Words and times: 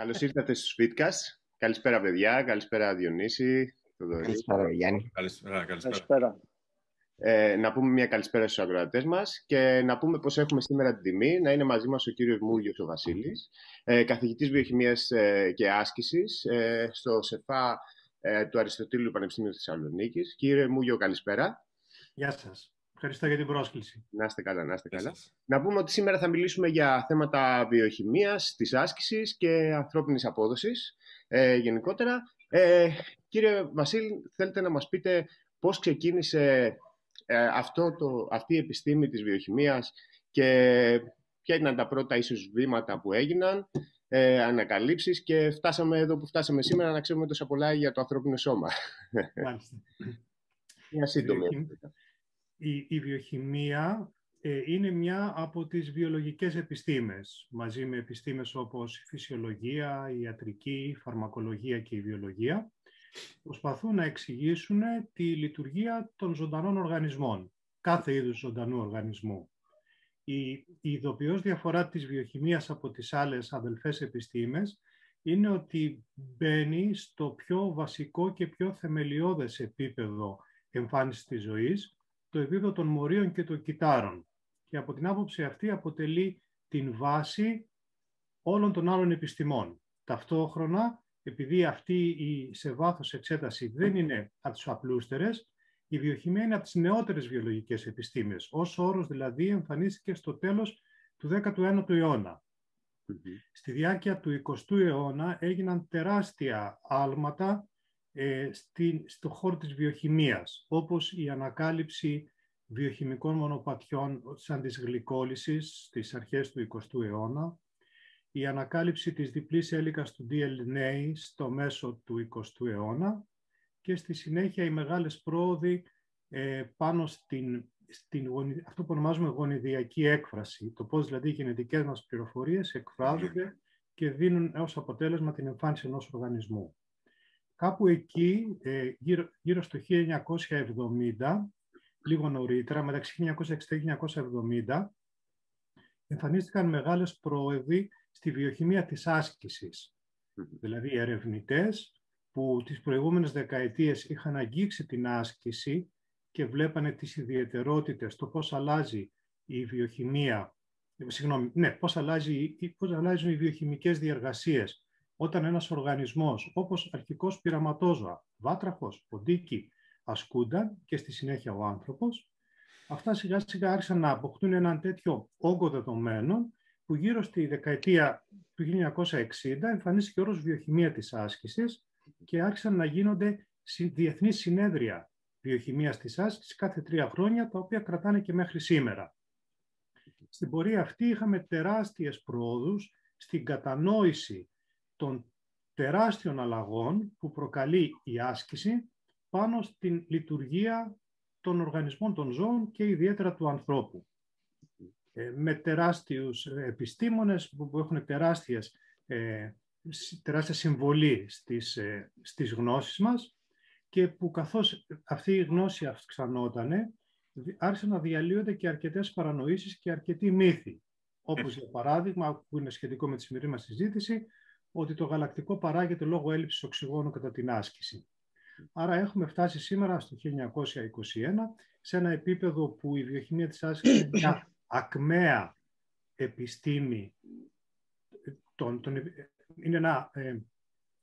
Καλώς 0.00 0.20
ήρθατε 0.20 0.54
στους 0.54 0.76
Fitcast. 0.78 1.38
Καλησπέρα, 1.58 2.00
παιδιά. 2.00 2.42
Καλησπέρα, 2.42 2.94
Διονύση. 2.94 3.74
Καλησπέρα, 4.22 4.72
Γιάννη. 4.72 5.10
Καλησπέρα. 5.14 5.64
Καλησπέρα. 5.64 6.40
Ε, 7.16 7.56
να 7.56 7.72
πούμε 7.72 7.90
μια 7.90 8.06
καλησπέρα 8.06 8.48
στους 8.48 8.64
ακροατές 8.64 9.04
μας 9.04 9.44
και 9.46 9.82
να 9.84 9.98
πούμε 9.98 10.18
πως 10.18 10.38
έχουμε 10.38 10.60
σήμερα 10.60 10.94
την 10.94 11.02
τιμή 11.02 11.40
να 11.40 11.52
είναι 11.52 11.64
μαζί 11.64 11.88
μας 11.88 12.06
ο 12.06 12.10
κύριος 12.10 12.38
Μούγιος 12.40 12.78
ο 12.78 12.84
Βασίλης, 12.84 13.50
ε, 13.84 14.04
καθηγητής 14.04 14.50
βιοχημίας 14.50 15.10
ε, 15.10 15.52
και 15.52 15.70
άσκησης 15.70 16.44
ε, 16.44 16.88
στο 16.92 17.22
ΣΕΦΑ 17.22 17.78
ε, 18.20 18.46
του 18.46 18.58
Αριστοτήλου 18.58 19.10
Πανεπιστημίου 19.10 19.52
Θεσσαλονίκης. 19.52 20.34
Κύριε 20.36 20.68
Μούγιο, 20.68 20.96
καλησπέρα. 20.96 21.66
Γεια 22.14 22.30
σας. 22.30 22.72
Ευχαριστώ 23.02 23.26
για 23.26 23.36
την 23.36 23.46
πρόσκληση. 23.46 24.06
Να 24.10 24.24
είστε 24.24 24.42
καλά, 24.42 24.64
να 24.64 24.74
είστε 24.74 24.88
καλά. 24.88 25.14
Να 25.44 25.60
πούμε 25.62 25.78
ότι 25.78 25.92
σήμερα 25.92 26.18
θα 26.18 26.28
μιλήσουμε 26.28 26.68
για 26.68 27.04
θέματα 27.08 27.66
βιοχημίας, 27.70 28.54
της 28.56 28.74
άσκησης 28.74 29.36
και 29.36 29.72
ανθρώπινης 29.74 30.24
απόδοσης 30.24 30.96
ε, 31.28 31.56
γενικότερα. 31.56 32.22
Ε, 32.48 32.88
κύριε 33.28 33.62
Βασίλη, 33.72 34.22
θέλετε 34.36 34.60
να 34.60 34.70
μας 34.70 34.88
πείτε 34.88 35.26
πώς 35.58 35.78
ξεκίνησε 35.78 36.76
ε, 37.26 37.46
αυτό 37.46 37.96
το, 37.96 38.28
αυτή 38.30 38.54
η 38.54 38.58
επιστήμη 38.58 39.08
της 39.08 39.22
βιοχημίας 39.22 39.92
και 40.30 40.44
ποια 41.42 41.56
ήταν 41.56 41.76
τα 41.76 41.88
πρώτα 41.88 42.16
ίσως 42.16 42.50
βήματα 42.54 43.00
που 43.00 43.12
έγιναν, 43.12 43.70
ε, 44.08 44.42
ανακαλύψεις 44.42 45.22
και 45.22 45.50
φτάσαμε 45.50 45.98
εδώ 45.98 46.18
που 46.18 46.26
φτάσαμε 46.26 46.62
σήμερα 46.62 46.92
να 46.92 47.00
ξέρουμε 47.00 47.26
τόσα 47.26 47.46
πολλά 47.46 47.72
για 47.72 47.92
το 47.92 48.00
ανθρώπινο 48.00 48.36
σώμα. 48.36 48.68
Μάλιστα. 49.44 49.76
Μια 50.90 51.06
σύντομη. 51.06 51.68
Η, 52.62 52.86
η 52.88 53.00
βιοχημία 53.00 54.12
ε, 54.40 54.62
είναι 54.66 54.90
μια 54.90 55.32
από 55.36 55.66
τις 55.66 55.90
βιολογικές 55.92 56.56
επιστήμες, 56.56 57.46
μαζί 57.50 57.84
με 57.84 57.96
επιστήμες 57.96 58.54
όπως 58.54 58.98
η 58.98 59.04
φυσιολογία, 59.06 60.10
η 60.10 60.20
ιατρική, 60.20 60.88
η 60.88 60.94
φαρμακολογία 60.94 61.80
και 61.80 61.96
η 61.96 62.00
βιολογία, 62.00 62.72
προσπαθούν 63.42 63.94
να 63.94 64.04
εξηγήσουν 64.04 64.80
τη 65.12 65.36
λειτουργία 65.36 66.12
των 66.16 66.34
ζωντανών 66.34 66.76
οργανισμών, 66.76 67.52
κάθε 67.80 68.14
είδους 68.14 68.38
ζωντανού 68.38 68.78
οργανισμού. 68.78 69.50
Η, 70.24 70.50
η 70.50 70.66
ειδοποιώς 70.80 71.40
διαφορά 71.40 71.88
της 71.88 72.06
βιοχημίας 72.06 72.70
από 72.70 72.90
τις 72.90 73.12
άλλες 73.12 73.52
αδελφές 73.52 74.00
επιστήμες 74.00 74.80
είναι 75.22 75.48
ότι 75.48 76.04
μπαίνει 76.14 76.94
στο 76.94 77.30
πιο 77.30 77.72
βασικό 77.72 78.32
και 78.32 78.46
πιο 78.46 78.72
θεμελιώδες 78.72 79.60
επίπεδο 79.60 80.38
εμφάνισης 80.70 81.24
της 81.24 81.42
ζωής, 81.42 81.94
το 82.30 82.38
επίπεδο 82.38 82.72
των 82.72 82.86
μορίων 82.86 83.32
και 83.32 83.44
των 83.44 83.62
κυτάρων. 83.62 84.26
Και 84.68 84.76
από 84.76 84.92
την 84.92 85.06
άποψη 85.06 85.44
αυτή 85.44 85.70
αποτελεί 85.70 86.42
την 86.68 86.96
βάση 86.96 87.68
όλων 88.42 88.72
των 88.72 88.88
άλλων 88.88 89.10
επιστημών. 89.10 89.80
Ταυτόχρονα, 90.04 91.02
επειδή 91.22 91.64
αυτή 91.64 92.08
η 92.08 92.54
σε 92.54 92.72
βάθος 92.72 93.12
εξέταση 93.14 93.68
δεν 93.68 93.96
είναι 93.96 94.32
από 94.40 94.54
τις 94.54 94.68
απλούστερες, 94.68 95.50
η 95.86 95.98
βιοχημία 95.98 96.42
είναι 96.42 96.54
από 96.54 96.64
τις 96.64 96.74
νεότερες 96.74 97.28
βιολογικές 97.28 97.86
επιστήμες. 97.86 98.48
Ως 98.50 98.78
όρος 98.78 99.06
δηλαδή 99.06 99.48
εμφανίστηκε 99.48 100.14
στο 100.14 100.38
τέλος 100.38 100.82
του 101.16 101.28
19ου 101.28 101.88
αιώνα. 101.88 102.42
Στη 103.52 103.72
διάρκεια 103.72 104.20
του 104.20 104.42
20ου 104.42 104.78
αιώνα 104.78 105.36
έγιναν 105.40 105.88
τεράστια 105.88 106.80
άλματα 106.82 107.69
ε, 108.12 108.48
στη, 108.52 109.04
στο 109.06 109.28
χώρο 109.28 109.56
της 109.56 109.74
βιοχημίας, 109.74 110.64
όπως 110.68 111.12
η 111.12 111.28
ανακάλυψη 111.28 112.30
βιοχημικών 112.66 113.34
μονοπατιών 113.34 114.22
σαν 114.34 114.60
της 114.60 114.80
γλυκόλυσης 114.80 115.84
στις 115.86 116.14
αρχές 116.14 116.50
του 116.50 116.68
20ου 116.68 117.04
αιώνα, 117.04 117.58
η 118.30 118.46
ανακάλυψη 118.46 119.12
της 119.12 119.30
διπλής 119.30 119.72
έλικας 119.72 120.12
του 120.12 120.26
DNA 120.30 121.12
στο 121.14 121.50
μέσο 121.50 122.02
του 122.04 122.28
20ου 122.34 122.66
αιώνα 122.66 123.26
και 123.80 123.96
στη 123.96 124.12
συνέχεια 124.12 124.64
οι 124.64 124.70
μεγάλες 124.70 125.22
πρόοδοι 125.22 125.84
ε, 126.28 126.64
πάνω 126.76 127.06
στην, 127.06 127.64
στην, 127.88 128.28
αυτό 128.66 128.82
που 128.82 128.92
ονομάζουμε 128.92 129.28
γονιδιακή 129.28 130.06
έκφραση, 130.06 130.72
το 130.76 130.84
πώς 130.84 131.06
δηλαδή 131.06 131.28
οι 131.28 131.32
γενετικές 131.32 131.84
μας 131.84 132.06
πληροφορίες 132.06 132.74
εκφράζονται 132.74 133.56
και 133.94 134.10
δίνουν 134.10 134.54
ως 134.56 134.76
αποτέλεσμα 134.76 135.32
την 135.32 135.46
εμφάνιση 135.46 135.86
ενός 135.86 136.10
οργανισμού. 136.12 136.76
Κάπου 137.60 137.86
εκεί, 137.86 138.58
ε, 138.62 138.92
γύρω, 138.98 139.30
γύρω 139.42 139.62
στο 139.62 139.78
1970, 139.78 141.48
λίγο 142.06 142.28
νωρίτερα, 142.28 142.82
μεταξύ 142.82 143.14
1960 143.14 143.78
και 143.78 143.96
1970, 144.66 144.94
εμφανίστηκαν 146.06 146.68
μεγάλες 146.68 147.18
πρόοδοι 147.18 147.90
στη 148.10 148.30
βιοχημία 148.30 148.84
της 148.84 149.06
άσκησης. 149.06 149.94
Δηλαδή, 150.34 150.96
ερευνητές 150.96 152.02
που 152.32 152.62
τις 152.64 152.80
προηγούμενες 152.80 153.32
δεκαετίες 153.32 154.04
είχαν 154.04 154.36
αγγίξει 154.36 154.86
την 154.86 155.06
άσκηση 155.06 155.92
και 156.30 156.46
βλέπανε 156.46 156.92
τις 156.92 157.16
ιδιαιτερότητες, 157.16 158.16
το 158.16 158.26
πώς 158.26 158.52
αλλάζει 158.52 159.12
η 159.44 159.64
βιοχημία, 159.64 160.56
συγγνώμη, 161.06 161.50
ναι, 161.54 161.70
πώς, 161.70 161.96
αλλάζει, 161.96 162.56
πώς 162.78 162.92
αλλάζουν 162.92 163.30
οι 163.30 163.36
βιοχημικές 163.36 163.98
διεργασίες 163.98 164.84
όταν 165.22 165.44
ένας 165.44 165.70
οργανισμός, 165.70 166.50
όπως 166.54 166.90
αρχικός 166.92 167.40
πειραματόζωα, 167.40 168.24
βάτραχος, 168.36 169.04
ποντίκι, 169.08 169.72
ασκούνταν 170.04 170.82
και 170.84 170.96
στη 170.96 171.12
συνέχεια 171.12 171.54
ο 171.54 171.64
άνθρωπος, 171.64 172.30
αυτά 172.88 173.14
σιγά 173.14 173.40
σιγά 173.46 173.72
άρχισαν 173.72 173.98
να 173.98 174.10
αποκτούν 174.10 174.52
έναν 174.52 174.80
τέτοιο 174.80 175.30
όγκο 175.38 175.70
δεδομένων 175.70 176.54
που 176.84 176.94
γύρω 176.94 177.22
στη 177.22 177.46
δεκαετία 177.46 178.26
του 178.54 178.64
1960 178.64 179.68
εμφανίστηκε 179.72 180.20
όρος 180.20 180.40
βιοχημία 180.40 180.92
της 180.92 181.12
άσκησης 181.12 181.84
και 182.24 182.42
άρχισαν 182.42 182.76
να 182.76 182.84
γίνονται 182.84 183.46
διεθνείς 183.78 184.38
συνέδρια 184.38 185.10
βιοχημίας 185.40 185.98
της 185.98 186.18
άσκησης 186.18 186.54
κάθε 186.54 186.80
τρία 186.80 187.08
χρόνια, 187.10 187.48
τα 187.48 187.58
οποία 187.58 187.80
κρατάνε 187.80 188.20
και 188.20 188.32
μέχρι 188.32 188.60
σήμερα. 188.60 189.14
Στην 190.28 190.50
πορεία 190.50 190.80
αυτή 190.80 191.04
είχαμε 191.04 191.38
τεράστιες 191.38 192.22
πρόοδους 192.22 192.94
στην 193.16 193.44
κατανόηση 193.44 194.49
των 195.00 195.32
τεράστιων 195.74 196.40
αλλαγών 196.40 197.16
που 197.18 197.32
προκαλεί 197.32 198.00
η 198.02 198.20
άσκηση 198.20 198.90
πάνω 199.30 199.62
στην 199.62 200.04
λειτουργία 200.08 200.96
των 201.40 201.60
οργανισμών 201.60 202.14
των 202.14 202.30
ζώων 202.30 202.70
και 202.70 202.88
ιδιαίτερα 202.88 203.34
του 203.34 203.48
ανθρώπου. 203.48 204.06
Ε, 205.12 205.32
με 205.36 205.54
τεράστιους 205.54 206.46
επιστήμονες 206.46 207.48
που 207.56 207.78
έχουν 207.78 208.04
τεράστιες, 208.04 208.74
ε, 209.06 209.50
τεράστια 210.22 210.54
συμβολή 210.54 211.24
στις, 211.28 211.76
ε, 211.76 212.12
στις 212.20 212.52
γνώσεις 212.52 212.98
μας 212.98 213.36
και 213.88 214.08
που 214.08 214.30
καθώς 214.30 214.86
αυτή 215.04 215.32
η 215.32 215.42
γνώση 215.42 215.86
αυξανότανε, 215.86 216.92
άρχισαν 217.58 217.88
να 217.88 217.98
διαλύονται 217.98 218.52
και 218.52 218.68
αρκετές 218.68 219.12
παρανοήσεις 219.12 219.78
και 219.78 219.90
αρκετοί 219.90 220.30
μύθοι. 220.30 220.82
Όπως 221.22 221.56
για 221.56 221.68
παράδειγμα, 221.68 222.44
που 222.48 222.58
είναι 222.58 222.70
σχετικό 222.70 223.08
με 223.08 223.16
τη 223.16 223.22
σημερινή 223.22 223.52
μας 223.52 223.62
συζήτηση, 223.62 224.26
ότι 224.72 224.94
το 224.94 225.04
γαλακτικό 225.04 225.58
παράγεται 225.58 226.04
λόγω 226.04 226.32
έλλειψης 226.32 226.62
οξυγόνου 226.62 227.10
κατά 227.10 227.30
την 227.30 227.50
άσκηση. 227.50 228.06
Άρα 228.72 228.94
έχουμε 228.94 229.26
φτάσει 229.26 229.60
σήμερα 229.60 230.00
στο 230.00 230.16
1921 230.22 230.24
σε 231.80 231.96
ένα 231.96 232.10
επίπεδο 232.10 232.68
που 232.68 232.96
η 232.96 233.04
βιοχημία 233.04 233.48
της 233.48 233.62
άσκησης 233.62 234.00
είναι 234.00 234.08
μια 234.12 234.52
ακμαία 234.66 235.56
επιστήμη, 236.14 237.14
τον, 238.54 238.80
τον, 238.80 238.96
είναι 239.54 239.76
ένα 239.76 240.10
ε, 240.12 240.36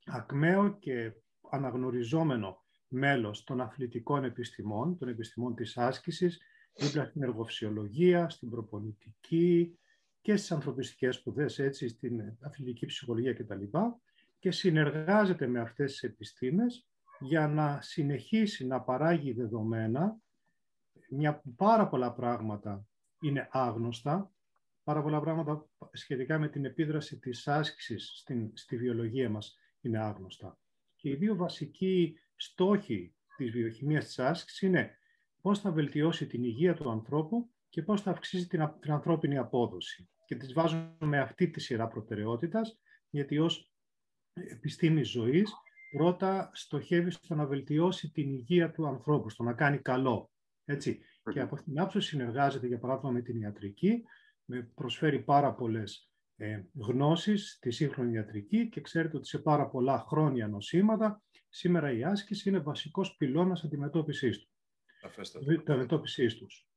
ακμαίο 0.04 0.78
και 0.78 1.12
αναγνωριζόμενο 1.50 2.64
μέλος 2.88 3.44
των 3.44 3.60
αθλητικών 3.60 4.24
επιστημών, 4.24 4.98
των 4.98 5.08
επιστημών 5.08 5.54
της 5.54 5.76
άσκησης, 5.76 6.40
δίπλα 6.74 7.04
στην 7.04 7.22
εργοφυσιολογία, 7.22 8.28
στην 8.28 8.50
προπονητική, 8.50 9.78
και 10.20 10.36
στις 10.36 10.52
ανθρωπιστικές 10.52 11.16
σπουδές, 11.16 11.58
έτσι, 11.58 11.88
στην 11.88 12.36
αθλητική 12.40 12.86
ψυχολογία 12.86 13.34
κτλ. 13.34 13.62
Και 14.38 14.50
συνεργάζεται 14.50 15.46
με 15.46 15.60
αυτές 15.60 15.92
τις 15.92 16.02
επιστήμες 16.02 16.86
για 17.20 17.48
να 17.48 17.80
συνεχίσει 17.80 18.66
να 18.66 18.80
παράγει 18.80 19.32
δεδομένα, 19.32 20.18
μια 21.10 21.42
πάρα 21.56 21.88
πολλά 21.88 22.12
πράγματα 22.12 22.86
είναι 23.20 23.48
άγνωστα, 23.50 24.32
πάρα 24.84 25.02
πολλά 25.02 25.20
πράγματα 25.20 25.68
σχετικά 25.92 26.38
με 26.38 26.48
την 26.48 26.64
επίδραση 26.64 27.18
της 27.18 27.48
άσκησης 27.48 28.12
στην, 28.14 28.50
στη 28.54 28.76
βιολογία 28.76 29.30
μας 29.30 29.58
είναι 29.80 29.98
άγνωστα. 29.98 30.58
Και 30.96 31.08
οι 31.08 31.14
δύο 31.14 31.36
βασικοί 31.36 32.18
στόχοι 32.36 33.14
της 33.36 33.50
βιοχημίας 33.50 34.04
της 34.04 34.18
άσκησης 34.18 34.60
είναι 34.60 34.98
πώς 35.40 35.60
θα 35.60 35.70
βελτιώσει 35.70 36.26
την 36.26 36.44
υγεία 36.44 36.74
του 36.74 36.90
ανθρώπου 36.90 37.50
και 37.68 37.82
πώς 37.82 38.02
θα 38.02 38.10
αυξήσει 38.10 38.46
την, 38.46 38.70
την 38.80 38.92
ανθρώπινη 38.92 39.38
απόδοση 39.38 40.08
και 40.26 40.34
τις 40.34 40.52
βάζουμε 40.52 40.96
με 41.00 41.18
αυτή 41.18 41.50
τη 41.50 41.60
σειρά 41.60 41.88
προτεραιότητας, 41.88 42.80
γιατί 43.10 43.38
ως 43.38 43.72
επιστήμη 44.32 45.02
ζωής 45.02 45.52
πρώτα 45.90 46.50
στοχεύει 46.52 47.10
στο 47.10 47.34
να 47.34 47.46
βελτιώσει 47.46 48.10
την 48.10 48.32
υγεία 48.32 48.70
του 48.70 48.86
ανθρώπου, 48.86 49.30
στο 49.30 49.42
να 49.42 49.52
κάνει 49.52 49.78
καλό. 49.78 50.30
Έτσι. 50.64 51.00
Και 51.32 51.40
από 51.40 51.54
αυτήν 51.54 51.72
την 51.72 51.82
άποψη 51.82 52.00
συνεργάζεται, 52.00 52.66
για 52.66 52.78
παράδειγμα, 52.78 53.10
με 53.10 53.22
την 53.22 53.40
ιατρική, 53.40 54.02
με 54.44 54.70
προσφέρει 54.74 55.18
πάρα 55.22 55.54
πολλές 55.54 56.10
ε, 56.36 56.62
γνώσεις 56.74 57.50
στη 57.50 57.70
σύγχρονη 57.70 58.12
ιατρική 58.12 58.68
και 58.68 58.80
ξέρετε 58.80 59.16
ότι 59.16 59.26
σε 59.26 59.38
πάρα 59.38 59.68
πολλά 59.68 59.98
χρόνια 59.98 60.48
νοσήματα 60.48 61.22
σήμερα 61.48 61.92
η 61.92 62.04
άσκηση 62.04 62.48
είναι 62.48 62.58
βασικός 62.58 63.16
πυλώνας 63.16 63.64
αντιμετώπισης 63.64 64.38
του. 64.38 64.48
Αντιμετώπισης 65.66 66.36
τους. 66.36 66.68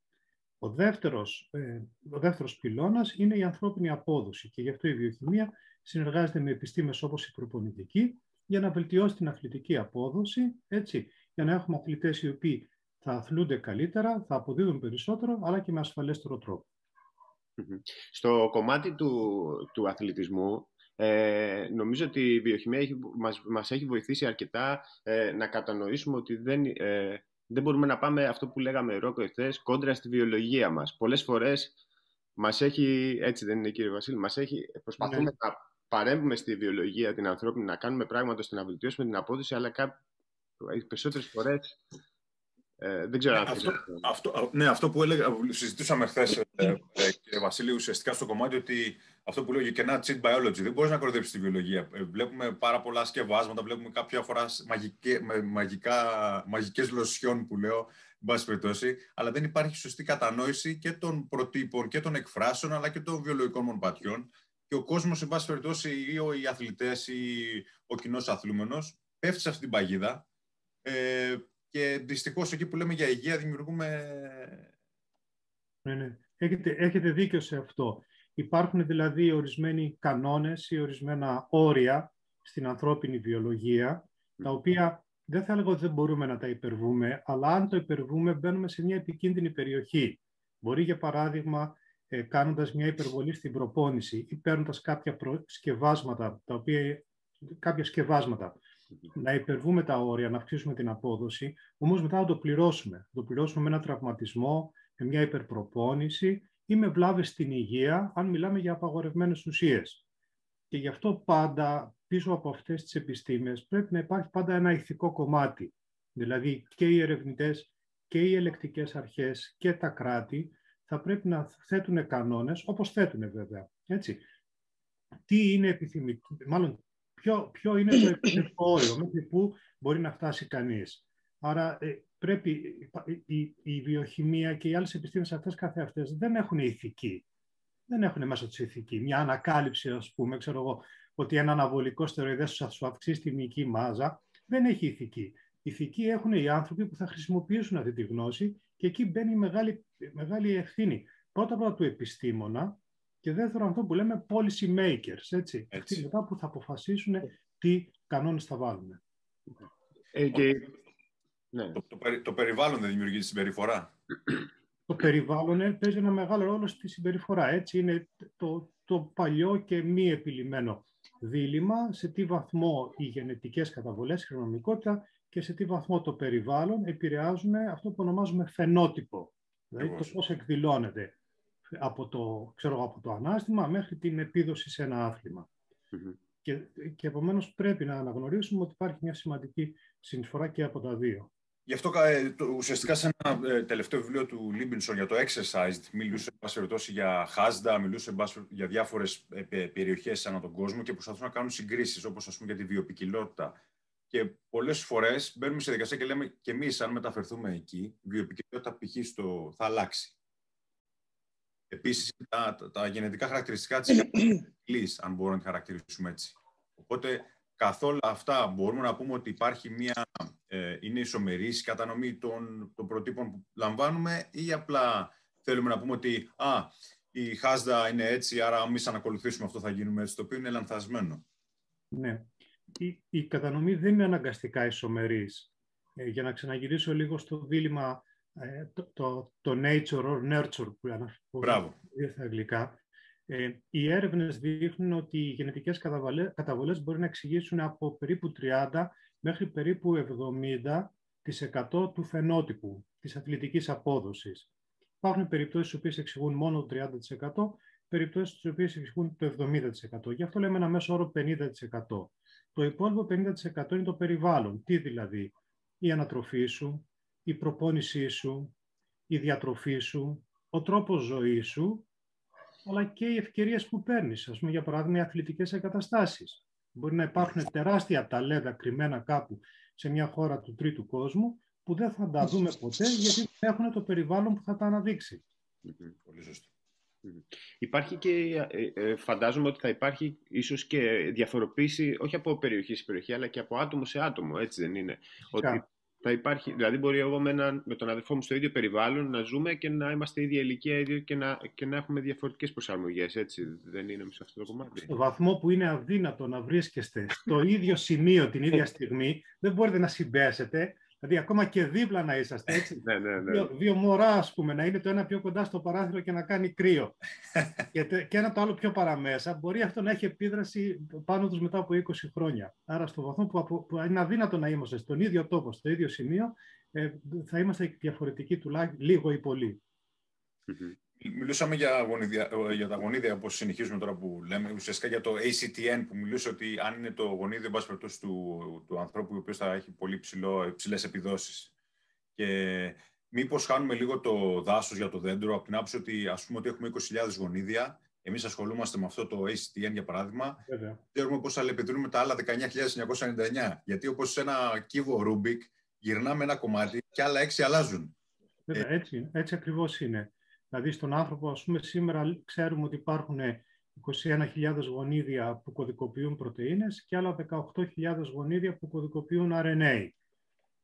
Ο 0.63 0.69
δεύτερος, 0.69 1.49
ε, 1.51 1.81
ο 2.09 2.19
δεύτερος 2.19 2.57
πυλώνας 2.57 3.13
είναι 3.17 3.37
η 3.37 3.43
ανθρώπινη 3.43 3.89
απόδοση 3.89 4.49
και 4.49 4.61
γι' 4.61 4.69
αυτό 4.69 4.87
η 4.87 4.93
βιοχημία 4.93 5.51
συνεργάζεται 5.81 6.39
με 6.39 6.51
επιστήμες 6.51 7.03
όπως 7.03 7.27
η 7.27 7.31
προπονητική 7.31 8.21
για 8.45 8.59
να 8.59 8.71
βελτιώσει 8.71 9.15
την 9.15 9.27
αθλητική 9.27 9.77
απόδοση, 9.77 10.41
έτσι, 10.67 11.07
για 11.33 11.43
να 11.43 11.51
έχουμε 11.51 11.77
αθλητές 11.77 12.21
οι 12.21 12.29
οποίοι 12.29 12.69
θα 12.99 13.11
αθλούνται 13.11 13.57
καλύτερα, 13.57 14.25
θα 14.27 14.35
αποδίδουν 14.35 14.79
περισσότερο, 14.79 15.39
αλλά 15.43 15.59
και 15.59 15.71
με 15.71 15.79
ασφαλέστερο 15.79 16.37
τρόπο. 16.37 16.65
Στο 18.11 18.49
κομμάτι 18.51 18.95
του, 18.95 19.51
του 19.73 19.89
αθλητισμού, 19.89 20.67
ε, 20.95 21.67
νομίζω 21.73 22.05
ότι 22.05 22.33
η 22.33 22.39
βιοχημία 22.39 22.79
έχει, 22.79 22.99
μας, 23.17 23.41
μας 23.49 23.71
έχει 23.71 23.85
βοηθήσει 23.85 24.25
αρκετά 24.25 24.81
ε, 25.03 25.31
να 25.31 25.47
κατανοήσουμε 25.47 26.17
ότι 26.17 26.35
δεν, 26.35 26.65
ε, 26.65 27.25
δεν 27.53 27.63
μπορούμε 27.63 27.87
να 27.87 27.97
πάμε 27.97 28.25
αυτό 28.25 28.47
που 28.47 28.59
λέγαμε 28.59 28.97
Ρόκο 28.97 29.21
εχθές, 29.21 29.61
κόντρα 29.63 29.93
στη 29.93 30.09
βιολογία 30.09 30.69
μας. 30.69 30.97
Πολλές 30.97 31.23
φορές 31.23 31.73
μας 32.33 32.61
έχει, 32.61 33.17
έτσι 33.21 33.45
δεν 33.45 33.57
είναι 33.57 33.69
κύριε 33.69 33.91
Βασίλη, 33.91 34.17
μας 34.17 34.37
έχει, 34.37 34.71
προσπαθούμε 34.83 35.21
ναι. 35.21 35.23
να 35.23 35.55
παρέμβουμε 35.87 36.35
στη 36.35 36.55
βιολογία 36.55 37.13
την 37.13 37.27
ανθρώπινη, 37.27 37.65
να 37.65 37.75
κάνουμε 37.75 38.05
πράγματα 38.05 38.39
ώστε 38.39 38.55
να 38.55 38.65
βελτιώσουμε 38.65 39.07
την 39.07 39.15
απόδοση, 39.15 39.55
αλλά 39.55 39.71
οι 40.75 40.83
περισσότερες 40.85 41.27
φορές 41.27 41.79
ε, 42.83 43.07
δεν 43.07 43.19
ξέρω 43.19 43.35
ναι, 43.35 43.41
αυτό, 43.47 43.71
αυτό, 44.01 44.49
ναι, 44.53 44.67
αυτό 44.67 44.89
που 44.89 45.03
έλεγα, 45.03 45.25
συζητούσαμε 45.49 46.05
χθες, 46.05 46.37
ε, 46.37 46.65
ε, 46.93 47.11
κύριε 47.21 47.39
Βασίλη, 47.39 47.71
ουσιαστικά 47.71 48.13
στο 48.13 48.25
κομμάτι 48.25 48.55
ότι 48.55 48.95
αυτό 49.23 49.43
που 49.43 49.51
λέω 49.51 49.61
για 49.61 49.71
κενά 49.71 50.03
cheat 50.05 50.21
biology, 50.21 50.61
δεν 50.61 50.71
μπορείς 50.71 50.91
να 50.91 50.97
κοροϊδέψεις 50.97 51.31
τη 51.31 51.39
βιολογία. 51.39 51.89
Ε, 51.93 52.03
βλέπουμε 52.03 52.51
πάρα 52.51 52.81
πολλά 52.81 53.05
σκευάσματα, 53.05 53.63
βλέπουμε 53.63 53.89
κάποια 53.89 54.21
φορά 54.21 54.45
μαγικέ, 54.67 55.19
μαγικά, 55.43 56.03
μαγικές 56.47 56.91
λοσιών 56.91 57.47
που 57.47 57.57
λέω, 57.57 57.77
εν 58.09 58.25
πάση 58.25 58.45
περιπτώσει, 58.45 58.97
αλλά 59.13 59.31
δεν 59.31 59.43
υπάρχει 59.43 59.75
σωστή 59.75 60.03
κατανόηση 60.03 60.77
και 60.77 60.91
των 60.91 61.27
προτύπων 61.27 61.87
και 61.87 61.99
των 61.99 62.15
εκφράσεων, 62.15 62.73
αλλά 62.73 62.89
και 62.89 62.99
των 62.99 63.23
βιολογικών 63.23 63.63
μονοπατιών. 63.63 64.29
Και 64.67 64.75
ο 64.75 64.83
κόσμος, 64.83 65.21
εν 65.21 65.27
πάση 65.27 65.47
περιπτώσει, 65.47 65.89
ή 65.89 66.41
οι 66.41 66.47
αθλητές 66.47 67.07
ή 67.07 67.45
ο 67.85 67.95
κοινός 67.95 68.27
αθλούμενος, 68.27 68.99
πέφτει 69.19 69.39
σε 69.39 69.49
αυτή 69.49 69.61
την 69.61 69.69
παγίδα. 69.69 70.27
Ε, 70.81 71.35
και 71.71 72.01
δυστυχώς 72.05 72.51
εκεί 72.51 72.65
που 72.65 72.75
λέμε 72.75 72.93
για 72.93 73.09
υγεία 73.09 73.37
δημιουργούμε. 73.37 74.11
Ναι, 75.81 75.95
ναι. 75.95 76.17
Έχετε, 76.37 76.75
έχετε 76.77 77.11
δίκιο 77.11 77.39
σε 77.39 77.57
αυτό. 77.57 78.03
Υπάρχουν 78.33 78.85
δηλαδή 78.85 79.31
ορισμένοι 79.31 79.97
κανόνες 79.99 80.69
ή 80.69 80.79
ορισμένα 80.79 81.47
όρια 81.49 82.13
στην 82.41 82.67
ανθρώπινη 82.67 83.17
βιολογία, 83.17 84.09
τα 84.43 84.51
οποία 84.51 85.05
δεν 85.25 85.45
θα 85.45 85.53
έλεγα 85.53 85.69
ότι 85.69 85.81
δεν 85.81 85.93
μπορούμε 85.93 86.25
να 86.25 86.37
τα 86.37 86.47
υπερβούμε, 86.47 87.21
αλλά 87.25 87.47
αν 87.47 87.69
το 87.69 87.75
υπερβούμε 87.75 88.33
μπαίνουμε 88.33 88.69
σε 88.69 88.83
μια 88.83 88.95
επικίνδυνη 88.95 89.51
περιοχή. 89.51 90.21
Μπορεί 90.59 90.83
για 90.83 90.97
παράδειγμα 90.97 91.75
ε, 92.07 92.21
κάνοντας 92.21 92.73
μια 92.73 92.87
υπερβολή 92.87 93.33
στην 93.33 93.51
προπόνηση 93.51 94.25
ή 94.29 94.35
παίρνοντας 94.35 94.81
κάποια 94.81 95.17
σκευάσματα, 95.45 96.41
τα 96.45 96.55
οποία, 96.55 97.03
κάποια 97.59 97.83
σκευάσματα 97.83 98.55
να 99.13 99.33
υπερβούμε 99.33 99.83
τα 99.83 99.97
όρια, 99.97 100.29
να 100.29 100.37
αυξήσουμε 100.37 100.73
την 100.73 100.89
απόδοση, 100.89 101.53
όμως 101.77 102.01
μετά 102.01 102.19
να 102.19 102.25
το 102.25 102.37
πληρώσουμε. 102.37 102.97
Να 102.97 103.21
το 103.21 103.23
πληρώσουμε 103.23 103.69
με 103.69 103.75
ένα 103.75 103.83
τραυματισμό, 103.83 104.71
με 104.97 105.05
μια 105.05 105.21
υπερπροπόνηση 105.21 106.49
ή 106.65 106.75
με 106.75 106.87
βλάβες 106.87 107.27
στην 107.27 107.51
υγεία, 107.51 108.11
αν 108.15 108.25
μιλάμε 108.25 108.59
για 108.59 108.71
απαγορευμένες 108.71 109.45
ουσίες. 109.45 110.05
Και 110.67 110.77
γι' 110.77 110.87
αυτό 110.87 111.21
πάντα 111.25 111.95
πίσω 112.07 112.33
από 112.33 112.49
αυτές 112.49 112.83
τις 112.83 112.95
επιστήμες 112.95 113.65
πρέπει 113.65 113.93
να 113.93 113.99
υπάρχει 113.99 114.29
πάντα 114.29 114.55
ένα 114.55 114.71
ηθικό 114.71 115.11
κομμάτι. 115.11 115.73
Δηλαδή 116.11 116.67
και 116.75 116.87
οι 116.87 116.99
ερευνητές 116.99 117.71
και 118.07 118.21
οι 118.21 118.35
ελεκτικές 118.35 118.95
αρχές 118.95 119.55
και 119.57 119.73
τα 119.73 119.89
κράτη 119.89 120.51
θα 120.85 121.01
πρέπει 121.01 121.27
να 121.27 121.47
θέτουν 121.65 122.07
κανόνες, 122.07 122.63
όπως 122.65 122.91
θέτουν 122.91 123.31
βέβαια. 123.31 123.69
Έτσι. 123.85 124.17
Τι 125.25 125.53
είναι 125.53 125.67
επιθυμητό, 125.67 126.27
μάλλον 126.47 126.83
ποιο, 127.21 127.49
ποιο 127.53 127.77
είναι 127.77 127.99
το 127.99 128.07
επιθυμητό 128.07 128.53
όριο, 128.55 128.97
μέχρι 128.97 129.21
πού 129.21 129.53
μπορεί 129.77 129.99
να 129.99 130.11
φτάσει 130.11 130.47
κανείς. 130.47 131.05
Άρα 131.39 131.77
ε, 131.81 132.03
πρέπει 132.17 132.75
η, 133.25 133.55
η, 133.63 133.81
βιοχημία 133.81 134.55
και 134.55 134.69
οι 134.69 134.75
άλλες 134.75 134.93
επιστήμες 134.93 135.31
αυτές 135.31 135.55
καθεαυτές 135.55 136.17
δεν 136.17 136.35
έχουν 136.35 136.59
ηθική. 136.59 137.25
Δεν 137.85 138.03
έχουν 138.03 138.27
μέσα 138.27 138.45
τους 138.45 138.59
ηθική. 138.59 138.99
Μια 138.99 139.17
ανακάλυψη, 139.17 139.89
ας 139.89 140.13
πούμε, 140.13 140.37
ξέρω 140.37 140.59
εγώ, 140.59 140.83
ότι 141.15 141.35
ένα 141.35 141.51
αναβολικό 141.51 142.07
στεροειδές 142.07 142.55
θα 142.55 142.69
σου 142.69 142.87
αυξήσει 142.87 143.21
τη 143.21 143.31
μυϊκή 143.31 143.65
μάζα, 143.65 144.23
δεν 144.45 144.65
έχει 144.65 144.85
ηθική. 144.85 145.33
Ηθική 145.61 146.03
έχουν 146.03 146.33
οι 146.33 146.49
άνθρωποι 146.49 146.87
που 146.87 146.95
θα 146.95 147.07
χρησιμοποιήσουν 147.07 147.77
αυτή 147.77 147.93
τη 147.93 148.03
γνώση 148.03 148.61
και 148.75 148.87
εκεί 148.87 149.05
μπαίνει 149.05 149.35
μεγάλη, 149.35 149.85
μεγάλη 150.13 150.55
ευθύνη. 150.55 151.03
Πρώτα 151.31 151.53
απ' 151.53 151.61
όλα 151.61 151.73
του 151.73 151.83
επιστήμονα 151.83 152.79
και 153.21 153.33
δεύτερο 153.33 153.67
αυτό 153.67 153.83
που 153.83 153.93
λέμε 153.93 154.25
policy 154.29 154.77
makers, 154.77 155.27
έτσι. 155.29 155.67
έτσι. 155.69 155.77
Αυτοί 155.77 156.01
μετά 156.01 156.23
που 156.23 156.37
θα 156.37 156.45
αποφασίσουν 156.45 157.15
τι 157.57 157.89
κανόνες 158.07 158.45
θα 158.45 158.57
βάλουν. 158.57 159.01
Ε, 160.11 160.29
και 160.29 160.53
ναι. 161.49 161.71
Το, 161.71 161.85
το, 162.23 162.33
περιβάλλον 162.33 162.79
δεν 162.79 162.89
δημιουργεί 162.89 163.17
τη 163.17 163.25
συμπεριφορά. 163.25 163.99
Το 164.85 164.95
περιβάλλον 164.95 165.77
παίζει 165.77 165.97
ένα 165.97 166.11
μεγάλο 166.11 166.45
ρόλο 166.45 166.67
στη 166.67 166.87
συμπεριφορά. 166.87 167.49
Έτσι 167.49 167.79
είναι 167.79 168.09
το, 168.37 168.71
το 168.85 168.99
παλιό 168.99 169.57
και 169.57 169.83
μη 169.83 170.09
επιλυμένο 170.09 170.85
δίλημμα 171.19 171.91
σε 171.91 172.07
τι 172.07 172.25
βαθμό 172.25 172.93
οι 172.97 173.03
γενετικές 173.03 173.69
καταβολές, 173.69 174.23
η 174.23 174.27
κληρονομικότητα 174.27 175.03
και 175.29 175.41
σε 175.41 175.53
τι 175.53 175.65
βαθμό 175.65 176.01
το 176.01 176.13
περιβάλλον 176.13 176.85
επηρεάζουν 176.85 177.55
αυτό 177.55 177.89
που 177.89 178.03
ονομάζουμε 178.03 178.45
φαινότυπο. 178.45 179.33
Δηλαδή 179.67 179.95
το 179.97 180.09
πώς 180.13 180.29
εκδηλώνεται 180.29 181.15
από 181.79 182.07
το, 182.07 182.53
ξέρω, 182.55 182.83
από 182.83 182.99
το 183.01 183.11
ανάστημα 183.11 183.67
μέχρι 183.67 183.95
την 183.95 184.19
επίδοση 184.19 184.69
σε 184.69 184.83
ένα 184.83 185.21
Και, 186.41 186.57
και 186.95 187.07
επομένως 187.07 187.53
πρέπει 187.53 187.85
να 187.85 187.95
αναγνωρίσουμε 187.95 188.61
ότι 188.61 188.71
υπάρχει 188.73 188.97
μια 189.01 189.13
σημαντική 189.13 189.73
συνεισφορά 189.99 190.47
και 190.47 190.63
από 190.63 190.79
τα 190.79 190.95
δύο. 190.95 191.31
Γι' 191.63 191.73
αυτό 191.73 191.91
ε, 191.99 192.35
ουσιαστικά 192.55 192.95
σε 192.95 193.09
ένα 193.17 193.39
ε, 193.47 193.63
τελευταίο 193.63 194.01
βιβλίο 194.01 194.25
του 194.25 194.51
Λίμπερμαν 194.51 194.95
για 194.95 195.05
το 195.05 195.15
exercise 195.15 195.75
μιλούσε 195.91 196.31
περιπτώσει 196.53 196.91
για 196.91 197.25
Χάντζα, 197.29 197.79
μιλούσε 197.79 198.13
για 198.49 198.67
διάφορες 198.67 199.25
ε, 199.49 199.65
περιοχές 199.67 200.25
ανά 200.25 200.39
τον 200.39 200.51
κόσμο 200.51 200.81
και 200.81 200.93
προσπαθούν 200.93 201.23
να 201.23 201.29
κάνουν 201.29 201.49
συγκρίσεις, 201.49 202.05
όπως 202.05 202.27
ας 202.27 202.37
πούμε 202.37 202.53
για 202.53 202.63
τη 202.65 202.73
βιοπικιλότητα. 202.73 203.53
Και 204.07 204.25
πολλές 204.49 204.83
φορές 204.83 205.37
μπαίνουμε 205.37 205.61
σε 205.61 205.71
δικασία 205.71 205.97
και 205.97 206.05
λέμε 206.05 206.35
και 206.41 206.51
εμείς, 206.51 206.81
αν 206.81 206.91
μεταφερθούμε 206.91 207.53
εκεί, 207.53 207.79
η 207.79 208.09
βιοπικιλότητα 208.09 208.77
π.χ. 208.77 209.13
θα 209.55 209.65
αλλάξει. 209.65 210.15
Επίσης, 211.83 212.13
τα, 212.29 212.55
τα, 212.71 212.87
γενετικά 212.87 213.27
χαρακτηριστικά 213.27 213.79
της 213.79 214.99
αν 214.99 215.13
μπορούμε 215.13 215.35
να 215.35 215.41
τη 215.41 215.45
χαρακτηρίσουμε 215.45 216.09
έτσι. 216.09 216.33
Οπότε, 216.75 217.21
καθόλου 217.55 217.99
αυτά 218.01 218.47
μπορούμε 218.47 218.81
να 218.81 218.95
πούμε 218.95 219.13
ότι 219.13 219.29
υπάρχει 219.29 219.69
μια 219.69 220.03
ε, 220.47 220.77
είναι 220.81 220.99
ισομερής 220.99 221.59
η 221.59 221.63
κατανομή 221.63 222.17
των, 222.17 222.71
των 222.75 222.87
προτύπων 222.87 223.31
που 223.31 223.45
λαμβάνουμε 223.53 224.29
ή 224.31 224.51
απλά 224.51 225.11
θέλουμε 225.41 225.69
να 225.69 225.79
πούμε 225.79 225.91
ότι 225.91 226.31
α, 226.35 226.63
η 227.11 227.35
χάσδα 227.35 227.89
είναι 227.89 228.05
έτσι, 228.05 228.41
άρα 228.41 228.63
εμείς 228.63 228.87
αν 228.87 228.95
ακολουθήσουμε 228.95 229.45
αυτό 229.45 229.59
θα 229.59 229.69
γίνουμε 229.69 230.01
έτσι, 230.01 230.15
το 230.15 230.21
οποίο 230.21 230.37
είναι 230.37 230.49
λανθασμένο. 230.49 231.25
Ναι. 231.87 232.25
Η, 232.79 233.03
η 233.09 233.27
κατανομή 233.27 233.75
δεν 233.75 233.93
είναι 233.93 234.03
αναγκαστικά 234.03 234.65
ισομερής. 234.65 235.53
Ε, 235.93 236.03
για 236.03 236.23
να 236.23 236.31
ξαναγυρίσω 236.31 236.93
λίγο 236.93 237.17
στο 237.17 237.45
δίλημα 237.45 237.89
ε, 237.91 238.10
το, 238.73 238.91
το, 238.93 239.31
το, 239.41 239.51
nature 239.63 240.03
or 240.03 240.31
nurture 240.31 240.73
που 240.79 240.89
αναφέρω 240.89 241.75
στα 242.11 242.23
αγγλικά, 242.23 242.79
ε, 243.25 243.49
οι 243.69 243.91
έρευνες 243.91 244.39
δείχνουν 244.39 244.93
ότι 244.93 245.17
οι 245.17 245.31
γενετικές 245.31 245.77
καταβολές 246.35 246.83
μπορεί 246.83 246.99
να 246.99 247.05
εξηγήσουν 247.05 247.59
από 247.59 247.97
περίπου 247.97 248.31
30 248.71 248.87
μέχρι 249.19 249.47
περίπου 249.47 249.93
70% 251.71 251.93
του 251.93 252.03
φαινότυπου 252.03 252.85
της 252.99 253.15
αθλητικής 253.15 253.69
απόδοσης. 253.69 254.49
Υπάρχουν 254.97 255.27
περιπτώσεις 255.27 255.67
στις 255.67 255.79
οποίες 255.79 255.97
εξηγούν 255.97 256.33
μόνο 256.33 256.65
το 256.65 256.65
30%, 256.65 257.55
περιπτώσεις 257.87 258.37
στις 258.37 258.51
οποίες 258.51 258.75
εξηγούν 258.75 259.15
το 259.15 259.25
70%. 259.25 260.15
Γι' 260.15 260.23
αυτό 260.23 260.39
λέμε 260.39 260.57
ένα 260.57 260.67
μέσο 260.69 260.93
όρο 260.93 261.11
50%. 261.15 262.11
Το 262.53 262.63
υπόλοιπο 262.63 263.07
50% 263.09 263.71
είναι 263.71 263.83
το 263.83 263.93
περιβάλλον. 263.93 264.63
Τι 264.63 264.77
δηλαδή, 264.77 265.33
η 265.77 265.91
ανατροφή 265.91 266.45
σου, 266.45 266.89
η 267.23 267.33
προπόνησή 267.33 268.07
σου, 268.07 268.55
η 269.05 269.17
διατροφή 269.17 269.79
σου, 269.79 270.27
ο 270.49 270.61
τρόπος 270.61 271.03
ζωής 271.03 271.47
σου, 271.47 271.85
αλλά 272.65 272.85
και 272.85 273.05
οι 273.05 273.17
ευκαιρίες 273.17 273.67
που 273.67 273.83
παίρνεις. 273.83 274.27
Ας 274.27 274.39
πούμε, 274.39 274.51
για 274.51 274.63
παράδειγμα, 274.63 274.97
οι 274.97 275.01
αθλητικές 275.01 275.53
εγκαταστάσεις. 275.53 276.45
Μπορεί 276.71 276.95
να 276.95 277.03
υπάρχουν 277.03 277.51
τεράστια 277.51 278.07
ταλέντα 278.07 278.51
κρυμμένα 278.51 278.99
κάπου 278.99 279.39
σε 279.75 279.89
μια 279.89 280.07
χώρα 280.07 280.39
του 280.39 280.55
τρίτου 280.55 280.85
κόσμου 280.87 281.41
που 281.63 281.75
δεν 281.75 281.91
θα 281.91 282.09
τα 282.09 282.25
δούμε 282.25 282.51
ποτέ 282.59 282.89
γιατί 282.89 283.29
δεν 283.39 283.51
έχουν 283.51 283.71
το 283.71 283.81
περιβάλλον 283.81 284.33
που 284.33 284.43
θα 284.43 284.55
τα 284.55 284.65
αναδείξει. 284.65 285.25
Πολύ 286.03 286.23
σωστό. 286.23 286.47
Υπάρχει 287.59 287.95
και, 287.95 288.45
ε, 288.49 288.71
ε, 288.73 288.95
φαντάζομαι 288.95 289.47
ότι 289.47 289.59
θα 289.59 289.69
υπάρχει 289.69 290.17
ίσως 290.27 290.67
και 290.67 291.11
διαφοροποίηση, 291.13 291.95
όχι 291.99 292.15
από 292.15 292.37
περιοχή 292.37 292.75
σε 292.75 292.83
περιοχή, 292.83 293.13
αλλά 293.13 293.27
και 293.27 293.39
από 293.39 293.57
άτομο 293.57 293.85
σε 293.85 293.99
άτομο, 293.99 294.35
έτσι 294.39 294.61
δεν 294.61 294.75
είναι; 294.75 294.99
Ότι 295.31 295.63
θα 296.01 296.11
υπάρχει, 296.11 296.53
δηλαδή 296.53 296.77
μπορεί 296.77 296.99
εγώ 296.99 297.19
με, 297.19 297.29
ένα, 297.29 297.61
με 297.65 297.75
τον 297.75 297.89
αδερφό 297.89 298.15
μου 298.15 298.21
στο 298.21 298.35
ίδιο 298.35 298.51
περιβάλλον 298.51 299.09
να 299.09 299.21
ζούμε 299.21 299.53
και 299.53 299.69
να 299.69 299.91
είμαστε 299.91 300.21
ίδια 300.21 300.41
ηλικία 300.41 300.79
ίδιο 300.79 300.99
και, 300.99 301.15
να, 301.15 301.39
και 301.55 301.65
να 301.65 301.77
έχουμε 301.77 302.01
διαφορετικές 302.01 302.51
προσαρμογές, 302.51 303.15
έτσι 303.15 303.59
δεν 303.63 303.89
είναι 303.89 304.05
σε 304.09 304.19
αυτό 304.21 304.39
το 304.39 304.45
κομμάτι. 304.45 304.79
Στο 304.79 304.95
βαθμό 304.95 305.35
που 305.35 305.49
είναι 305.49 305.69
αδύνατο 305.69 306.27
να 306.27 306.41
βρίσκεστε 306.41 307.05
στο 307.09 307.41
ίδιο 307.41 307.75
σημείο 307.75 308.29
την 308.29 308.43
ίδια 308.43 308.65
στιγμή, 308.75 309.23
δεν 309.39 309.53
μπορείτε 309.53 309.77
να 309.77 309.87
συμπέσετε 309.87 310.73
Δηλαδή, 311.03 311.19
ακόμα 311.19 311.45
και 311.45 311.65
δίπλα 311.65 312.03
να 312.03 312.17
είσαστε, 312.17 312.53
έτσι. 312.53 312.81
ναι, 312.85 312.99
ναι, 312.99 313.19
ναι. 313.19 313.31
Δύο, 313.31 313.47
δύο 313.47 313.75
μωρά, 313.75 314.13
ας 314.13 314.33
πούμε, 314.33 314.53
να 314.53 314.65
είναι 314.65 314.79
το 314.79 314.89
ένα 314.89 315.05
πιο 315.05 315.21
κοντά 315.21 315.43
στο 315.43 315.59
παράθυρο 315.59 315.99
και 315.99 316.11
να 316.11 316.21
κάνει 316.21 316.53
κρύο. 316.53 316.95
και, 317.71 317.83
και 317.83 318.17
ένα 318.17 318.31
το 318.31 318.41
άλλο 318.41 318.53
πιο 318.53 318.71
παραμέσα. 318.71 319.33
Μπορεί 319.33 319.61
αυτό 319.61 319.81
να 319.81 319.91
έχει 319.91 320.05
επίδραση 320.05 320.87
πάνω 321.05 321.29
τους 321.29 321.39
μετά 321.39 321.57
από 321.57 321.73
20 321.73 321.81
χρόνια. 322.13 322.55
Άρα, 322.65 322.87
στο 322.87 323.01
βαθμό 323.01 323.25
που, 323.25 323.65
που 323.65 323.77
είναι 323.77 323.99
αδύνατο 323.99 324.37
να 324.37 324.49
είμαστε 324.49 324.77
στον 324.77 324.99
ίδιο 324.99 325.27
τόπο, 325.27 325.53
στο 325.53 325.69
ίδιο 325.69 325.89
σημείο, 325.89 326.33
ε, 326.71 326.91
θα 327.25 327.39
είμαστε 327.39 327.77
διαφορετικοί 327.79 328.37
τουλάχιστον 328.37 328.85
λίγο 328.85 329.11
ή 329.11 329.17
πολύ. 329.17 329.61
Μιλούσαμε 331.09 331.55
για, 331.55 331.81
γονίδια, 331.81 332.29
για 332.53 332.67
τα 332.67 332.75
γονίδια, 332.75 333.13
όπως 333.13 333.35
συνεχίζουμε 333.35 333.79
τώρα 333.79 333.93
που 333.95 334.23
λέμε, 334.27 334.51
ουσιαστικά 334.51 334.87
για 334.87 335.01
το 335.01 335.13
ACTN 335.15 335.85
που 335.87 335.95
μιλούσε 335.95 336.29
ότι 336.29 336.59
αν 336.59 336.77
είναι 336.77 336.91
το 336.91 337.03
γονίδιο 337.03 337.49
του, 337.99 338.65
του 338.67 338.79
ανθρώπου 338.79 339.13
ο 339.15 339.17
οποίος 339.17 339.37
θα 339.37 339.53
έχει 339.53 339.71
πολύ 339.71 339.99
ψηλέ 340.55 340.75
επιδόσεις. 340.85 341.53
Και 342.13 342.27
μήπως 343.07 343.45
χάνουμε 343.45 343.73
λίγο 343.73 343.99
το 343.99 344.41
δάσος 344.41 344.77
για 344.77 344.89
το 344.89 344.99
δέντρο 344.99 345.35
από 345.35 345.43
την 345.43 345.53
άποψη 345.55 345.77
ότι 345.77 346.07
ας 346.07 346.25
πούμε 346.25 346.39
ότι 346.39 346.49
έχουμε 346.49 346.71
20.000 346.73 347.17
γονίδια, 347.17 347.79
εμείς 348.01 348.25
ασχολούμαστε 348.25 348.77
με 348.77 348.85
αυτό 348.85 349.07
το 349.07 349.23
ACTN 349.23 349.71
για 349.71 349.83
παράδειγμα, 349.83 350.45
Βέβαια. 350.49 350.79
ξέρουμε 350.91 351.19
πώς 351.19 351.37
αλληλεπιδρούμε 351.37 351.89
τα 351.89 351.99
άλλα 351.99 352.15
19.999. 352.15 353.61
Γιατί 353.63 353.87
όπως 353.87 354.17
ένα 354.17 354.65
κύβο 354.67 355.03
Rubik 355.07 355.37
γυρνάμε 355.77 356.23
ένα 356.23 356.35
κομμάτι 356.35 356.79
και 356.91 357.03
άλλα 357.03 357.19
έξι 357.19 357.43
αλλάζουν. 357.43 357.95
Βέβαια, 358.45 358.69
έτσι, 358.69 359.09
έτσι 359.11 359.35
ακριβώς 359.35 359.79
είναι. 359.79 360.11
Δηλαδή 360.51 360.71
στον 360.71 360.93
άνθρωπο, 360.93 361.29
ας 361.29 361.43
πούμε, 361.43 361.59
σήμερα 361.61 362.21
ξέρουμε 362.25 362.63
ότι 362.63 362.75
υπάρχουν 362.75 363.19
21.000 364.03 364.67
γονίδια 364.69 365.41
που 365.43 365.51
κωδικοποιούν 365.51 366.15
πρωτεΐνες 366.15 366.85
και 366.85 366.97
άλλα 366.97 367.15
18.000 367.29 368.11
γονίδια 368.13 368.57
που 368.57 368.67
κωδικοποιούν 368.67 369.31
RNA. 369.33 369.87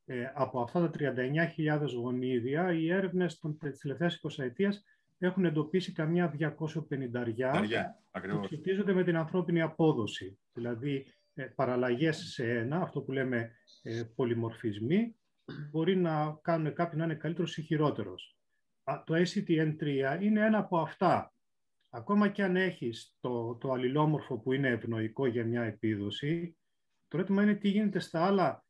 Ε, 0.05 0.31
από 0.33 0.61
αυτά 0.61 0.79
τα 0.79 0.89
39.000 0.89 1.93
γονίδια, 1.93 2.73
οι 2.73 2.91
έρευνες 2.91 3.39
των 3.39 3.57
τελευταίες 3.57 4.19
20 4.21 4.43
ετίας 4.43 4.83
έχουν 5.17 5.45
εντοπίσει 5.45 5.91
καμιά 5.91 6.35
250 6.37 7.19
αριά 7.19 7.51
που 8.11 8.43
σχετίζονται 8.43 8.93
με 8.93 9.03
την 9.03 9.17
ανθρώπινη 9.17 9.61
απόδοση. 9.61 10.39
Δηλαδή, 10.53 11.05
ε, 11.33 11.43
παραλλαγές 11.43 12.17
σε 12.17 12.57
ένα, 12.57 12.81
αυτό 12.81 13.01
που 13.01 13.11
λέμε 13.11 13.51
ε, 13.81 14.03
πολυμορφισμοί, 14.15 15.15
μπορεί 15.71 15.95
να 15.95 16.39
κάνουν 16.41 16.73
κάποιον 16.73 16.99
να 16.99 17.05
είναι 17.05 17.15
καλύτερος 17.15 17.57
ή 17.57 17.61
χειρότερος 17.61 18.36
το 19.05 19.13
ACTN3 19.15 20.17
είναι 20.21 20.45
ένα 20.45 20.57
από 20.57 20.77
αυτά. 20.77 21.33
Ακόμα 21.89 22.29
και 22.29 22.43
αν 22.43 22.55
έχεις 22.55 23.15
το, 23.19 23.55
το 23.55 23.71
αλληλόμορφο 23.71 24.39
που 24.39 24.53
είναι 24.53 24.69
ευνοϊκό 24.69 25.25
για 25.25 25.45
μια 25.45 25.63
επίδοση, 25.63 26.57
το 27.07 27.17
ερώτημα 27.17 27.43
είναι 27.43 27.55
τι 27.55 27.69
γίνεται 27.69 27.99
στα 27.99 28.25
άλλα 28.25 28.65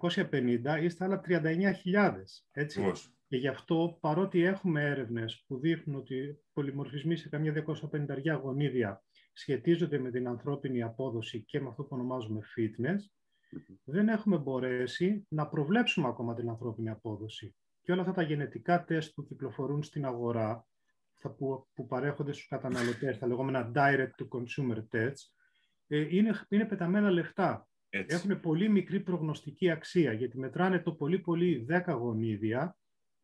250 0.00 0.82
ή 0.82 0.88
στα 0.88 1.04
άλλα 1.04 1.20
39.000. 1.28 2.14
Έτσι. 2.52 2.92
Και 3.28 3.36
γι' 3.36 3.48
αυτό, 3.48 3.98
παρότι 4.00 4.42
έχουμε 4.42 4.82
έρευνες 4.82 5.44
που 5.46 5.58
δείχνουν 5.58 5.96
ότι 5.96 6.38
πολυμορφισμοί 6.52 7.16
σε 7.16 7.28
καμιά 7.28 7.64
250 7.92 8.40
γονίδια 8.42 9.04
σχετίζονται 9.32 9.98
με 9.98 10.10
την 10.10 10.28
ανθρώπινη 10.28 10.82
απόδοση 10.82 11.42
και 11.44 11.60
με 11.60 11.68
αυτό 11.68 11.82
που 11.82 11.88
ονομάζουμε 11.92 12.40
fitness, 12.56 12.98
δεν 13.84 14.08
έχουμε 14.08 14.38
μπορέσει 14.38 15.26
να 15.28 15.48
προβλέψουμε 15.48 16.08
ακόμα 16.08 16.34
την 16.34 16.48
ανθρώπινη 16.48 16.90
απόδοση 16.90 17.54
και 17.88 17.94
όλα 17.94 18.02
αυτά 18.02 18.14
τα 18.14 18.22
γενετικά 18.22 18.84
τεστ 18.84 19.14
που 19.14 19.24
κυκλοφορούν 19.24 19.82
στην 19.82 20.04
αγορά, 20.04 20.66
που, 21.36 21.68
που 21.74 21.86
παρέχονται 21.86 22.32
στους 22.32 22.46
καταναλωτές, 22.46 23.18
τα 23.18 23.26
λεγόμενα 23.26 23.72
direct-to-consumer 23.74 24.84
tests, 24.92 25.30
ε, 25.86 26.16
είναι, 26.16 26.40
είναι 26.48 26.64
πεταμένα 26.64 27.10
λεφτά. 27.10 27.68
Έτσι. 27.88 28.16
Έχουν 28.16 28.40
πολύ 28.40 28.68
μικρή 28.68 29.00
προγνωστική 29.00 29.70
αξία, 29.70 30.12
γιατί 30.12 30.38
μετράνε 30.38 30.78
το 30.78 30.92
πολύ 30.92 31.18
πολύ 31.18 31.66
10 31.70 31.94
γονίδια 31.98 32.76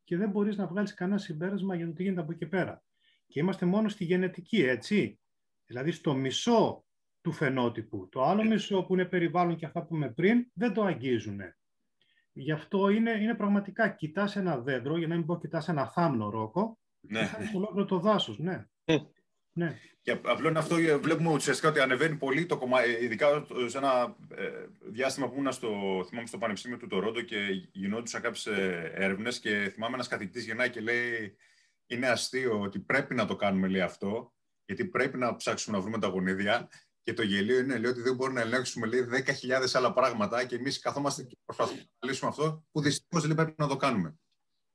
και 0.05 0.17
δεν 0.17 0.31
μπορείς 0.31 0.57
να 0.57 0.67
βγάλεις 0.67 0.95
κανένα 0.95 1.19
συμπέρασμα 1.19 1.75
για 1.75 1.87
το 1.87 1.93
τι 1.93 2.03
γίνεται 2.03 2.21
από 2.21 2.33
εκεί 2.33 2.47
πέρα. 2.47 2.83
Και 3.27 3.41
είμαστε 3.41 3.67
μόνο 3.67 3.89
στη 3.89 4.05
γενετική, 4.05 4.63
έτσι. 4.63 5.21
Δηλαδή 5.67 5.91
στο 5.91 6.15
μισό 6.15 6.85
του 7.21 7.33
φαινότυπου. 7.33 8.09
Το 8.09 8.23
άλλο 8.23 8.45
μισό 8.45 8.83
που 8.83 8.95
είναι 8.95 9.05
περιβάλλον 9.05 9.57
και 9.57 9.67
αυτά 9.67 9.85
που 9.85 9.95
είμαι 9.95 10.13
πριν 10.13 10.47
δεν 10.55 10.73
το 10.73 10.83
αγγίζουν. 10.83 11.41
Γι' 12.37 12.53
αυτό 12.53 12.89
είναι, 12.89 13.11
είναι 13.11 13.35
πραγματικά, 13.35 13.89
κοιτάς 13.89 14.37
ένα 14.37 14.59
δέντρο, 14.59 14.99
για 14.99 15.07
να 15.07 15.15
μην 15.15 15.27
πω 15.27 15.39
κοιτάς 15.39 15.69
ένα 15.69 15.91
θάμνο 15.91 16.31
ρόκο, 16.31 16.79
ναι. 17.01 17.19
και 17.19 17.25
χάνεις 17.25 17.55
ολόκληρο 17.55 17.85
το 17.85 17.99
δάσος, 17.99 18.39
ναι. 18.39 18.67
Ε. 18.85 18.99
ναι. 19.53 19.79
Και 20.03 20.11
απλό 20.11 20.49
είναι 20.49 20.59
αυτό, 20.59 20.77
βλέπουμε 21.01 21.33
ουσιαστικά 21.33 21.69
ότι 21.69 21.81
ανεβαίνει 21.81 22.17
πολύ 22.17 22.47
το 22.47 22.59
κομμάτι, 22.59 22.91
ειδικά 22.91 23.47
σε 23.67 23.79
ένα 23.79 24.17
ε, 24.35 24.67
διάστημα 24.81 25.29
που 25.29 25.35
ήμουν 25.39 25.53
στο, 25.53 25.69
θυμάμαι, 26.09 26.27
στο 26.27 26.39
Πανεπιστήμιο 26.39 26.77
του 26.77 26.87
Τορόντο 26.87 27.21
και 27.21 27.37
γινόντουσαν 27.73 28.23
κάποιες 28.23 28.47
έρευνες 28.95 29.39
και 29.39 29.71
θυμάμαι 29.73 29.95
ένας 29.95 30.09
καθηγητής 30.09 30.45
γεννάει 30.45 30.71
και 30.71 30.81
λέει 30.81 31.37
είναι 31.87 32.07
αστείο 32.07 32.61
ότι 32.61 32.79
πρέπει 32.79 33.15
να 33.15 33.27
το 33.27 33.37
κάνουμε 33.37 33.69
λέει 33.69 33.81
αυτό, 33.81 34.35
γιατί 34.65 34.85
πρέπει 34.85 35.19
να 35.19 35.37
ψάξουμε 35.37 35.77
να 35.77 35.83
βρούμε 35.83 35.99
τα 35.99 36.07
γονίδια 36.07 36.69
και 37.05 37.13
το 37.13 37.23
γελίο 37.23 37.59
είναι 37.59 37.79
λέει, 37.79 37.91
ότι 37.91 38.01
δεν 38.01 38.15
μπορούμε 38.15 38.41
να 38.41 38.47
ελέγξουμε 38.47 38.87
λέει, 38.87 39.07
10.000 39.11 39.69
άλλα 39.73 39.93
πράγματα 39.93 40.45
και 40.45 40.57
εμείς 40.57 40.79
καθόμαστε 40.79 41.23
και 41.23 41.37
προσπαθούμε 41.45 41.81
να 41.99 42.09
λύσουμε 42.09 42.31
αυτό 42.31 42.65
που 42.73 42.81
δυστυχώς 42.81 43.27
δεν 43.27 43.37
πρέπει 43.37 43.55
να 43.57 43.69
το 43.69 43.77
κάνουμε. 43.77 44.17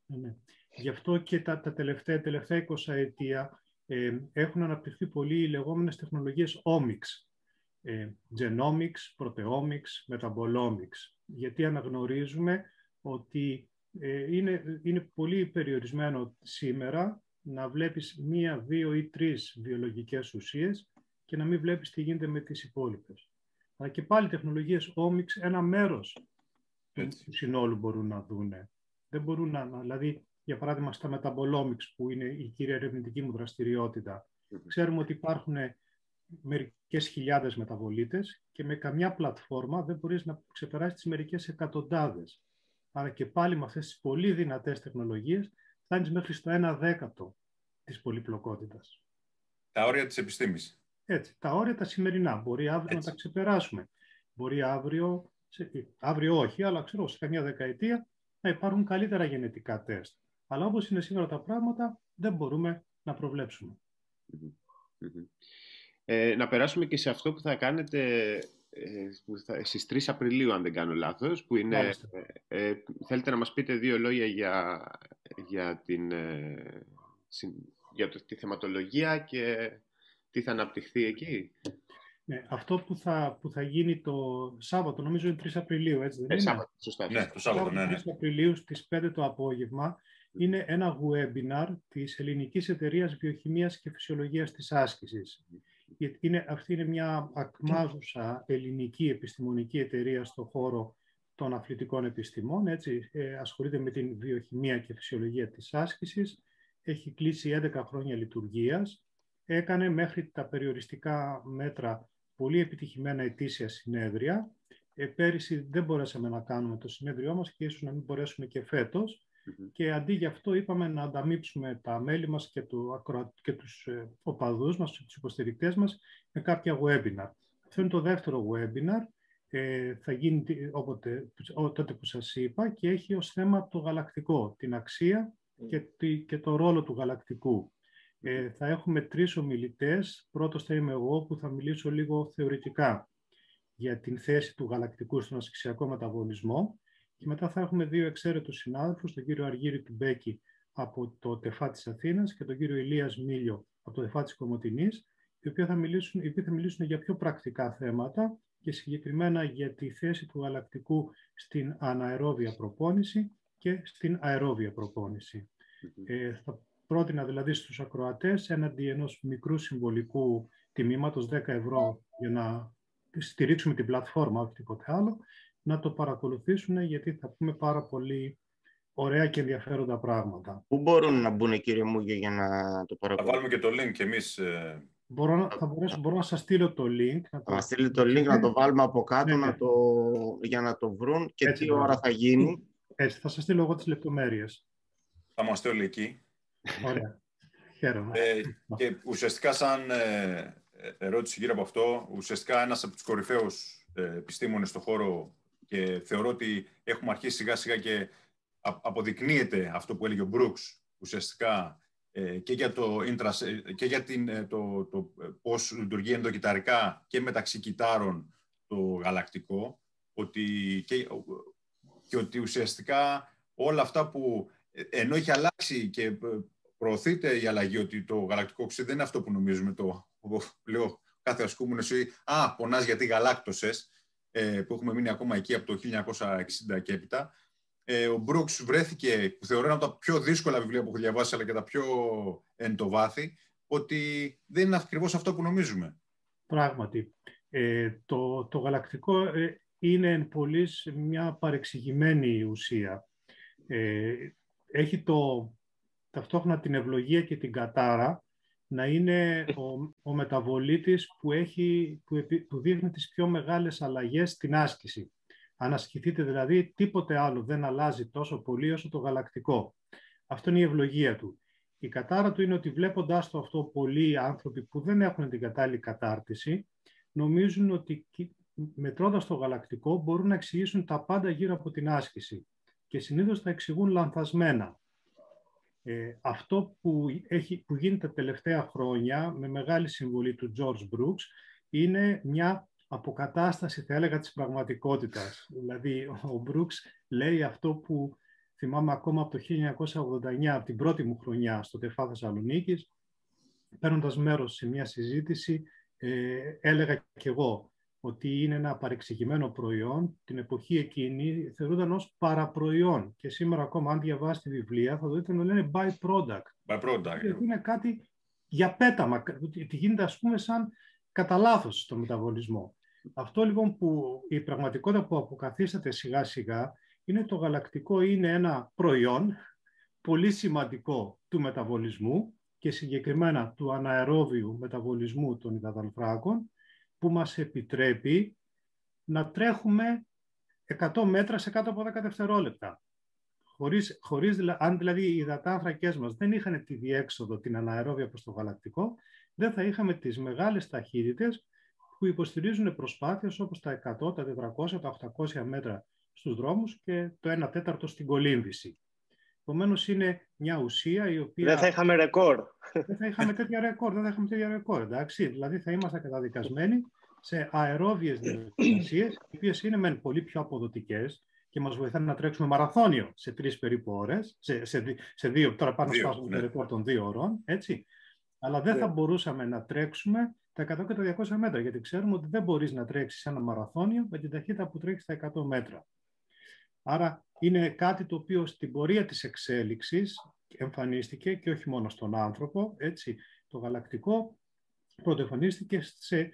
Ναι. 0.05 0.17
ναι. 0.17 0.35
Γι' 0.75 0.89
αυτό 0.89 1.17
και 1.17 1.39
τα, 1.39 1.59
τα 1.59 1.73
τελευταία, 1.73 2.21
τελευταία 2.21 2.65
20 2.87 2.93
ετία 2.93 3.63
ε, 3.85 4.17
έχουν 4.33 4.63
αναπτυχθεί 4.63 5.07
πολύ 5.07 5.43
οι 5.43 5.47
λεγόμενες 5.47 5.95
τεχνολογίες 5.95 6.61
omics, 6.63 7.27
ε, 7.81 8.09
genomics, 8.39 9.25
proteomics, 9.25 10.15
metabolomics, 10.15 11.13
γιατί 11.25 11.65
αναγνωρίζουμε 11.65 12.65
ότι 13.01 13.69
ε, 13.99 14.35
είναι, 14.35 14.79
είναι 14.83 15.09
πολύ 15.13 15.45
περιορισμένο 15.45 16.35
σήμερα 16.41 17.23
να 17.41 17.69
βλέπεις 17.69 18.19
μία, 18.21 18.57
δύο 18.59 18.93
ή 18.93 19.09
τρεις 19.09 19.57
βιολογικές 19.61 20.33
ουσίες 20.33 20.89
και 21.29 21.37
να 21.37 21.45
μην 21.45 21.59
βλέπεις 21.59 21.89
τι 21.89 22.01
γίνεται 22.01 22.27
με 22.27 22.39
τις 22.39 22.63
υπόλοιπες. 22.63 23.29
Αλλά 23.77 23.89
και 23.89 24.01
πάλι 24.01 24.29
τεχνολογίες 24.29 24.93
Omics 24.95 25.41
ένα 25.41 25.61
μέρος 25.61 26.17
του 26.93 27.33
συνόλου 27.33 27.75
μπορούν 27.75 28.07
να 28.07 28.21
δούνε. 28.21 28.69
Δεν 29.09 29.21
μπορούν 29.21 29.49
να, 29.49 29.65
δηλαδή, 29.65 30.27
για 30.43 30.57
παράδειγμα, 30.57 30.93
στα 30.93 31.09
Metabolomics, 31.21 31.93
που 31.95 32.09
είναι 32.09 32.25
η 32.25 32.53
κύρια 32.55 32.75
ερευνητική 32.75 33.21
μου 33.21 33.31
δραστηριότητα, 33.31 34.29
ξέρουμε 34.67 34.99
ότι 34.99 35.11
υπάρχουν 35.11 35.55
μερικές 36.41 37.07
χιλιάδες 37.07 37.55
μεταβολίτες 37.55 38.43
και 38.51 38.63
με 38.63 38.75
καμιά 38.75 39.13
πλατφόρμα 39.13 39.81
δεν 39.83 39.95
μπορείς 39.95 40.25
να 40.25 40.41
ξεπεράσεις 40.51 40.93
τις 40.93 41.05
μερικές 41.05 41.47
εκατοντάδες. 41.47 42.43
Άρα 42.91 43.09
και 43.09 43.25
πάλι 43.25 43.55
με 43.55 43.65
αυτές 43.65 43.85
τις 43.85 43.99
πολύ 43.99 44.31
δυνατές 44.31 44.79
τεχνολογίες 44.79 45.51
φτάνεις 45.83 46.11
μέχρι 46.11 46.33
στο 46.33 46.49
ένα 46.49 46.73
δέκατο 46.75 47.35
της 47.83 48.01
πολυπλοκότητας. 48.01 49.01
Τα 49.71 49.85
όρια 49.85 50.07
της 50.07 50.17
επιστήμης. 50.17 50.79
Έτσι, 51.11 51.35
τα 51.39 51.51
όρια 51.53 51.75
τα 51.75 51.83
σημερινά. 51.83 52.35
Μπορεί 52.35 52.69
αύριο 52.69 52.97
να 52.97 53.03
τα 53.03 53.11
ξεπεράσουμε. 53.11 53.89
Μπορεί 54.33 54.61
αύριο, 54.61 55.31
σε, 55.47 55.71
αύριο 55.99 56.37
όχι, 56.37 56.63
αλλά 56.63 56.83
ξέρω 56.83 57.07
σε 57.07 57.17
καμιά 57.17 57.41
δεκαετία 57.41 58.07
να 58.39 58.49
υπάρχουν 58.49 58.85
καλύτερα 58.85 59.25
γενετικά 59.25 59.83
τεστ. 59.83 60.17
Αλλά 60.47 60.65
όπως 60.65 60.89
είναι 60.89 61.01
σήμερα 61.01 61.25
τα 61.25 61.39
πράγματα, 61.39 62.01
δεν 62.15 62.33
μπορούμε 62.33 62.85
να 63.01 63.13
προβλεψουμε 63.13 63.77
Ε, 66.05 66.35
να 66.35 66.47
περάσουμε 66.47 66.85
και 66.85 66.97
σε 66.97 67.09
αυτό 67.09 67.33
που 67.33 67.41
θα 67.41 67.55
κάνετε 67.55 68.33
ε, 68.69 69.09
που 69.25 69.37
θα, 69.37 69.63
στις 69.63 69.85
3 69.89 70.13
Απριλίου, 70.13 70.53
αν 70.53 70.61
δεν 70.61 70.73
κάνω 70.73 70.93
λάθος, 70.93 71.43
που 71.43 71.55
είναι, 71.55 71.91
ε, 72.47 72.69
ε, 72.69 72.83
θέλετε 73.07 73.29
να 73.29 73.37
μας 73.37 73.53
πείτε 73.53 73.75
δύο 73.75 73.99
λόγια 73.99 74.25
για, 74.25 74.85
για, 75.47 75.81
την, 75.85 76.11
ε, 76.11 76.85
για 77.93 78.09
το, 78.09 78.25
τη 78.25 78.35
θεματολογία 78.35 79.17
και 79.17 79.71
τι 80.31 80.41
θα 80.41 80.51
αναπτυχθεί 80.51 81.05
εκεί. 81.05 81.51
Ναι, 82.25 82.45
αυτό 82.49 82.79
που 82.79 82.97
θα, 82.97 83.37
που 83.41 83.49
θα 83.49 83.61
γίνει 83.61 84.01
το 84.01 84.15
Σάββατο, 84.59 85.01
νομίζω 85.01 85.27
είναι 85.27 85.41
3 85.43 85.49
Απριλίου, 85.53 86.01
έτσι 86.01 86.19
δεν 86.19 86.29
ε, 86.29 86.33
είναι; 86.33 86.41
Σάββατο, 86.41 86.71
σωστά. 86.81 87.11
Ναι, 87.11 87.27
το 87.33 87.39
Σάββατο, 87.39 87.71
ναι, 87.71 87.85
ναι. 87.85 87.95
3 87.97 88.01
Απριλίου 88.13 88.55
στις 88.55 88.87
5 88.95 89.11
το 89.13 89.25
απόγευμα 89.25 89.95
είναι 90.31 90.65
ένα 90.67 90.97
webinar 90.99 91.67
της 91.87 92.19
Ελληνικής 92.19 92.69
Εταιρείας 92.69 93.15
Βιοχημίας 93.15 93.81
και 93.81 93.89
Φυσιολογίας 93.89 94.51
της 94.51 94.71
Άσκησης. 94.71 95.45
Είναι, 96.19 96.45
αυτή 96.49 96.73
είναι 96.73 96.85
μια 96.85 97.31
ακμάζουσα 97.33 98.43
ελληνική 98.47 99.09
επιστημονική 99.09 99.79
εταιρεία 99.79 100.23
στον 100.23 100.45
χώρο 100.45 100.95
των 101.35 101.53
αθλητικών 101.53 102.05
επιστημών. 102.05 102.67
Έτσι, 102.67 103.09
ε, 103.11 103.37
ασχολείται 103.37 103.79
με 103.79 103.91
την 103.91 104.17
βιοχημία 104.19 104.79
και 104.79 104.93
φυσιολογία 104.93 105.49
της 105.49 105.73
άσκησης 105.73 106.43
έχει 106.81 107.13
κλείσει 107.13 107.49
11 107.49 107.83
χρόνια 107.85 108.15
λειτουργίας, 108.15 109.03
έκανε 109.53 109.89
μέχρι 109.89 110.29
τα 110.29 110.45
περιοριστικά 110.45 111.41
μέτρα 111.45 112.09
πολύ 112.35 112.59
επιτυχημένα 112.59 113.23
ετήσια 113.23 113.69
συνέδρια. 113.69 114.51
Ε, 114.93 115.05
πέρυσι 115.05 115.67
δεν 115.69 115.83
μπορέσαμε 115.83 116.29
να 116.29 116.39
κάνουμε 116.39 116.77
το 116.77 116.87
συνέδριό 116.87 117.35
μας 117.35 117.51
και 117.51 117.65
ίσως 117.65 117.81
να 117.81 117.91
μην 117.91 118.01
μπορέσουμε 118.01 118.47
και 118.47 118.63
φετος 118.63 119.27
Και 119.71 119.91
αντί 119.91 120.13
για 120.13 120.29
αυτό 120.29 120.53
είπαμε 120.53 120.87
να 120.87 121.01
ανταμείψουμε 121.01 121.79
τα 121.83 121.99
μέλη 121.99 122.29
μας 122.29 122.51
και, 122.51 122.61
του, 122.61 123.03
και 123.41 123.53
τους 123.53 123.87
ε, 123.87 124.11
οπαδούς 124.23 124.77
μας, 124.77 124.91
τους 124.91 125.15
υποστηρικτές 125.15 125.75
μας 125.75 125.99
με 126.31 126.41
κάποια 126.41 126.79
webinar. 126.81 127.31
Αυτό 127.67 127.81
είναι 127.81 127.89
το 127.89 128.01
δεύτερο 128.01 128.45
webinar. 128.51 129.01
Ε, 129.47 129.95
θα 129.95 130.11
γίνει 130.11 130.45
όποτε, 130.71 131.31
τότε 131.73 131.93
που 131.93 132.05
σας 132.05 132.35
είπα 132.35 132.69
και 132.69 132.89
έχει 132.89 133.13
ως 133.13 133.31
θέμα 133.31 133.67
το 133.67 133.77
γαλακτικό, 133.77 134.55
την 134.57 134.73
αξία 134.73 135.33
και, 135.69 135.79
και 136.27 136.39
το 136.39 136.55
ρόλο 136.55 136.83
του 136.83 136.93
γαλακτικού. 136.93 137.71
Ε, 138.21 138.49
θα 138.49 138.67
έχουμε 138.67 139.01
τρεις 139.01 139.37
ομιλητές. 139.37 140.27
Πρώτος 140.31 140.63
θα 140.63 140.75
είμαι 140.75 140.91
εγώ 140.91 141.21
που 141.21 141.37
θα 141.37 141.49
μιλήσω 141.49 141.91
λίγο 141.91 142.31
θεωρητικά 142.35 143.09
για 143.75 143.99
την 143.99 144.19
θέση 144.19 144.55
του 144.55 144.65
γαλακτικού 144.65 145.21
στον 145.21 145.37
ασυξιακό 145.37 145.87
μεταβολισμό 145.87 146.79
και 147.17 147.25
μετά 147.27 147.49
θα 147.49 147.61
έχουμε 147.61 147.85
δύο 147.85 148.05
εξαίρετους 148.05 148.57
συνάδελφους, 148.57 149.13
τον 149.13 149.23
κύριο 149.23 149.45
Αργύρη 149.45 149.81
Τουμπέκη 149.81 150.41
από 150.71 151.15
το 151.19 151.37
ΤΕΦΑ 151.37 151.69
της 151.69 151.87
Αθήνας 151.87 152.33
και 152.33 152.43
τον 152.43 152.57
κύριο 152.57 152.75
Ηλίας 152.75 153.17
Μίλιο 153.17 153.65
από 153.81 153.95
το 153.95 154.01
ΤΕΦΑ 154.01 154.23
της 154.23 154.35
Κομωτινής, 154.35 155.07
οι 155.39 155.49
οποίοι 155.49 155.65
θα 155.65 155.75
μιλήσουν, 155.75 156.21
οι 156.21 156.27
οποίοι 156.27 156.43
θα 156.43 156.51
μιλήσουν 156.51 156.85
για 156.85 156.99
πιο 156.99 157.15
πρακτικά 157.15 157.71
θέματα 157.71 158.39
και 158.61 158.71
συγκεκριμένα 158.71 159.43
για 159.43 159.73
τη 159.73 159.91
θέση 159.91 160.25
του 160.25 160.39
γαλακτικού 160.39 161.09
στην 161.33 161.75
αναερόβια 161.79 162.55
προπόνηση 162.55 163.31
και 163.57 163.81
στην 163.83 164.17
αερόβια 164.21 164.71
προπόνηση. 164.71 165.49
Ε, 166.05 166.33
θα 166.33 166.61
πρότεινα 166.89 167.23
δηλαδή 167.23 167.53
στους 167.53 167.79
ακροατές 167.79 168.49
έναντι 168.49 168.87
ενός 168.87 169.19
μικρού 169.21 169.57
συμβολικού 169.57 170.49
τιμήματος 170.71 171.29
10 171.31 171.47
ευρώ 171.47 172.03
για 172.19 172.29
να 172.29 172.71
στηρίξουμε 173.17 173.73
την 173.73 173.85
πλατφόρμα, 173.85 174.41
όχι 174.41 174.53
τίποτε 174.53 174.83
άλλο, 174.87 175.17
να 175.61 175.79
το 175.79 175.91
παρακολουθήσουν 175.91 176.81
γιατί 176.81 177.13
θα 177.13 177.29
πούμε 177.29 177.53
πάρα 177.53 177.83
πολύ 177.83 178.39
ωραία 178.93 179.27
και 179.27 179.39
ενδιαφέροντα 179.39 179.97
πράγματα. 179.99 180.65
Πού 180.67 180.79
μπορούν 180.79 181.21
να 181.21 181.29
μπουν 181.29 181.61
κύριε 181.61 181.83
Μούγιο 181.83 182.15
για 182.15 182.29
να 182.29 182.47
το 182.85 182.95
παρακολουθήσουν; 182.95 183.25
Θα 183.25 183.25
βάλουμε 183.25 183.47
και 183.47 183.59
το 183.59 183.67
link 183.69 184.05
εμείς. 184.05 184.37
Ε, 184.37 184.83
μπορώ, 185.05 185.47
θα 185.59 185.65
μπορέσω, 185.65 185.97
μπορώ 185.99 186.15
να 186.15 186.21
σας 186.21 186.39
στείλω 186.39 186.73
το 186.73 186.83
link. 186.83 187.21
Να 187.31 187.43
το... 187.43 187.61
στείλει 187.61 187.91
το 187.91 188.01
link, 188.01 188.23
να 188.23 188.39
το 188.39 188.51
βάλουμε 188.53 188.83
από 188.83 189.03
κάτω 189.03 189.29
ναι, 189.29 189.35
ναι. 189.35 189.45
να 189.45 189.57
το... 189.57 189.69
για 190.41 190.61
να 190.61 190.77
το 190.77 190.95
βρουν 190.95 191.31
και 191.35 191.47
Έτσι, 191.47 191.65
τι 191.65 191.71
ώρα 191.71 191.97
θα 191.97 192.09
γίνει. 192.09 192.67
Έτσι, 192.95 193.19
θα 193.19 193.29
σας 193.29 193.43
στείλω 193.43 193.61
εγώ 193.61 193.75
τις 193.75 193.87
λεπτομέρειες. 193.87 194.67
Θα 195.33 195.43
είμαστε 195.43 195.69
όλοι 195.69 195.83
εκεί. 195.83 196.23
Ωραία. 196.85 197.19
Χαίρομαι. 197.77 198.19
Ε, 198.19 198.41
και 198.75 198.95
ουσιαστικά 199.05 199.53
σαν 199.53 199.89
ε, 199.91 200.53
ερώτηση 200.97 201.39
γύρω 201.39 201.53
από 201.53 201.61
αυτό, 201.61 202.07
ουσιαστικά 202.11 202.61
ένας 202.61 202.83
από 202.83 202.93
τους 202.93 203.01
κορυφαίους 203.01 203.85
ε, 203.93 204.03
επιστήμονες 204.03 204.69
στον 204.69 204.81
χώρο 204.81 205.35
και 205.67 206.01
θεωρώ 206.05 206.29
ότι 206.29 206.67
έχουμε 206.83 207.11
αρχίσει 207.11 207.37
σιγά 207.37 207.55
σιγά 207.55 207.77
και 207.77 208.09
αποδεικνύεται 208.61 209.71
αυτό 209.75 209.95
που 209.95 210.05
έλεγε 210.05 210.21
ο 210.21 210.25
Μπρούξ 210.25 210.81
ουσιαστικά 210.97 211.79
ε, 212.11 212.37
και 212.37 212.53
για, 212.53 212.73
το, 212.73 212.99
και 213.75 213.85
για 213.85 214.03
την, 214.03 214.29
ε, 214.29 214.43
το, 214.43 214.85
το, 214.85 215.13
πώς 215.41 215.71
λειτουργεί 215.71 216.13
ενδοκυταρικά 216.13 217.05
και 217.07 217.21
μεταξύ 217.21 217.59
κυτάρων 217.59 218.33
το 218.67 218.75
γαλακτικό 218.75 219.79
ότι 220.13 220.43
και, 220.87 221.07
και 222.07 222.17
ότι 222.17 222.39
ουσιαστικά 222.39 223.33
όλα 223.55 223.81
αυτά 223.81 224.09
που 224.09 224.49
ενώ 224.89 225.15
έχει 225.15 225.31
αλλάξει 225.31 225.89
και 225.89 226.17
προωθείται 226.79 227.39
η 227.39 227.47
αλλαγή 227.47 227.77
ότι 227.77 228.03
το 228.03 228.19
γαλακτικό 228.19 228.63
οξύ 228.63 228.83
δεν 228.83 228.93
είναι 228.93 229.03
αυτό 229.03 229.21
που 229.21 229.31
νομίζουμε 229.31 229.73
το 229.73 230.09
λέω 230.65 231.01
κάθε 231.21 231.43
ασκούμενος 231.43 231.91
ή 231.91 232.11
«Α, 232.23 232.55
πονάς 232.55 232.85
γιατί 232.85 233.05
γαλάκτωσες», 233.05 233.91
ε, 234.31 234.61
που 234.61 234.73
έχουμε 234.73 234.93
μείνει 234.93 235.09
ακόμα 235.09 235.35
εκεί 235.35 235.55
από 235.55 235.65
το 235.65 235.79
1960 235.83 236.81
και 236.81 236.93
έπειτα. 236.93 237.33
Ε, 237.83 238.07
ο 238.07 238.17
Μπρούξ 238.17 238.63
βρέθηκε, 238.63 239.35
που 239.39 239.45
θεωρώ 239.45 239.65
ένα 239.65 239.75
από 239.75 239.85
τα 239.87 239.97
πιο 239.97 240.19
δύσκολα 240.19 240.59
βιβλία 240.59 240.83
που 240.83 240.87
έχω 240.87 240.97
διαβάσει, 240.97 241.35
αλλά 241.35 241.45
και 241.45 241.53
τα 241.53 241.63
πιο 241.63 241.83
εν 242.55 242.75
το 242.75 242.89
βάθη, 242.89 243.37
ότι 243.67 244.39
δεν 244.45 244.65
είναι 244.65 244.75
ακριβώς 244.75 245.15
αυτό 245.15 245.35
που 245.35 245.41
νομίζουμε. 245.41 245.97
Πράγματι. 246.45 247.15
Ε, 247.49 247.91
το, 248.05 248.45
το 248.45 248.59
γαλακτικό 248.59 249.23
ε, 249.23 249.61
είναι 249.79 250.11
εν 250.11 250.29
μια 250.95 251.33
παρεξηγημένη 251.33 252.43
ουσία. 252.43 253.07
Ε, 253.67 254.15
έχει 254.67 255.03
το, 255.03 255.51
ταυτόχρονα 256.09 256.59
την 256.59 256.73
ευλογία 256.73 257.21
και 257.21 257.37
την 257.37 257.51
κατάρα 257.51 258.23
να 258.67 258.85
είναι 258.85 259.45
ο, 259.55 259.93
ο 260.01 260.13
μεταβολίτης 260.13 261.07
που, 261.19 261.31
έχει, 261.31 262.01
που, 262.05 262.25
που 262.47 262.59
δείχνει 262.59 262.89
τις 262.89 263.09
πιο 263.09 263.27
μεγάλες 263.27 263.81
αλλαγές 263.81 264.31
στην 264.31 264.55
άσκηση. 264.55 265.11
Αν 265.55 265.73
ασκηθείτε 265.73 266.23
δηλαδή, 266.23 266.73
τίποτε 266.75 267.17
άλλο 267.17 267.43
δεν 267.43 267.65
αλλάζει 267.65 268.09
τόσο 268.09 268.41
πολύ 268.41 268.71
όσο 268.71 268.89
το 268.89 268.97
γαλακτικό. 268.97 269.75
Αυτό 270.27 270.49
είναι 270.49 270.59
η 270.59 270.63
ευλογία 270.63 271.15
του. 271.15 271.39
Η 271.79 271.87
κατάρα 271.87 272.31
του 272.31 272.41
είναι 272.41 272.53
ότι 272.53 272.69
βλέποντάς 272.69 273.29
το 273.29 273.37
αυτό 273.37 273.63
πολλοί 273.63 274.17
άνθρωποι 274.17 274.63
που 274.63 274.79
δεν 274.79 275.01
έχουν 275.01 275.29
την 275.29 275.39
κατάλληλη 275.39 275.79
κατάρτιση, 275.79 276.67
νομίζουν 277.11 277.71
ότι 277.71 278.07
μετρώντας 278.75 279.25
το 279.25 279.33
γαλακτικό 279.33 279.97
μπορούν 279.97 280.27
να 280.27 280.35
εξηγήσουν 280.35 280.85
τα 280.85 281.03
πάντα 281.03 281.29
γύρω 281.29 281.53
από 281.53 281.71
την 281.71 281.89
άσκηση 281.89 282.47
και 282.87 282.99
συνήθως 282.99 283.41
τα 283.41 283.49
εξηγούν 283.49 283.89
λανθασμένα. 283.89 284.78
Ε, 285.83 286.17
αυτό 286.21 286.75
που, 286.81 287.05
έχει, 287.27 287.63
που 287.67 287.75
γίνεται 287.75 288.07
τα 288.07 288.13
τελευταία 288.13 288.63
χρόνια 288.63 289.31
με 289.31 289.47
μεγάλη 289.47 289.87
συμβολή 289.87 290.35
του 290.35 290.53
George 290.57 290.81
Brooks 290.81 291.23
είναι 291.69 292.21
μια 292.23 292.69
αποκατάσταση, 292.87 293.81
θα 293.81 293.95
έλεγα, 293.95 294.19
της 294.19 294.33
πραγματικότητας. 294.33 295.45
Δηλαδή, 295.49 296.05
ο 296.07 296.43
Brooks 296.47 296.75
λέει 297.07 297.43
αυτό 297.43 297.73
που 297.73 298.17
θυμάμαι 298.55 298.91
ακόμα 298.91 299.21
από 299.21 299.31
το 299.31 299.39
1989, 299.39 300.45
από 300.45 300.65
την 300.65 300.75
πρώτη 300.75 301.03
μου 301.03 301.17
χρονιά 301.17 301.63
στο 301.63 301.77
ΤΕΦΑ 301.77 302.07
Θεσσαλονίκης, 302.07 302.91
παίρνοντας 303.79 304.17
μέρος 304.17 304.53
σε 304.53 304.67
μια 304.67 304.85
συζήτηση, 304.85 305.63
ε, 305.97 306.39
έλεγα 306.61 307.05
κι 307.13 307.27
εγώ 307.27 307.71
ότι 307.99 308.43
είναι 308.43 308.55
ένα 308.55 308.77
παρεξηγημένο 308.77 309.49
προϊόν. 309.49 310.19
Την 310.23 310.37
εποχή 310.37 310.77
εκείνη 310.77 311.53
θεωρούνταν 311.55 311.91
ως 311.91 312.15
παραπροϊόν. 312.17 313.15
Και 313.17 313.29
σήμερα 313.29 313.61
ακόμα, 313.61 313.91
αν 313.91 313.99
διαβάσει 313.99 314.41
τη 314.41 314.49
βιβλία, 314.49 314.97
θα 314.97 315.09
δείτε 315.09 315.33
να 315.33 315.43
λένε 315.43 315.71
by-product. 315.73 316.41
By-product. 316.65 317.21
Γιατί 317.21 317.43
είναι 317.43 317.57
κάτι 317.57 318.09
για 318.47 318.75
πέταμα. 318.75 319.23
Τι 319.67 319.75
γίνεται, 319.75 320.03
ας 320.03 320.19
πούμε, 320.19 320.37
σαν 320.37 320.69
κατά 321.11 321.37
λάθος 321.37 321.79
στο 321.81 321.95
μεταβολισμό. 321.95 322.75
Αυτό 323.13 323.43
λοιπόν 323.43 323.77
που 323.77 324.19
η 324.29 324.39
πραγματικότητα 324.39 325.05
που 325.05 325.17
αποκαθίσταται 325.17 325.91
σιγά 325.91 326.23
σιγά 326.23 326.73
είναι 327.03 327.23
το 327.23 327.35
γαλακτικό 327.35 328.01
είναι 328.01 328.31
ένα 328.31 328.71
προϊόν 328.75 329.35
πολύ 330.01 330.31
σημαντικό 330.31 331.19
του 331.27 331.41
μεταβολισμού 331.41 332.33
και 332.57 332.71
συγκεκριμένα 332.71 333.53
του 333.57 333.73
αναερόβιου 333.73 334.57
μεταβολισμού 334.59 335.37
των 335.37 335.55
υδατανθράκων 335.55 336.51
που 336.99 337.09
μας 337.09 337.37
επιτρέπει 337.37 338.37
να 339.03 339.31
τρέχουμε 339.31 340.05
100 340.79 341.03
μέτρα 341.03 341.37
σε 341.37 341.49
κάτω 341.49 341.69
από 341.69 341.81
10 341.81 342.01
δευτερόλεπτα. 342.01 342.81
Χωρίς, 343.43 343.97
χωρίς, 344.01 344.37
αν 344.57 344.77
δηλαδή 344.77 345.01
οι 345.01 345.15
υδατάνθρακές 345.15 345.97
μας 345.97 346.13
δεν 346.13 346.31
είχαν 346.31 346.63
τη 346.63 346.75
διέξοδο, 346.75 347.39
την 347.39 347.55
αναερόβια 347.55 348.09
προς 348.09 348.23
το 348.23 348.31
γαλακτικό, 348.31 348.95
δεν 349.33 349.51
θα 349.51 349.63
είχαμε 349.63 349.93
τις 349.93 350.17
μεγάλες 350.17 350.69
ταχύτητες 350.69 351.45
που 351.97 352.05
υποστηρίζουν 352.05 352.75
προσπάθειες 352.75 353.39
όπως 353.39 353.59
τα 353.59 353.71
100, 353.71 354.15
τα 354.15 354.23
400, 354.23 354.79
τα 354.79 354.89
800 354.89 355.43
μέτρα 355.43 355.85
στους 356.13 356.35
δρόμους 356.35 356.79
και 356.83 357.11
το 357.19 357.29
1 357.29 357.49
τέταρτο 357.51 357.87
στην 357.87 358.05
κολύμβηση. 358.05 358.79
Επομένως, 359.49 359.87
είναι 359.87 360.21
μια 360.35 360.57
ουσία 360.57 361.09
η 361.09 361.19
οποία. 361.19 361.45
Δεν 361.45 361.57
θα 361.57 361.67
είχαμε 361.67 361.95
ρεκόρ. 361.95 362.43
Δεν 362.87 362.97
θα 362.97 363.07
είχαμε 363.07 363.33
τέτοια 363.33 363.59
ρεκόρ. 363.59 363.93
Δεν 363.93 364.03
θα 364.03 364.09
είχαμε 364.09 364.27
τέτοια 364.27 364.47
ρεκόρ. 364.47 364.81
Εντάξει. 364.81 365.27
Δηλαδή, 365.27 365.59
θα 365.59 365.71
είμαστε 365.71 365.99
καταδικασμένοι 365.99 366.81
σε 367.19 367.49
αερόβιες 367.51 368.19
διαδικασίες, 368.19 369.13
οι 369.13 369.35
οποίες 369.35 369.63
είναι 369.63 369.77
μεν 369.77 370.01
πολύ 370.01 370.21
πιο 370.21 370.41
αποδοτικές 370.41 371.23
και 371.49 371.59
μας 371.59 371.75
βοηθάνε 371.75 372.05
να 372.05 372.15
τρέξουμε 372.15 372.47
μαραθώνιο 372.47 373.11
σε 373.15 373.31
τρεις 373.31 373.59
περίπου 373.59 373.91
ώρες. 373.91 374.37
Σε, 374.39 374.65
σε, 374.65 374.83
σε, 375.15 375.29
δύο, 375.29 375.55
τώρα 375.55 375.75
πάνω 375.75 375.93
σπάσουμε 375.93 376.27
ναι. 376.27 376.35
το 376.35 376.41
ρεκόρ 376.41 376.65
των 376.65 376.83
δύο 376.83 377.05
ώρων. 377.07 377.39
Έτσι. 377.45 377.85
Αλλά 378.39 378.61
δεν 378.61 378.73
ναι. 378.73 378.79
θα 378.79 378.87
μπορούσαμε 378.87 379.45
να 379.45 379.63
τρέξουμε 379.63 380.35
τα 380.53 380.63
100 380.63 380.85
και 380.87 380.93
τα 380.93 381.15
200 381.17 381.27
μέτρα, 381.37 381.59
γιατί 381.59 381.79
ξέρουμε 381.79 382.13
ότι 382.13 382.27
δεν 382.27 382.43
μπορείς 382.43 382.71
να 382.71 382.85
τρέξεις 382.85 383.25
ένα 383.25 383.39
μαραθώνιο 383.39 384.07
με 384.09 384.17
την 384.17 384.29
ταχύτητα 384.29 384.67
που 384.67 384.77
τρέχεις 384.77 385.03
στα 385.03 385.31
100 385.35 385.43
μέτρα. 385.43 385.85
Άρα 386.83 387.25
είναι 387.39 387.69
κάτι 387.69 388.05
το 388.05 388.15
οποίο 388.15 388.45
στην 388.45 388.71
πορεία 388.71 389.05
της 389.05 389.23
εξέλιξης 389.23 390.15
εμφανίστηκε 390.47 391.35
και 391.35 391.49
όχι 391.49 391.69
μόνο 391.69 391.89
στον 391.89 392.15
άνθρωπο, 392.15 392.75
έτσι, 392.77 393.17
το 393.47 393.57
γαλακτικό 393.57 394.37
πρωτοεμφανίστηκε 395.03 395.81
σε, 395.81 396.29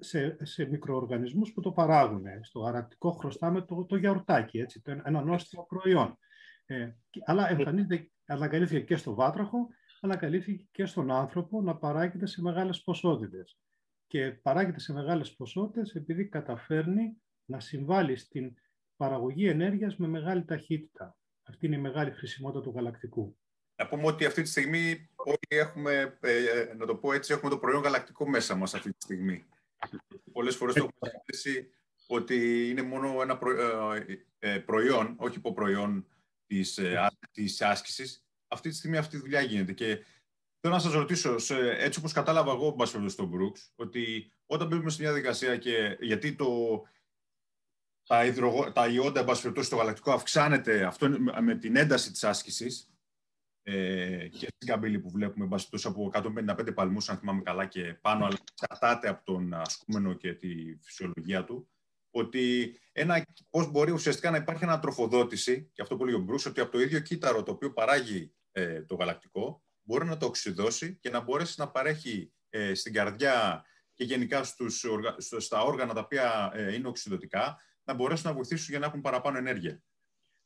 σε, 0.00 0.36
σε 0.42 0.64
μικροοργανισμούς 0.64 1.52
που 1.52 1.60
το 1.60 1.72
παράγουν. 1.72 2.24
Στο 2.42 2.58
γαλακτικό 2.58 3.10
χρωστάμε 3.10 3.62
το, 3.62 3.84
το 3.84 3.96
γιαουρτάκι, 3.96 4.58
έτσι, 4.58 4.80
το, 4.80 5.00
ένα 5.04 5.22
νόστιμο 5.22 5.66
προϊόν. 5.68 6.18
Ε, 6.66 6.90
αλλά 7.24 7.50
εμφανίζεται, 7.50 8.10
αναγκαλύφθηκε 8.26 8.84
και 8.84 8.96
στο 8.96 9.14
βάτραχο, 9.14 9.68
ανακαλύφθηκε 10.00 10.68
και 10.70 10.86
στον 10.86 11.10
άνθρωπο 11.10 11.62
να 11.62 11.76
παράγεται 11.76 12.26
σε 12.26 12.42
μεγάλες 12.42 12.82
ποσότητες. 12.82 13.58
Και 14.06 14.30
παράγεται 14.30 14.80
σε 14.80 14.92
μεγάλες 14.92 15.34
ποσότητες 15.34 15.94
επειδή 15.94 16.28
καταφέρνει 16.28 17.16
να 17.44 17.60
συμβάλλει 17.60 18.16
στην 18.16 18.54
παραγωγή 19.00 19.48
ενέργειας 19.48 19.96
με 19.96 20.06
μεγάλη 20.06 20.44
ταχύτητα. 20.44 21.16
Αυτή 21.42 21.66
είναι 21.66 21.76
η 21.76 21.80
μεγάλη 21.80 22.10
χρησιμότητα 22.10 22.60
του 22.60 22.72
γαλακτικού. 22.74 23.36
Να 23.76 23.88
πούμε 23.88 24.06
ότι 24.06 24.24
αυτή 24.24 24.42
τη 24.42 24.48
στιγμή 24.48 25.08
όλοι 25.16 25.38
έχουμε, 25.48 26.18
ε, 26.20 26.74
να 26.76 26.86
το 26.86 26.94
πω 26.96 27.12
έτσι, 27.12 27.32
έχουμε 27.32 27.50
το 27.50 27.58
προϊόν 27.58 27.82
γαλακτικό 27.82 28.28
μέσα 28.28 28.54
μας 28.54 28.74
αυτή 28.74 28.90
τη 28.90 29.02
στιγμή. 29.02 29.44
Πολλές 30.32 30.56
φορές 30.56 30.74
το 30.74 30.80
έχουμε 30.84 31.10
συζητήσει 31.10 31.70
ότι 32.06 32.68
είναι 32.68 32.82
μόνο 32.82 33.22
ένα 33.22 33.38
ε, 34.38 34.52
ε, 34.54 34.58
προϊόν, 34.58 35.14
όχι 35.18 35.36
υποπροϊόν 35.36 36.06
της, 36.46 36.80
της 37.32 37.62
άσκησης. 37.62 38.24
Αυτή 38.48 38.68
τη 38.68 38.74
στιγμή 38.74 38.96
αυτή 38.96 39.16
η 39.16 39.20
δουλειά 39.20 39.40
γίνεται 39.40 39.72
και 39.72 40.04
θέλω 40.60 40.74
να 40.74 40.80
σας 40.80 40.92
ρωτήσω, 40.92 41.36
έτσι 41.78 41.98
όπως 41.98 42.12
κατάλαβα 42.12 42.52
εγώ, 42.52 42.70
μπας 42.70 42.88
στον 42.88 43.30
Brooks, 43.34 43.70
ότι 43.74 44.32
όταν 44.46 44.68
μπαίνουμε 44.68 44.90
σε 44.90 45.02
μια 45.02 45.12
διαδικασία 45.12 45.56
και 45.56 45.96
γιατί 46.00 46.34
το, 46.34 46.82
τα, 48.10 48.24
υδρογο... 48.24 48.72
τα 48.72 48.88
ιόντα, 48.88 49.34
στο 49.34 49.76
γαλακτικό 49.76 50.12
αυξάνεται. 50.12 50.84
Αυτό 50.84 51.08
με 51.40 51.54
την 51.54 51.76
ένταση 51.76 52.10
της 52.10 52.24
άσκησης, 52.24 52.90
ε, 53.62 54.28
και 54.28 54.48
στην 54.54 54.66
καμπύλη 54.66 54.98
που 54.98 55.10
βλέπουμε 55.10 55.46
μπαστούς 55.46 55.86
από 55.86 56.10
155 56.12 56.74
παλμούς, 56.74 57.08
αν 57.08 57.18
θυμάμαι 57.18 57.42
καλά 57.42 57.66
και 57.66 57.98
πάνω, 58.00 58.24
αλλά 58.24 58.36
εξαρτάται 58.52 59.08
από 59.08 59.24
τον 59.24 59.54
ασκούμενο 59.54 60.12
και 60.14 60.34
τη 60.34 60.48
φυσιολογία 60.80 61.44
του, 61.44 61.70
ότι 62.10 62.74
ένα, 62.92 63.26
πώς 63.50 63.70
μπορεί 63.70 63.90
ουσιαστικά 63.90 64.30
να 64.30 64.36
υπάρχει 64.36 64.64
ανατροφοδότηση, 64.64 65.70
και 65.72 65.82
αυτό 65.82 65.96
που 65.96 66.04
λέει 66.04 66.14
ο 66.14 66.18
Μπρούς, 66.18 66.46
ότι 66.46 66.60
από 66.60 66.72
το 66.72 66.80
ίδιο 66.80 67.00
κύτταρο 67.00 67.42
το 67.42 67.50
οποίο 67.52 67.72
παράγει 67.72 68.32
ε, 68.52 68.82
το 68.82 68.94
γαλακτικό, 68.94 69.62
μπορεί 69.82 70.04
να 70.04 70.16
το 70.16 70.26
οξυδώσει 70.26 70.98
και 71.00 71.10
να 71.10 71.20
μπορέσει 71.20 71.54
να 71.58 71.68
παρέχει 71.68 72.32
ε, 72.48 72.74
στην 72.74 72.92
καρδιά 72.92 73.64
και 73.94 74.04
γενικά 74.04 74.44
στους, 74.44 74.84
στα 75.36 75.62
όργανα 75.62 75.94
τα 75.94 76.00
οποία 76.00 76.50
ε, 76.54 76.74
είναι 76.74 76.88
οξυδοτικά, 76.88 77.58
να 77.90 77.96
μπορέσουν 77.96 78.30
να 78.30 78.34
βοηθήσουν 78.36 78.66
για 78.68 78.78
να 78.78 78.86
έχουν 78.86 79.00
παραπάνω 79.00 79.38
ενέργεια. 79.38 79.82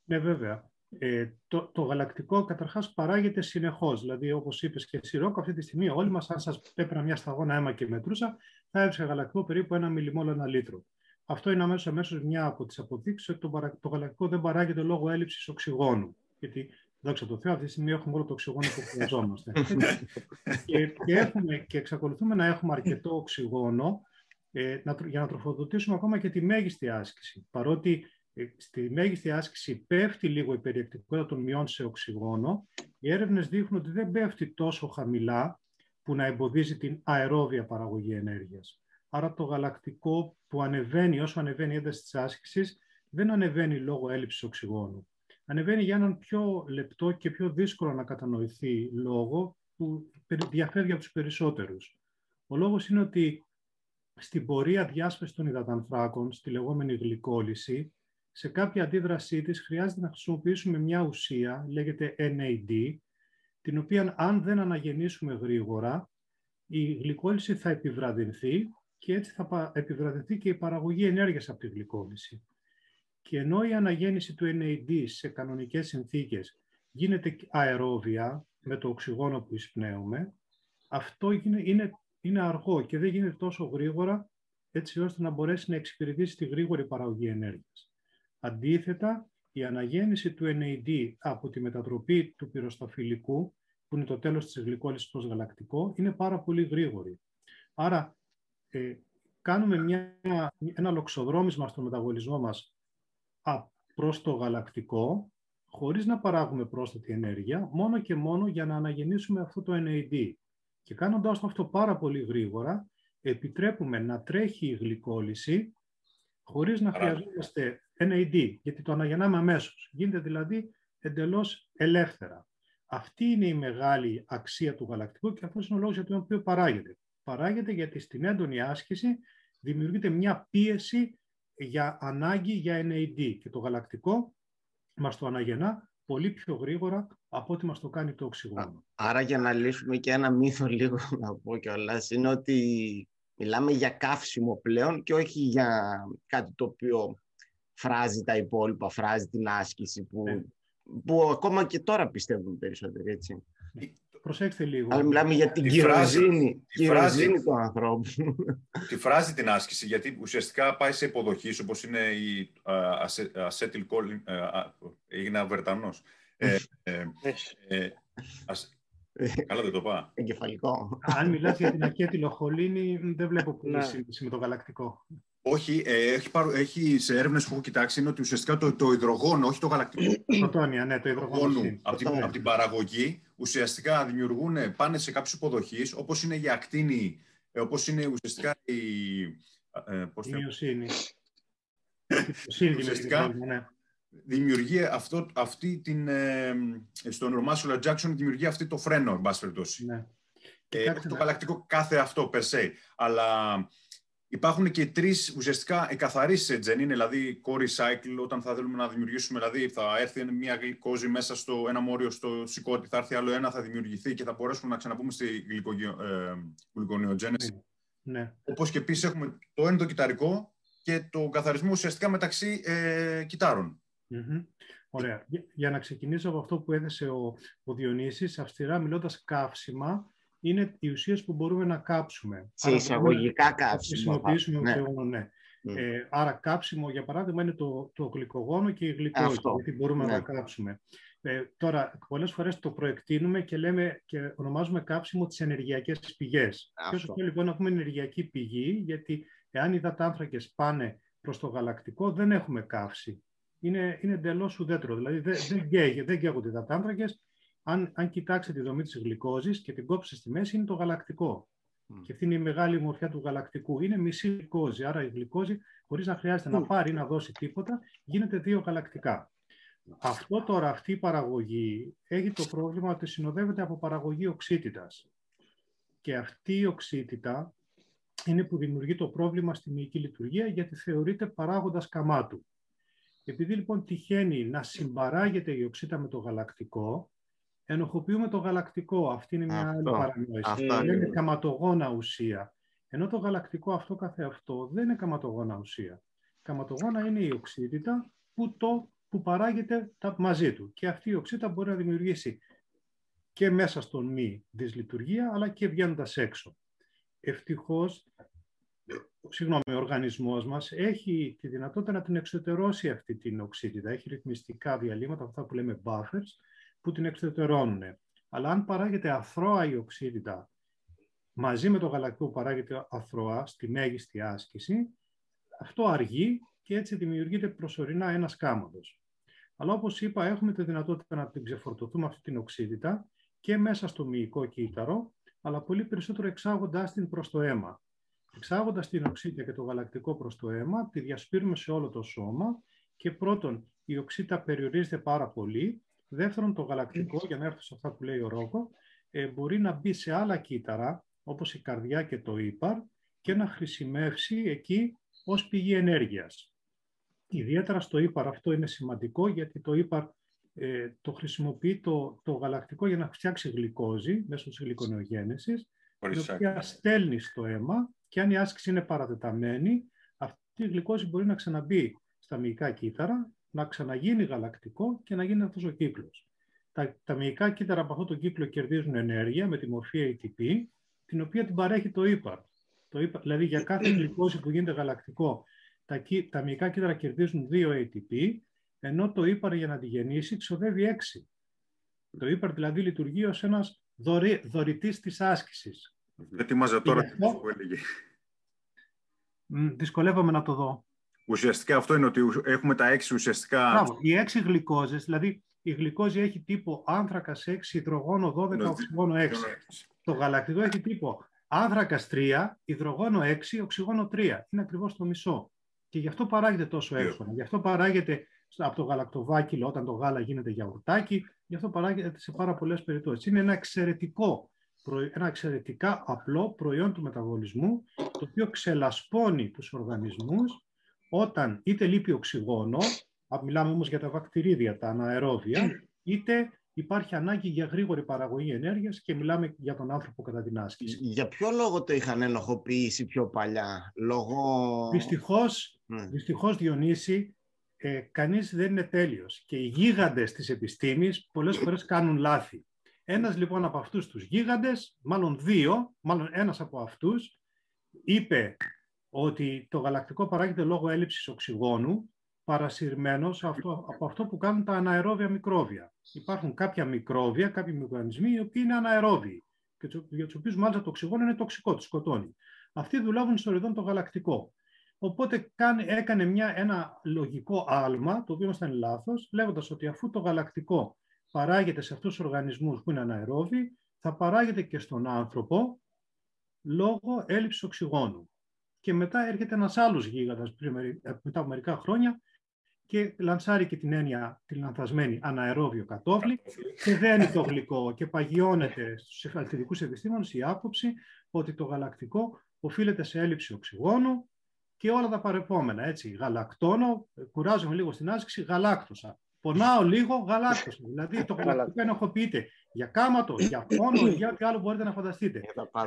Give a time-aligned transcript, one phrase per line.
[0.05, 0.71] Ναι, βέβαια.
[0.99, 4.01] Ε, το, το γαλακτικό καταρχάς παράγεται συνεχώς.
[4.01, 7.17] Δηλαδή, όπως είπες και εσύ, Ρόκο, αυτή τη στιγμή όλοι μας, αν σας έπαιρνα μια
[7.17, 8.37] σταγόνα αίμα και μετρούσα,
[8.71, 10.85] θα έβρισκα γαλακτικό περίπου ένα μιλιμόλο ένα λίτρο.
[11.25, 15.11] Αυτό είναι αμέσως, αμέσως μια από τις αποδείξεις ότι το, το γαλακτικό δεν παράγεται λόγω
[15.11, 16.17] έλλειψης οξυγόνου.
[16.39, 19.53] Γιατί, δόξα τω Θεώ, αυτή τη στιγμή έχουμε όλο το οξυγόνο που χρειαζόμαστε.
[20.67, 24.01] και, και, έχουμε, και εξακολουθούμε να έχουμε αρκετό οξυγόνο
[24.57, 27.47] ε, να, για να τροφοδοτήσουμε ακόμα και τη μέγιστη άσκηση.
[27.51, 33.49] Παρότι ε, στη μέγιστη άσκηση πέφτει λίγο η περιεκτικότητα των μειών σε οξυγόνο, οι έρευνες
[33.49, 35.61] δείχνουν ότι δεν πέφτει τόσο χαμηλά
[36.03, 38.83] που να εμποδίζει την αερόβια παραγωγή ενέργειας.
[39.09, 44.43] Άρα το γαλακτικό που ανεβαίνει όσο ανεβαίνει η ένταση της άσκησης δεν ανεβαίνει λόγω έλλειψης
[44.43, 45.09] οξυγόνου.
[45.45, 50.12] Ανεβαίνει για έναν πιο λεπτό και πιο δύσκολο να κατανοηθεί λόγο που
[50.51, 51.99] διαφέρει από τους περισσότερους.
[52.47, 53.45] Ο λόγος είναι ότι
[54.16, 57.92] στην πορεία διάσπαση των υδατανθράκων, στη λεγόμενη γλυκόλυση,
[58.33, 62.96] σε κάποια αντίδρασή της χρειάζεται να χρησιμοποιήσουμε μια ουσία, λέγεται NAD,
[63.61, 66.11] την οποία αν δεν αναγεννήσουμε γρήγορα,
[66.66, 72.42] η γλυκόλυση θα επιβραδυνθεί και έτσι θα επιβραδυνθεί και η παραγωγή ενέργειας από τη γλυκόλυση.
[73.22, 76.59] Και ενώ η αναγέννηση του NAD σε κανονικές συνθήκες
[76.90, 80.35] γίνεται αερόβια με το οξυγόνο που εισπνέουμε,
[80.88, 81.90] αυτό είναι,
[82.25, 84.29] είναι, είναι αργό και δεν γίνεται τόσο γρήγορα
[84.71, 87.91] έτσι ώστε να μπορέσει να εξυπηρετήσει τη γρήγορη παραγωγή ενέργειας.
[88.41, 93.55] Αντίθετα, η αναγέννηση του NAD από τη μετατροπή του πυροσταφυλικού,
[93.89, 97.21] που είναι το τέλος της γλυκόλυσης προς γαλακτικό, είναι πάρα πολύ γρήγορη.
[97.75, 98.17] Άρα,
[98.69, 98.95] ε,
[99.41, 100.19] κάνουμε μια,
[100.75, 102.75] ένα λοξοδρόμισμα στο μεταβολισμό μας
[103.95, 105.33] προς το γαλακτικό,
[105.67, 110.33] χωρίς να παράγουμε πρόσθετη ενέργεια, μόνο και μόνο για να αναγεννήσουμε αυτό το NAD.
[110.85, 112.88] Και κάνοντας αυτό πάρα πολύ γρήγορα,
[113.20, 115.77] επιτρέπουμε να τρέχει η γλυκόλυση
[116.42, 119.88] χωρίς να χρειαζόμαστε NAD, γιατί το αναγεννάμε αμέσως.
[119.92, 122.47] Γίνεται δηλαδή εντελώς ελεύθερα.
[122.87, 126.42] Αυτή είναι η μεγάλη αξία του γαλακτικού και αυτός είναι ο λόγος για τον οποίο
[126.42, 126.97] παράγεται.
[127.23, 129.18] Παράγεται γιατί στην έντονη άσκηση
[129.61, 131.18] δημιουργείται μια πίεση
[131.55, 134.35] για ανάγκη για NAD και το γαλακτικό
[134.94, 138.85] μας το αναγεννά πολύ πιο γρήγορα από ό,τι μας το κάνει το οξυγόνο.
[138.95, 143.90] Άρα για να λύσουμε και ένα μύθο λίγο να πω κιόλας, είναι ότι μιλάμε για
[143.90, 147.19] καύσιμο πλέον και όχι για κάτι το οποίο
[147.75, 150.43] φράζει τα υπόλοιπα, φράζει την άσκηση που, ναι.
[151.05, 153.43] που ακόμα και τώρα πιστεύουν περισσότερο έτσι.
[154.25, 154.89] Προσέξτε λίγο.
[154.91, 158.11] Αλλά μιλάμε για την κυροζήνη, τη φράση, του ανθρώπου.
[158.89, 162.53] Τη φράζει την άσκηση, γιατί ουσιαστικά πάει σε υποδοχής, όπως είναι η
[163.49, 164.23] acetyl choline,
[165.07, 166.03] έγινε αβερτανός.
[166.37, 167.07] Ε, ε,
[167.69, 167.89] ε,
[169.47, 170.09] Καλά δεν το πάω.
[170.15, 170.99] Εγκεφαλικό.
[171.03, 172.39] Αν μιλάς για την ακέτυλο
[173.17, 175.07] δεν βλέπω πολύ σύγκριση με το γαλακτικό.
[175.43, 179.47] Όχι, ε, έχει, έχει σε έρευνες που έχω κοιτάξει είναι ότι ουσιαστικά το, το υδρογόνο,
[179.47, 180.25] όχι το γαλακτικό.
[180.39, 181.61] Πρωτόνια, ναι, το υδρογόνο.
[181.83, 187.20] Από την, από την παραγωγή ουσιαστικά δημιουργούν, πάνε σε κάποιους υποδοχείς, όπως είναι η ακτίνη,
[187.53, 189.23] ε, όπως είναι ουσιαστικά η.
[189.87, 190.88] Ε, πώς η μειοσύνη.
[192.79, 193.66] ουσιαστικά ναι.
[194.11, 196.09] δημιουργεί αυτό, αυτή την.
[196.09, 196.55] Ε,
[197.09, 199.85] στον Muscular Jackson δημιουργεί αυτή το φρένο, εν πάση περιπτώσει.
[199.85, 200.07] Ναι.
[200.68, 202.70] Ε, το γαλακτικό κάθε αυτό, per se.
[202.97, 203.57] Αλλά
[204.35, 209.68] Υπάρχουν και τρεις ουσιαστικά εκαθαρίσεις τζενίν, δηλαδή core cycle, όταν θα θέλουμε να δημιουργήσουμε, δηλαδή
[209.68, 213.62] θα έρθει μια γλυκόζη μέσα στο ένα μόριο στο σηκώτη, θα έρθει άλλο ένα, θα
[213.62, 215.27] δημιουργηθεί και θα μπορέσουμε να ξαναπούμε στη
[216.75, 217.64] γλυκονιογένεση.
[218.03, 218.18] Ναι.
[218.18, 218.35] ναι.
[218.44, 223.83] Όπως και επίσης έχουμε το ένα το κυταρικό και το καθαρισμό ουσιαστικά μεταξύ ε, κυτάρων.
[224.90, 225.27] Ωραία.
[225.55, 230.13] Για, να ξεκινήσω από αυτό που έθεσε ο, ο Διονύσης, αυστηρά μιλώντας καύσιμα,
[230.49, 232.51] είναι οι ουσίες που μπορούμε να κάψουμε.
[232.55, 234.21] Σε εισαγωγικά καύσιμα.
[234.61, 235.31] Ναι.
[235.63, 235.81] ναι.
[235.81, 240.13] Ε, άρα κάψιμο, για παράδειγμα, είναι το, το γλυκογόνο και η γλυκόζη, γιατί μπορούμε να
[240.13, 240.23] ναι.
[240.23, 240.81] τα κάψουμε.
[241.21, 246.73] Ε, τώρα, πολλές φορές το προεκτείνουμε και λέμε και ονομάζουμε κάψιμο τις ενεργειακές πηγές.
[246.89, 252.13] Πιο σωστό λοιπόν να πούμε ενεργειακή πηγή, γιατί εάν οι δατάνθρακες πάνε προς το γαλακτικό,
[252.13, 253.25] δεν έχουμε καύση.
[253.59, 254.95] Είναι, είναι εντελώς ουδέτερο.
[254.95, 257.23] Δηλαδή δεν, δεν, καίγε, δεν καίγονται οι δατάνθρακες.
[257.66, 261.48] Αν, αν κοιτάξετε τη δομή της γλυκόζης και την κόψετε στη μέση, είναι το γαλακτικό.
[262.03, 263.81] Και αυτή είναι η μεγάλη μορφιά του γαλακτικού.
[263.81, 264.85] Είναι μισή γλυκόζη.
[264.85, 269.33] Άρα η γλυκόζη, χωρίς να χρειάζεται να πάρει ή να δώσει τίποτα, γίνεται δύο γαλακτικά.
[269.98, 275.11] Αυτό τώρα, αυτή η παραγωγή έχει το πρόβλημα ότι συνοδεύεται από παραγωγή οξύτητας.
[276.00, 277.55] Και αυτή η οξύτητα
[278.24, 282.46] είναι που δημιουργεί το πρόβλημα στη μυϊκή λειτουργία γιατί θεωρείται παράγοντας καμάτου.
[283.24, 287.11] Επειδή λοιπόν τυχαίνει να συμπαράγεται η οξύτα με το γαλακτικό,
[287.64, 289.11] ενοχοποιούμε το γαλακτικό.
[289.11, 290.64] Αυτή είναι μια άλλη παρανόηση.
[290.94, 292.55] είναι καματογόνα ουσία.
[292.88, 296.03] Ενώ το γαλακτικό αυτό καθεαυτό δεν είναι καματογόνα ουσία.
[296.42, 300.72] Καματογόνα είναι η οξύτητα που το που παράγεται μαζί του.
[300.72, 302.38] Και αυτή η οξύτα μπορεί να δημιουργήσει
[303.33, 306.57] και μέσα στον μη δυσλειτουργία, αλλά και βγαίνοντας έξω.
[307.20, 308.07] Ευτυχώς,
[309.29, 313.90] συγγνώμη, ο οργανισμός μας έχει τη δυνατότητα να την εξωτερώσει αυτή την οξύτητα.
[313.90, 316.29] Έχει ρυθμιστικά διαλύματα, αυτά που λέμε buffers,
[316.85, 317.83] που την εξωτερώνουν.
[318.29, 320.51] Αλλά αν παράγεται αθρώα η οξύτητα
[321.33, 324.88] μαζί με το γαλακτικό που παράγεται αθρώα στη μέγιστη άσκηση,
[325.61, 329.01] αυτό αργεί και έτσι δημιουργείται προσωρινά ένας κάματος.
[329.57, 333.09] Αλλά όπως είπα, έχουμε τη δυνατότητα να την ξεφορτωθούμε αυτή την οξύτητα
[333.40, 337.81] και μέσα στο μυϊκό κύτταρο, αλλά πολύ περισσότερο εξάγοντάς την προς το αίμα.
[338.37, 342.62] Εξάγοντας την οξύτητα και το γαλακτικό προς το αίμα, τη διασπείρουμε σε όλο το σώμα
[342.97, 345.84] και πρώτον, η οξύτητα περιορίζεται πάρα πολύ.
[346.14, 348.70] Δεύτερον, το γαλακτικό, για να έρθω σε αυτά που λέει ο Ρόκο,
[349.11, 352.77] ε, μπορεί να μπει σε άλλα κύτταρα, όπως η καρδιά και το ύπαρ,
[353.20, 356.53] και να χρησιμεύσει εκεί ως πηγή ενέργειας.
[357.27, 360.07] Ιδιαίτερα στο ύπαρ αυτό είναι σημαντικό γιατί το ύπαρ
[360.55, 365.68] ε, το χρησιμοποιεί το, το γαλακτικό για να φτιάξει γλυκόζη μέσω της γλυκονεογένεσης,
[366.12, 369.85] η οποία στέλνει στο αίμα και αν η άσκηση είναι παρατεταμένη,
[370.16, 375.43] αυτή η γλυκόζη μπορεί να ξαναμπεί στα μυϊκά κύτταρα, να ξαναγίνει γαλακτικό και να γίνει
[375.43, 376.29] αυτός ο κύκλος.
[376.73, 380.45] Τα, τα μυϊκά κύτταρα από αυτό το κύκλο κερδίζουν ενέργεια με τη μορφή ATP,
[381.05, 382.38] την οποία την παρέχει το ύπαρ.
[382.88, 385.45] Το ύπαρ δηλαδή για κάθε γλυκόζη που γίνεται γαλακτικό
[385.85, 388.38] τα, τα μυϊκά κύτταρα κερδίζουν 2 ATP,
[388.81, 391.27] ενώ το ύπαρ για να τη γεννήσει ξοδεύει 6.
[392.19, 395.97] Το ύπαρ δηλαδή λειτουργεί ως ένας δωρη, δωρητής της άσκησης.
[396.37, 397.77] Ετοιμάζα τώρα τι που έλεγε.
[399.77, 400.84] Δυσκολεύομαι να το δω.
[401.25, 403.71] Ουσιαστικά αυτό είναι ότι έχουμε τα έξι ουσιαστικά...
[403.71, 409.31] Μπράβο, οι έξι γλυκόζες, δηλαδή η γλυκόζη έχει τύπο άνθρακας 6, υδρογόνο 12, οξυγόνο 6.
[410.03, 414.19] Το γαλακτικό έχει τύπο άνθρακας 3, υδρογόνο 6, οξυγόνο 3.
[414.51, 415.51] Είναι ακριβώς το μισό.
[415.89, 417.33] Και γι' αυτό παράγεται τόσο εύκολα.
[417.33, 421.25] Γι' αυτό παράγεται από το γαλακτοβάκιλο όταν το γάλα γίνεται γιαουρτάκι.
[421.47, 423.27] Γι' αυτό παράγεται σε πάρα πολλές περιπτώσεις.
[423.27, 424.51] Είναι ένα εξαιρετικό,
[425.13, 430.63] ένα εξαιρετικά απλό προϊόν του μεταβολισμού, το οποίο ξελασπώνει τους οργανισμούς
[431.16, 432.79] όταν είτε λείπει οξυγόνο,
[433.44, 439.14] μιλάμε όμως για τα βακτηρίδια, τα αναερόβια, είτε υπάρχει ανάγκη για γρήγορη παραγωγή ενέργειας και
[439.14, 440.96] μιλάμε για τον άνθρωπο κατά την άσκηση.
[441.00, 444.88] Για ποιο λόγο το είχαν ενοχοποιήσει πιο παλιά, λόγω...
[444.92, 446.09] Δυστυχώς, mm.
[446.11, 447.37] δυστυχώς Διονύση,
[447.77, 452.66] ε, κανείς δεν είναι τέλειος και οι γίγαντες της επιστήμης πολλές φορές κάνουν λάθη.
[453.05, 457.38] Ένας λοιπόν από αυτούς τους γίγαντες, μάλλον δύο, μάλλον ένας από αυτούς,
[458.05, 458.57] είπε
[459.16, 462.11] ότι το γαλακτικό παράγεται λόγω έλλειψης οξυγόνου
[462.44, 465.92] παρασυρμένος αυτό, από αυτό που κάνουν τα αναερόβια μικρόβια.
[466.12, 469.44] Υπάρχουν κάποια μικρόβια, κάποιοι μικροοργανισμοί, οι οποίοι είναι αναερόβιοι
[469.79, 472.37] και για τους οποίους μάλιστα το οξυγόνο είναι τοξικό, τους σκοτώνει.
[472.72, 474.53] Αυτοί δουλεύουν στο ριδόν το γαλακτικό.
[474.98, 475.53] Οπότε
[475.87, 480.98] έκανε μια, ένα λογικό άλμα, το οποίο ήταν λάθος, λέγοντας ότι αφού το γαλακτικό
[481.31, 485.81] παράγεται σε αυτούς τους οργανισμούς που είναι αναερόβιοι, θα παράγεται και στον άνθρωπο
[486.62, 488.31] λόγω έλλειψης οξυγόνου.
[488.85, 490.55] Και μετά έρχεται ένας άλλος γίγαντας
[491.23, 492.20] μετά από μερικά χρόνια
[492.87, 496.40] και λανσάρει και την έννοια την λανθασμένη αναερόβιο κατόφλι
[496.85, 500.92] και δένει το γλυκό και παγιώνεται στους εφαλτητικούς επιστήμονες η άποψη
[501.31, 504.29] ότι το γαλακτικό οφείλεται σε έλλειψη οξυγόνου
[504.77, 505.85] και όλα τα παρεπόμενα.
[505.85, 509.18] Έτσι, γαλακτώνω, κουράζομαι λίγο στην άσκηση, γαλάκτωσα.
[509.45, 510.79] Πονάω λίγο, γαλάκτωσα.
[510.85, 515.41] Δηλαδή το γαλακτικό ενοχοποιείται για κάματο, για πόνο, για ό,τι άλλο μπορείτε να φανταστείτε.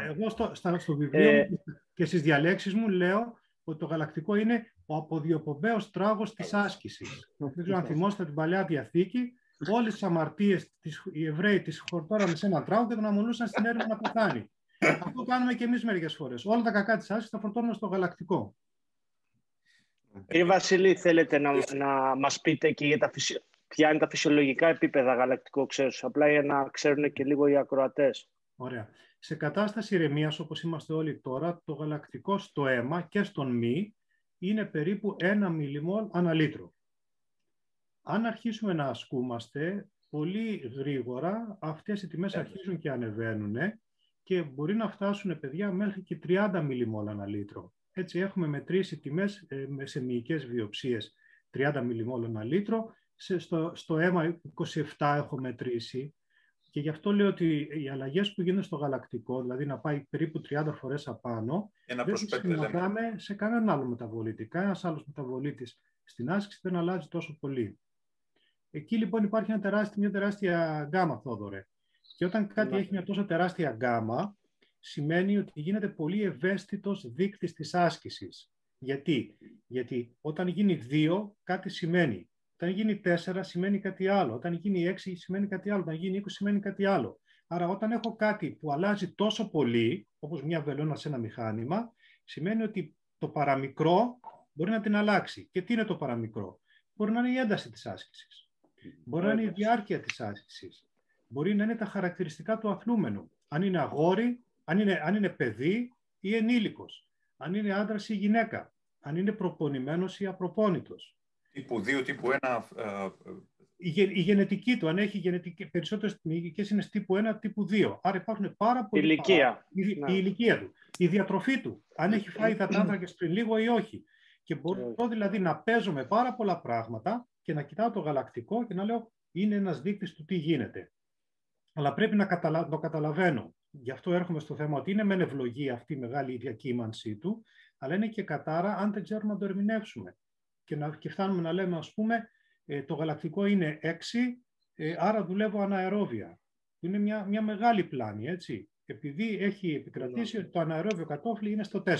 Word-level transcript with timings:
Εγώ 0.08 0.30
στο, 0.30 0.52
στο 0.78 0.96
βιβλίο 0.96 1.30
ε... 1.30 1.50
και 1.94 2.06
στις 2.06 2.22
διαλέξεις 2.22 2.74
μου 2.74 2.90
λέω 2.90 3.34
ότι 3.64 3.80
το 3.80 3.86
γαλακτικό 3.86 4.36
είναι 4.36 4.74
ο 4.86 4.96
αποδιοπομπαίος 4.96 5.92
τράγος 5.92 6.34
της 6.34 6.54
άσκησης. 6.54 7.30
Δεν 7.56 7.64
ξέρω 7.64 7.78
αν 7.78 7.84
θυμόστε 7.84 8.26
την 8.26 8.34
Παλιά 8.34 8.66
Διαθήκη, 8.66 9.34
όλες 9.72 9.94
τις 9.94 10.04
αμαρτίες, 10.04 10.72
οι 11.12 11.26
Εβραίοι 11.26 11.62
τις 11.62 11.84
χορτώρανε 11.90 12.36
σε 12.36 12.46
ένα 12.46 12.64
τράγο 12.64 12.88
και 12.88 12.96
τον 12.96 13.06
αμολούσαν 13.06 13.48
στην 13.48 13.66
έρημο 13.66 13.86
να 13.88 13.98
πεθάνει. 13.98 14.52
Αυτό 14.80 15.24
κάνουμε 15.24 15.54
και 15.54 15.64
εμείς 15.64 15.84
μερικές 15.84 16.16
φορές. 16.16 16.46
Όλα 16.46 16.62
τα 16.62 16.72
κακά 16.72 16.98
της 16.98 17.10
άσκησης 17.10 17.30
τα 17.30 17.40
φορτώνουμε 17.40 17.74
στο 17.74 17.88
γαλακτικό. 17.88 18.56
Κύριε 20.28 20.46
Βασίλη, 20.46 20.96
θέλετε 20.96 21.38
να, 21.38 21.52
να 21.76 22.16
μας 22.16 22.42
πείτε 22.42 22.72
και 22.72 22.86
για 22.86 22.98
τα 22.98 23.10
φυσι... 23.10 23.44
ποια 23.68 23.90
είναι 23.90 24.00
τα 24.00 24.08
φυσιολογικά 24.10 24.68
επίπεδα 24.68 25.14
γαλακτικού 25.14 25.66
ξέρους, 25.66 26.04
απλά 26.04 26.30
για 26.30 26.42
να 26.42 26.70
ξέρουν 26.70 27.14
και 27.14 27.24
λίγο 27.24 27.48
οι 27.48 27.58
ακροατές. 27.58 28.30
Ωραία. 28.56 28.90
Σε 29.20 29.36
κατάσταση 29.36 29.96
ηρεμίας, 29.96 30.40
όπως 30.40 30.62
είμαστε 30.62 30.94
όλοι 30.94 31.20
τώρα, 31.20 31.62
το 31.66 31.74
γαλακτικό 31.74 32.38
στο 32.38 32.68
αίμα 32.68 33.02
και 33.02 33.24
στον 33.24 33.52
μη 33.52 33.96
είναι 34.38 34.66
περίπου 34.66 35.16
1 35.20 35.48
μιλιμόλ 35.52 36.08
ανά 36.12 36.34
λίτρο. 36.34 36.74
Αν 38.02 38.26
αρχίσουμε 38.26 38.74
να 38.74 38.86
ασκούμαστε, 38.86 39.90
πολύ 40.10 40.56
γρήγορα 40.56 41.58
αυτές 41.62 42.02
οι 42.02 42.08
τιμές 42.08 42.36
αρχίζουν 42.36 42.78
και 42.78 42.90
ανεβαίνουν 42.90 43.56
και 44.24 44.42
μπορεί 44.42 44.76
να 44.76 44.90
φτάσουν, 44.90 45.40
παιδιά, 45.40 45.72
μέχρι 45.72 46.02
και 46.02 46.20
30 46.28 46.62
μιλιμόλ 46.64 47.08
ανά 47.08 47.26
λίτρο. 47.26 47.74
Έτσι 47.98 48.20
έχουμε 48.20 48.48
μετρήσει 48.48 49.00
τιμές 49.00 49.46
ε, 49.48 49.68
σε 49.84 50.02
μυϊκές 50.02 50.46
βιοψίες 50.46 51.16
30 51.58 51.82
μιλιμόλ 51.86 52.26
ανά 52.26 52.44
λίτρο, 52.44 52.94
στο, 53.16 53.72
στο 53.76 53.98
αίμα 53.98 54.40
27 54.98 55.16
έχω 55.18 55.40
μετρήσει 55.40 56.14
και 56.70 56.80
γι' 56.80 56.90
αυτό 56.90 57.14
λέω 57.14 57.28
ότι 57.28 57.68
οι 57.82 57.90
αλλαγές 57.90 58.34
που 58.34 58.42
γίνονται 58.42 58.66
στο 58.66 58.76
γαλακτικό, 58.76 59.42
δηλαδή 59.42 59.66
να 59.66 59.78
πάει 59.78 60.00
περίπου 60.10 60.42
30 60.50 60.74
φορές 60.74 61.08
απάνω, 61.08 61.72
Ένα 61.86 62.04
δεν 62.04 62.16
συναντάμε 62.18 63.02
σε 63.16 63.34
κανέναν 63.34 63.70
άλλο 63.70 63.86
μεταβολήτη. 63.86 64.46
Κανένα 64.46 64.78
άλλος 64.82 65.04
μεταβολήτης 65.06 65.80
στην 66.04 66.30
άσκηση 66.30 66.60
δεν 66.64 66.76
αλλάζει 66.76 67.08
τόσο 67.08 67.38
πολύ. 67.40 67.80
Εκεί 68.72 68.98
λοιπόν 68.98 69.24
υπάρχει 69.24 69.52
ένα 69.52 69.62
τεράστιο, 69.62 70.02
μια 70.02 70.12
τεράστια 70.12 70.88
γκάμα, 70.90 71.20
Θόδωρε. 71.20 71.68
Και 72.18 72.26
όταν 72.26 72.48
κάτι 72.48 72.76
έχει 72.76 72.90
μια 72.92 73.04
τόσο 73.04 73.26
τεράστια 73.26 73.72
γκάμα, 73.72 74.38
σημαίνει 74.80 75.38
ότι 75.38 75.60
γίνεται 75.60 75.88
πολύ 75.88 76.22
ευαίσθητος 76.24 77.12
δείκτης 77.14 77.54
της 77.54 77.74
άσκησης. 77.74 78.52
Γιατί; 78.78 79.38
Γιατί 79.68 80.16
όταν 80.22 80.48
γίνει 80.48 80.76
2, 80.76 81.36
κάτι 81.44 81.70
σημαίνει. 81.70 82.30
Όταν 82.60 82.70
γίνει 82.70 83.02
4 83.04 83.44
σημαίνει 83.44 83.80
κάτι 83.80 84.08
άλλο. 84.08 84.34
Όταν 84.34 84.54
γίνει 84.54 84.88
6 84.88 85.16
σημαίνει 85.16 85.48
κάτι 85.48 85.70
άλλο. 85.70 85.82
Όταν 85.82 85.96
γίνει 85.96 86.18
20 86.18 86.24
σημαίνει 86.30 86.60
κάτι 86.60 86.86
άλλο. 86.86 87.20
Άρα 87.48 87.68
όταν 87.68 87.92
έχω 87.92 88.16
κάτι 88.16 88.52
που 88.52 88.72
αλλάζει 88.72 89.14
τόσο 89.14 89.50
πολύ, 89.50 90.08
όπως 90.20 90.44
μια 90.44 90.62
βελόνα 90.62 90.96
σε 90.96 91.08
ένα 91.08 91.18
μηχάνημα, 91.18 91.94
σημαίνει 92.24 92.64
ότι 92.64 92.96
το 93.18 93.30
παραμικρό 93.30 94.20
μπορεί 94.54 94.72
να 94.72 94.82
την 94.82 94.96
αλλάξει. 94.96 95.50
Και 95.52 95.62
τι 95.62 95.74
είναι 95.74 95.84
το 95.84 95.96
παραμικρό; 95.96 96.62
Μπορεί 96.94 97.12
να 97.12 97.20
είναι 97.20 97.30
η 97.30 97.38
ένταση 97.38 97.72
της 97.72 97.86
άσκησης. 97.86 98.50
Μπορεί 99.06 99.26
να 99.26 99.32
είναι 99.32 99.44
η 99.44 99.50
διάρκεια 99.50 100.00
της 100.00 100.20
άσκησης. 100.20 100.86
Μπορεί 101.28 101.56
να 101.56 101.64
είναι 101.64 101.76
τα 101.76 101.86
χαρακτηριστικά 101.86 102.58
του 102.58 102.70
αθλούμενου. 102.70 103.32
Αν 103.48 103.62
είναι 103.62 103.80
αγόρι, 103.80 104.44
αν 104.70 104.80
είναι, 104.80 105.02
αν 105.04 105.16
είναι 105.16 105.30
παιδί 105.30 105.92
ή 106.20 106.36
ενήλικος. 106.36 107.10
Αν 107.38 107.54
είναι 107.54 107.74
άντρας 107.74 108.10
ή 108.10 108.16
γυναίκα. 108.16 108.74
Αν 109.00 109.16
είναι 109.16 109.32
προπονημένος 109.32 110.20
ή 110.20 110.26
απροπόνητος 110.26 111.18
τύπου 111.58 111.80
2, 111.80 112.04
τύπου 112.06 112.30
1. 112.42 112.62
Ε, 112.76 113.10
η, 113.78 114.22
γενετική 114.22 114.78
του, 114.78 114.88
αν 114.88 114.98
έχει 114.98 115.18
γενετική, 115.18 115.66
περισσότερες 115.70 116.20
μυϊκές 116.24 116.70
είναι 116.70 116.84
τύπου 116.84 117.16
1, 117.18 117.38
τύπου 117.40 117.68
2. 117.72 118.00
Άρα 118.02 118.18
υπάρχουν 118.18 118.56
πάρα 118.58 118.86
πολλοί. 118.86 119.04
Η 119.04 119.06
ηλικία. 119.06 119.68
Η, 119.70 119.82
η, 119.90 120.00
ναι. 120.00 120.12
ηλικία 120.12 120.60
του. 120.60 120.74
Η 120.98 121.08
διατροφή 121.08 121.62
του. 121.62 121.84
Αν 121.96 122.14
έχει 122.14 122.30
φάει 122.30 122.52
υδατάνθρακες 122.52 123.14
πριν 123.14 123.32
λίγο 123.32 123.58
ή 123.58 123.68
όχι. 123.68 124.04
Και 124.44 124.56
μπορώ 124.56 125.08
δηλαδή 125.10 125.40
να 125.40 125.58
παίζω 125.58 125.92
με 125.92 126.06
πάρα 126.06 126.34
πολλά 126.36 126.62
πράγματα 126.62 127.28
και 127.42 127.54
να 127.54 127.62
κοιτάω 127.62 127.92
το 127.92 128.00
γαλακτικό 128.00 128.66
και 128.68 128.74
να 128.74 128.84
λέω 128.84 129.12
είναι 129.32 129.56
ένας 129.56 129.82
δείκτης 129.82 130.14
του 130.14 130.26
τι 130.26 130.36
γίνεται. 130.36 130.92
Αλλά 131.74 131.94
πρέπει 131.94 132.16
να 132.16 132.26
καταλα... 132.26 132.68
το 132.68 132.78
καταλαβαίνω. 132.78 133.56
Γι' 133.82 133.92
αυτό 133.92 134.14
έρχομαι 134.14 134.40
στο 134.40 134.56
θέμα 134.56 134.78
ότι 134.78 134.92
είναι 134.92 135.04
μεν 135.04 135.22
ευλογία 135.22 135.74
αυτή 135.74 135.94
η 135.94 135.98
μεγάλη 135.98 136.38
διακύμανσή 136.38 137.18
του, 137.18 137.44
αλλά 137.78 137.96
είναι 137.96 138.08
και 138.08 138.24
κατάρα 138.24 138.76
αν 138.76 138.94
δεν 138.94 139.04
ξέρουμε 139.04 139.34
να 139.34 139.40
το 139.40 139.46
ερμηνεύσουμε 139.46 140.18
και, 140.64 140.76
να, 140.76 140.96
και 140.96 141.10
φτάνουμε 141.10 141.42
να 141.42 141.54
λέμε, 141.54 141.78
ας 141.78 141.94
πούμε, 141.94 142.30
ε, 142.66 142.84
το 142.84 142.94
γαλακτικό 142.94 143.46
είναι 143.46 143.80
6, 143.82 143.88
ε, 144.76 144.96
άρα 144.98 145.26
δουλεύω 145.26 145.62
αναερόβια. 145.62 146.40
Είναι 146.80 146.98
μια, 146.98 147.26
μια 147.26 147.42
μεγάλη 147.42 147.84
πλάνη, 147.84 148.28
έτσι. 148.28 148.70
Επειδή 148.86 149.38
έχει 149.38 149.74
επικρατήσει 149.74 150.38
ότι 150.38 150.50
το 150.50 150.60
αναερόβιο 150.60 151.06
κατόφλι 151.06 151.52
είναι 151.52 151.64
στο 151.64 151.84
4. 151.86 151.94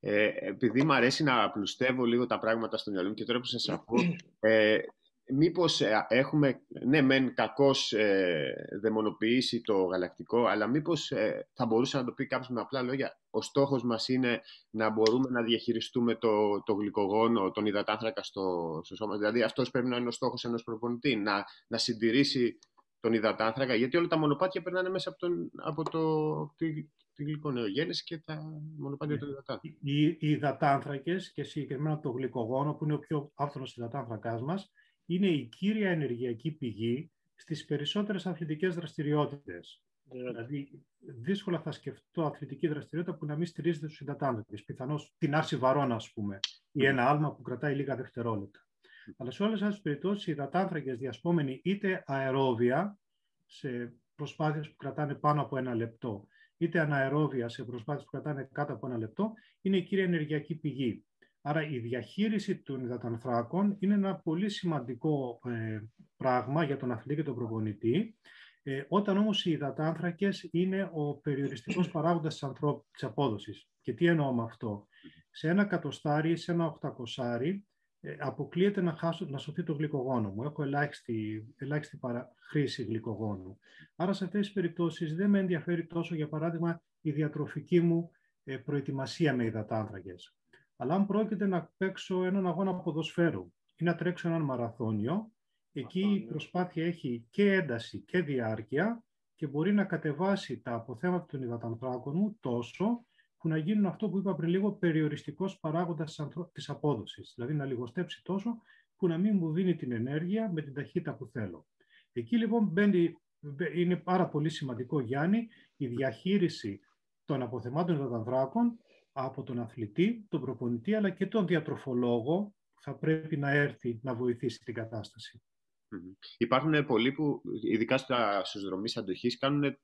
Ε, 0.00 0.30
επειδή 0.34 0.84
μου 0.84 0.92
αρέσει 0.92 1.22
να 1.22 1.42
απλουστεύω 1.42 2.04
λίγο 2.04 2.26
τα 2.26 2.38
πράγματα 2.38 2.76
στο 2.76 2.90
μυαλό 2.90 3.08
μου 3.08 3.14
και 3.14 3.24
τώρα 3.24 3.38
που 3.38 3.44
σας 3.44 3.68
ακούω, 3.74 4.16
ε, 4.40 4.78
μήπως 5.26 5.80
ε, 5.80 6.06
έχουμε, 6.08 6.62
ναι 6.86 7.02
μεν 7.02 7.34
κακώς 7.34 7.92
ε, 7.92 8.54
δαιμονοποιήσει 8.80 9.60
το 9.60 9.84
γαλακτικό, 9.84 10.46
αλλά 10.46 10.66
μήπως 10.66 11.10
ε, 11.10 11.48
θα 11.52 11.66
μπορούσε 11.66 11.96
να 11.96 12.04
το 12.04 12.12
πει 12.12 12.26
κάποιος 12.26 12.48
με 12.48 12.60
απλά 12.60 12.82
λόγια, 12.82 13.18
ο 13.30 13.42
στόχος 13.42 13.84
μας 13.84 14.08
είναι 14.08 14.40
να 14.70 14.90
μπορούμε 14.90 15.30
να 15.30 15.42
διαχειριστούμε 15.42 16.14
το, 16.14 16.62
το 16.62 16.72
γλυκογόνο, 16.72 17.50
τον 17.50 17.66
υδατάνθρακα 17.66 18.22
στο, 18.22 18.80
στο 18.84 18.96
σώμα. 18.96 19.16
Δηλαδή 19.16 19.42
αυτός 19.42 19.70
πρέπει 19.70 19.88
να 19.88 19.96
είναι 19.96 20.08
ο 20.08 20.10
στόχος 20.10 20.44
ενός 20.44 20.62
προπονητή, 20.62 21.16
να, 21.16 21.44
να 21.66 21.78
συντηρήσει 21.78 22.58
τον 23.00 23.12
υδατάνθρακα, 23.12 23.74
γιατί 23.74 23.96
όλα 23.96 24.06
τα 24.06 24.18
μονοπάτια 24.18 24.62
περνάνε 24.62 24.88
μέσα 24.88 25.08
από, 25.08 25.18
τον, 25.18 25.50
από 25.56 25.82
το, 25.82 26.54
τη, 26.56 26.88
τη 27.14 27.24
γλυκονεογέννηση 27.24 28.04
και 28.04 28.18
τα 28.18 28.42
μονοπάτια 28.78 29.18
του 29.18 29.28
υδατάνθρακα. 29.28 29.76
Οι, 29.80 30.04
οι 30.04 30.18
υδατάνθρακες 30.18 31.32
και 31.32 31.42
συγκεκριμένα 31.42 32.00
το 32.00 32.10
γλυκογόνο, 32.10 32.74
που 32.74 32.84
είναι 32.84 32.94
ο 32.94 32.98
πιο 32.98 33.32
άφθονος 33.34 33.76
υδατάνθρακάς 33.76 34.42
μας, 34.42 34.72
είναι 35.14 35.26
η 35.26 35.44
κύρια 35.44 35.90
ενεργειακή 35.90 36.50
πηγή 36.50 37.10
στις 37.34 37.64
περισσότερες 37.64 38.26
αθλητικές 38.26 38.74
δραστηριότητες. 38.74 39.82
Yeah. 40.08 40.14
Δηλαδή, 40.14 40.84
δύσκολα 40.98 41.60
θα 41.60 41.72
σκεφτώ 41.72 42.24
αθλητική 42.24 42.68
δραστηριότητα 42.68 43.16
που 43.18 43.26
να 43.26 43.36
μην 43.36 43.46
στηρίζεται 43.46 43.86
στους 43.86 44.00
υδατάνθρακες. 44.00 44.64
Πιθανώς 44.64 45.14
την 45.18 45.34
άρση 45.34 45.56
βαρών, 45.56 45.92
ας 45.92 46.12
πούμε, 46.12 46.38
ή 46.72 46.86
ένα 46.86 47.08
άλμα 47.08 47.34
που 47.34 47.42
κρατάει 47.42 47.74
λίγα 47.74 47.96
δευτερόλεπτα. 47.96 48.66
Αλλά 49.16 49.30
σε 49.30 49.42
όλες 49.42 49.60
αυτές 49.60 49.74
τις 49.74 49.82
περιπτώσεις, 49.82 50.26
οι 50.26 50.30
υδατάνθρακες 50.32 50.98
διασπόμενοι 50.98 51.60
είτε 51.64 52.02
αερόβια, 52.06 52.98
σε 53.46 53.94
προσπάθειες 54.14 54.68
που 54.68 54.76
κρατάνε 54.76 55.14
πάνω 55.14 55.42
από 55.42 55.56
ένα 55.56 55.74
λεπτό, 55.74 56.26
είτε 56.56 56.80
αναερόβια 56.80 57.48
σε 57.48 57.64
προσπάθειες 57.64 58.04
που 58.04 58.10
κρατάνε 58.10 58.48
κάτω 58.52 58.72
από 58.72 58.86
ένα 58.86 58.98
λεπτό, 58.98 59.32
είναι 59.60 59.76
η 59.76 59.82
κύρια 59.82 60.04
ενεργειακή 60.04 60.54
πηγή. 60.54 61.04
Άρα 61.42 61.68
η 61.68 61.78
διαχείριση 61.78 62.62
των 62.62 62.84
υδατανθράκων 62.84 63.76
είναι 63.78 63.94
ένα 63.94 64.16
πολύ 64.16 64.48
σημαντικό 64.48 65.40
ε, 65.44 65.80
πράγμα 66.16 66.64
για 66.64 66.76
τον 66.76 66.90
αθλητή 66.90 67.14
και 67.14 67.22
τον 67.22 67.34
προπονητή. 67.34 68.16
Ε, 68.62 68.84
όταν 68.88 69.16
όμως 69.16 69.44
οι 69.44 69.50
υδατάνθρακες 69.50 70.48
είναι 70.52 70.90
ο 70.92 71.14
περιοριστικός 71.14 71.90
παράγοντας 71.90 72.32
της, 72.32 72.42
ανθρώπ... 72.42 72.84
της 72.90 73.04
απόδοσης. 73.04 73.68
Και 73.82 73.92
τι 73.92 74.06
εννοώ 74.06 74.32
με 74.32 74.42
αυτό; 74.42 74.86
Σε 75.30 75.48
ένα 75.48 75.64
κατοστάρι, 75.64 76.36
σε 76.36 76.52
ένα 76.52 76.66
οχτακοσάρι, 76.66 77.66
ε, 78.00 78.16
αποκλείεται 78.18 78.80
να, 78.80 78.92
χάσω, 78.92 79.26
να 79.28 79.38
σωθεί 79.38 79.62
το 79.62 79.72
γλυκογόνο 79.72 80.30
μου. 80.30 80.42
Έχω 80.42 80.62
ελάχιστη, 80.62 81.46
ελάχιστη 81.56 81.96
παρα... 81.96 82.34
χρήση 82.48 82.82
γλυκογόνου. 82.82 83.58
Άρα 83.96 84.12
σε 84.12 84.24
αυτές 84.24 84.40
τις 84.40 84.52
περιπτώσεις 84.52 85.14
δεν 85.14 85.30
με 85.30 85.38
ενδιαφέρει 85.38 85.86
τόσο, 85.86 86.14
για 86.14 86.28
παράδειγμα, 86.28 86.82
η 87.00 87.10
διατροφική 87.10 87.80
μου 87.80 88.10
ε, 88.44 88.56
προετοιμασία 88.56 89.34
με 89.34 89.44
υδατάνθρακες. 89.44 90.36
Αλλά 90.82 90.94
αν 90.94 91.06
πρόκειται 91.06 91.46
να 91.46 91.72
παίξω 91.76 92.24
έναν 92.24 92.46
αγώνα 92.46 92.74
ποδοσφαίρου 92.74 93.52
ή 93.76 93.84
να 93.84 93.94
τρέξω 93.94 94.28
έναν 94.28 94.42
μαραθώνιο, 94.42 95.32
εκεί 95.72 96.00
η 96.00 96.20
προσπάθεια 96.20 96.86
έχει 96.86 97.26
και 97.30 97.52
ένταση 97.52 98.00
και 98.00 98.22
διάρκεια 98.22 99.04
και 99.34 99.46
μπορεί 99.46 99.72
να 99.72 99.84
κατεβάσει 99.84 100.60
τα 100.60 100.74
αποθέματα 100.74 101.26
των 101.26 101.42
υδατανθράκων 101.42 102.16
μου 102.16 102.36
τόσο 102.40 103.06
που 103.38 103.48
να 103.48 103.56
γίνουν 103.56 103.86
αυτό 103.86 104.08
που 104.08 104.18
είπα 104.18 104.34
πριν 104.34 104.48
λίγο 104.50 104.72
περιοριστικός 104.72 105.58
παράγοντας 105.58 106.20
της 106.52 106.68
απόδοσης. 106.68 107.32
Δηλαδή 107.36 107.54
να 107.54 107.64
λιγοστέψει 107.64 108.22
τόσο 108.24 108.58
που 108.96 109.08
να 109.08 109.18
μην 109.18 109.36
μου 109.36 109.52
δίνει 109.52 109.76
την 109.76 109.92
ενέργεια 109.92 110.50
με 110.52 110.62
την 110.62 110.74
ταχύτητα 110.74 111.14
που 111.14 111.26
θέλω. 111.26 111.66
Εκεί 112.12 112.36
λοιπόν 112.36 112.64
μπαίνει, 112.64 113.14
είναι 113.74 113.96
πάρα 113.96 114.28
πολύ 114.28 114.48
σημαντικό, 114.48 115.00
Γιάννη, 115.00 115.48
η 115.76 115.86
διαχείριση 115.86 116.80
των 117.24 117.42
αποθεμάτων 117.42 117.94
υδατανθράκων 117.94 118.78
από 119.12 119.42
τον 119.42 119.58
αθλητή, 119.58 120.26
τον 120.28 120.40
προπονητή, 120.40 120.94
αλλά 120.94 121.10
και 121.10 121.26
τον 121.26 121.46
διατροφολόγο 121.46 122.54
θα 122.80 122.94
πρέπει 122.94 123.36
να 123.36 123.50
έρθει 123.50 124.00
να 124.02 124.14
βοηθήσει 124.14 124.58
την 124.58 124.74
κατάσταση. 124.74 125.42
Υπάρχουν 126.38 126.86
πολλοί 126.86 127.12
που, 127.12 127.42
ειδικά 127.70 127.98
στους 128.42 128.64
δρομείς 128.64 128.96
αντοχής, 128.96 129.38
κάνουν 129.38 129.78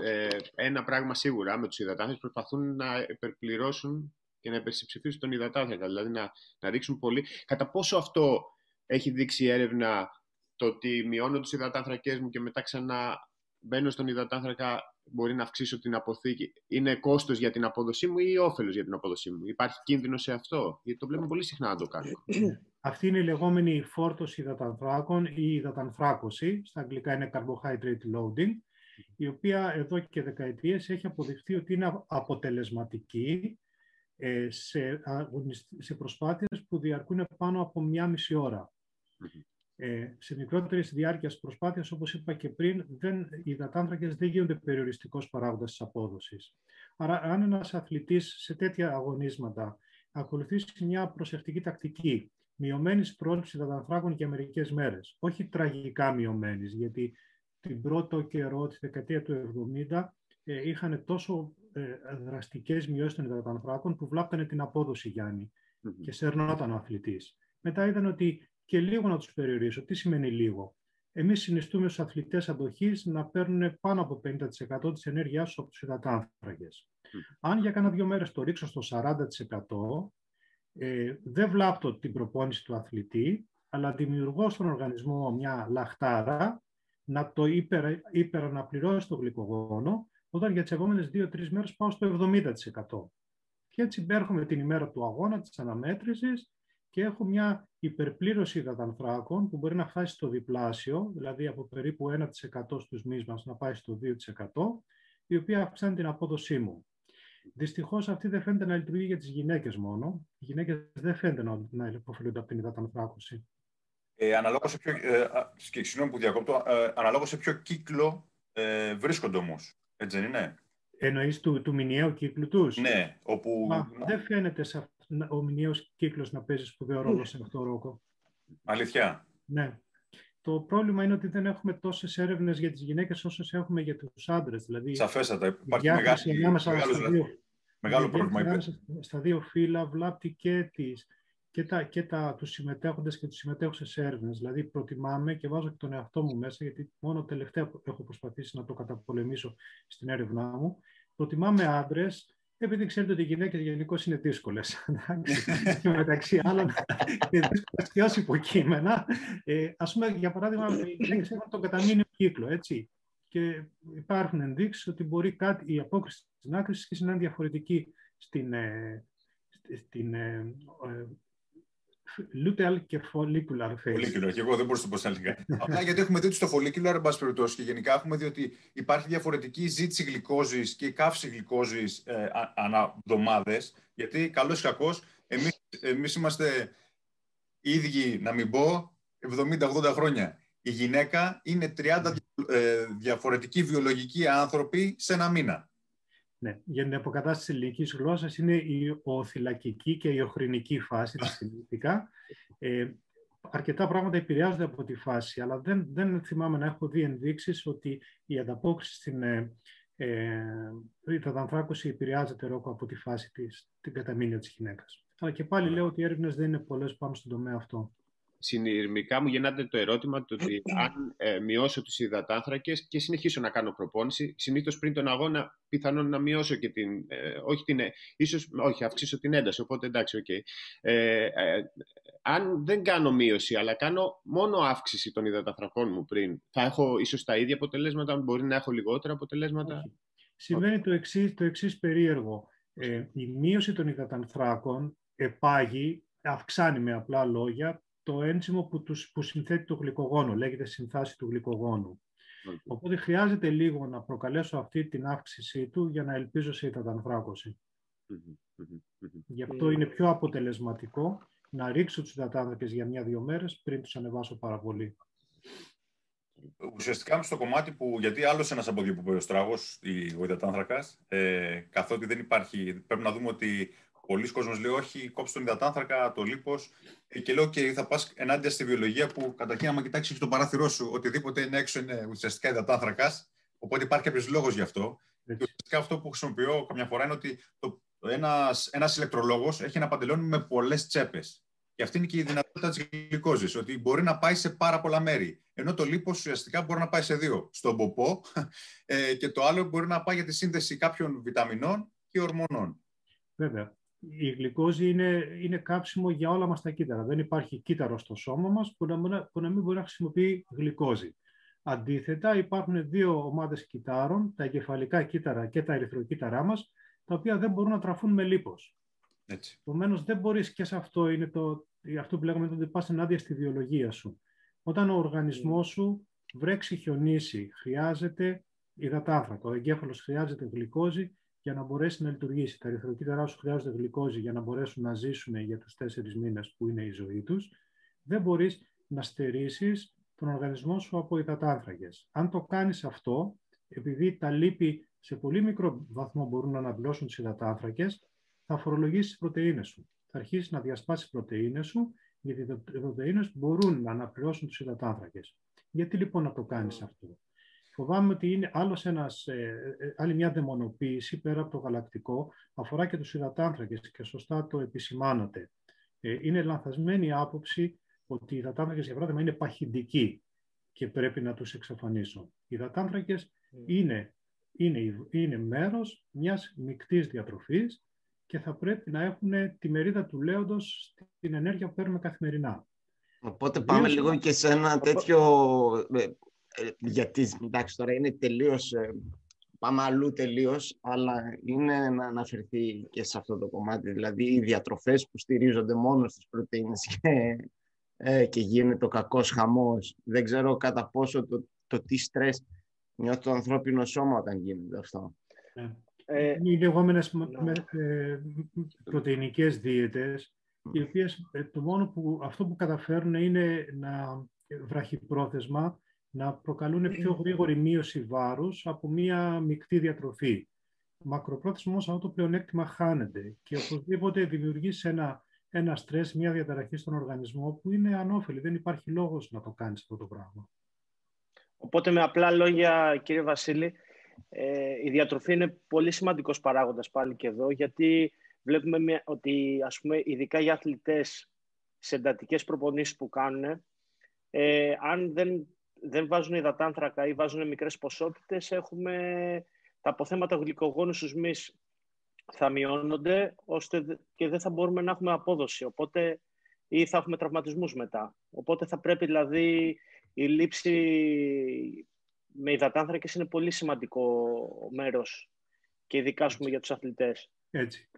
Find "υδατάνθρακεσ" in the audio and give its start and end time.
1.78-2.18, 43.50-44.14, 75.82-76.88, 221.98-222.86, 262.12-262.72, 341.18-342.08, 347.18-348.02, 354.60-355.36, 363.14-363.90, 368.38-368.84, 372.54-373.24, 462.52-463.14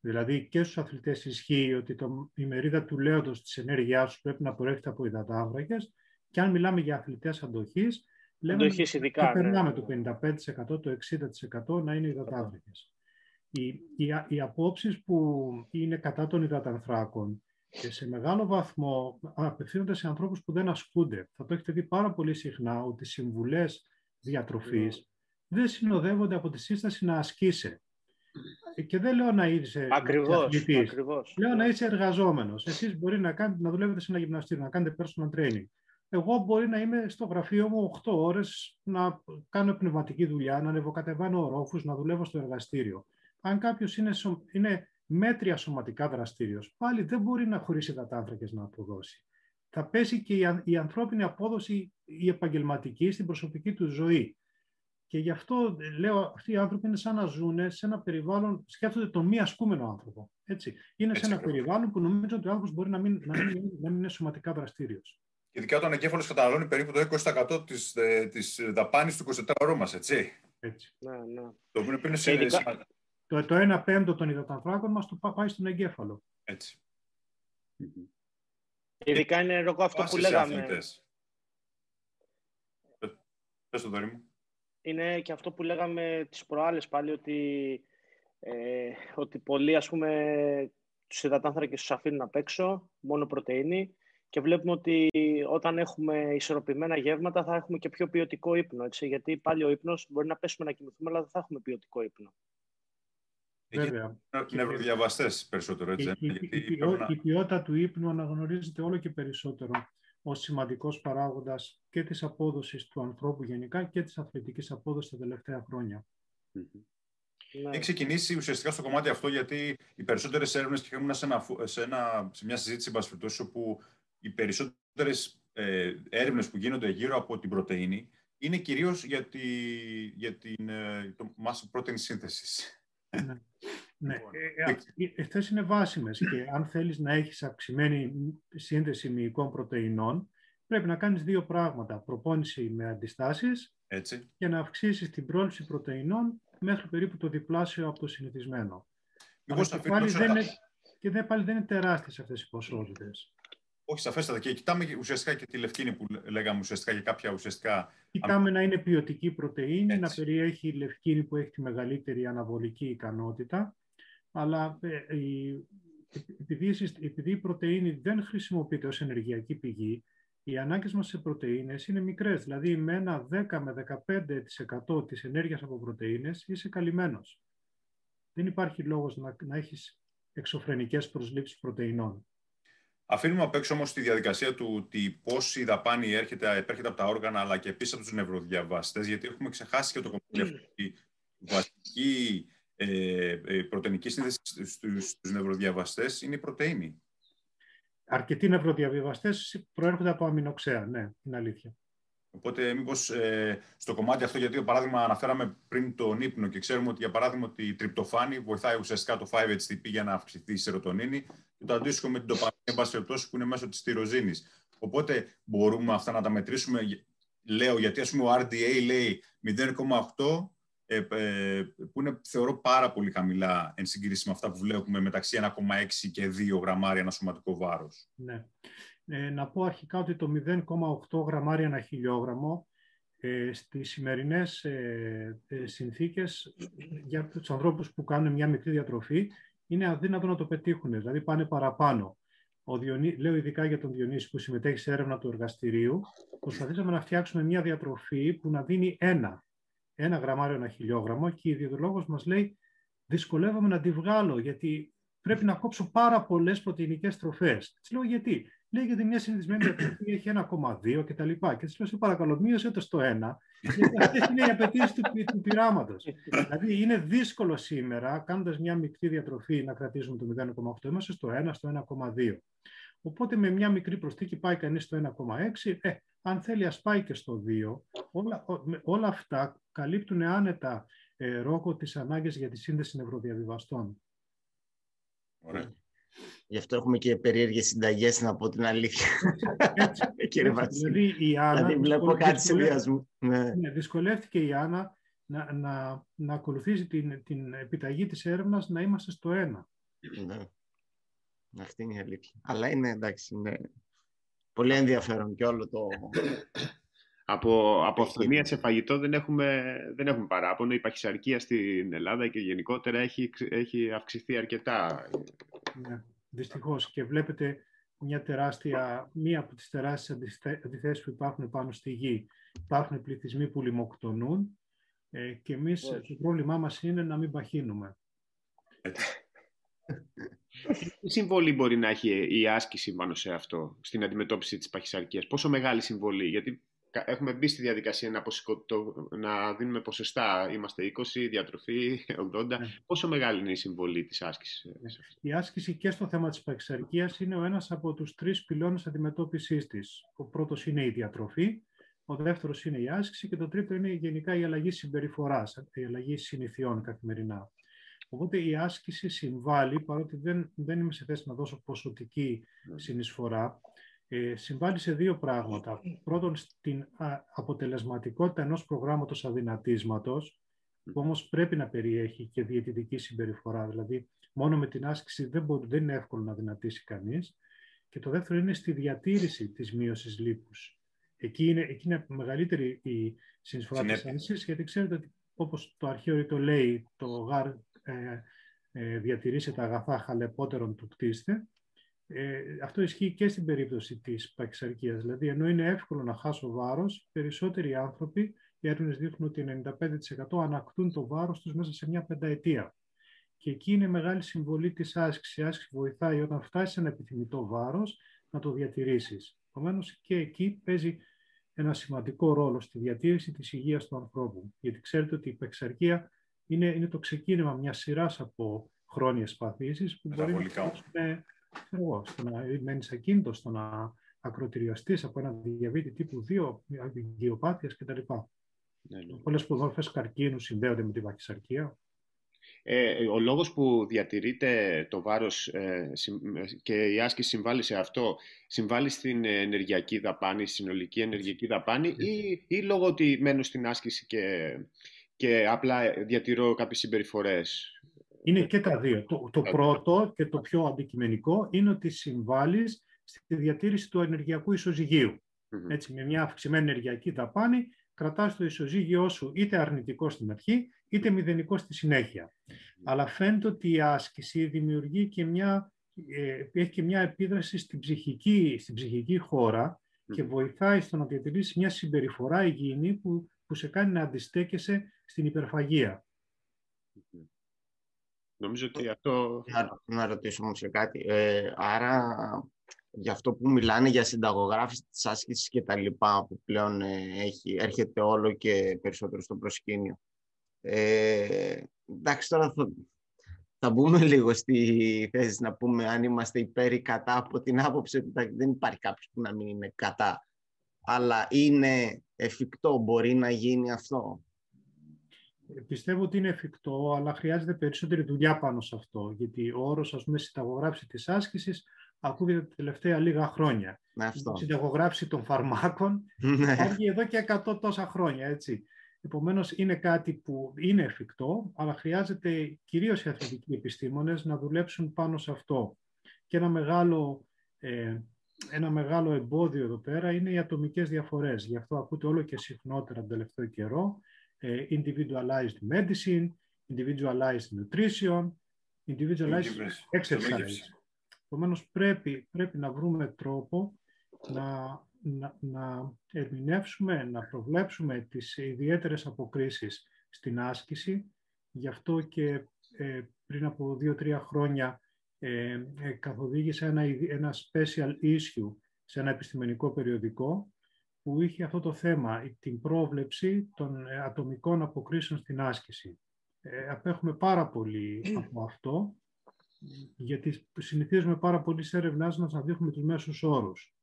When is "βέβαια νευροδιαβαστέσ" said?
103.68-105.46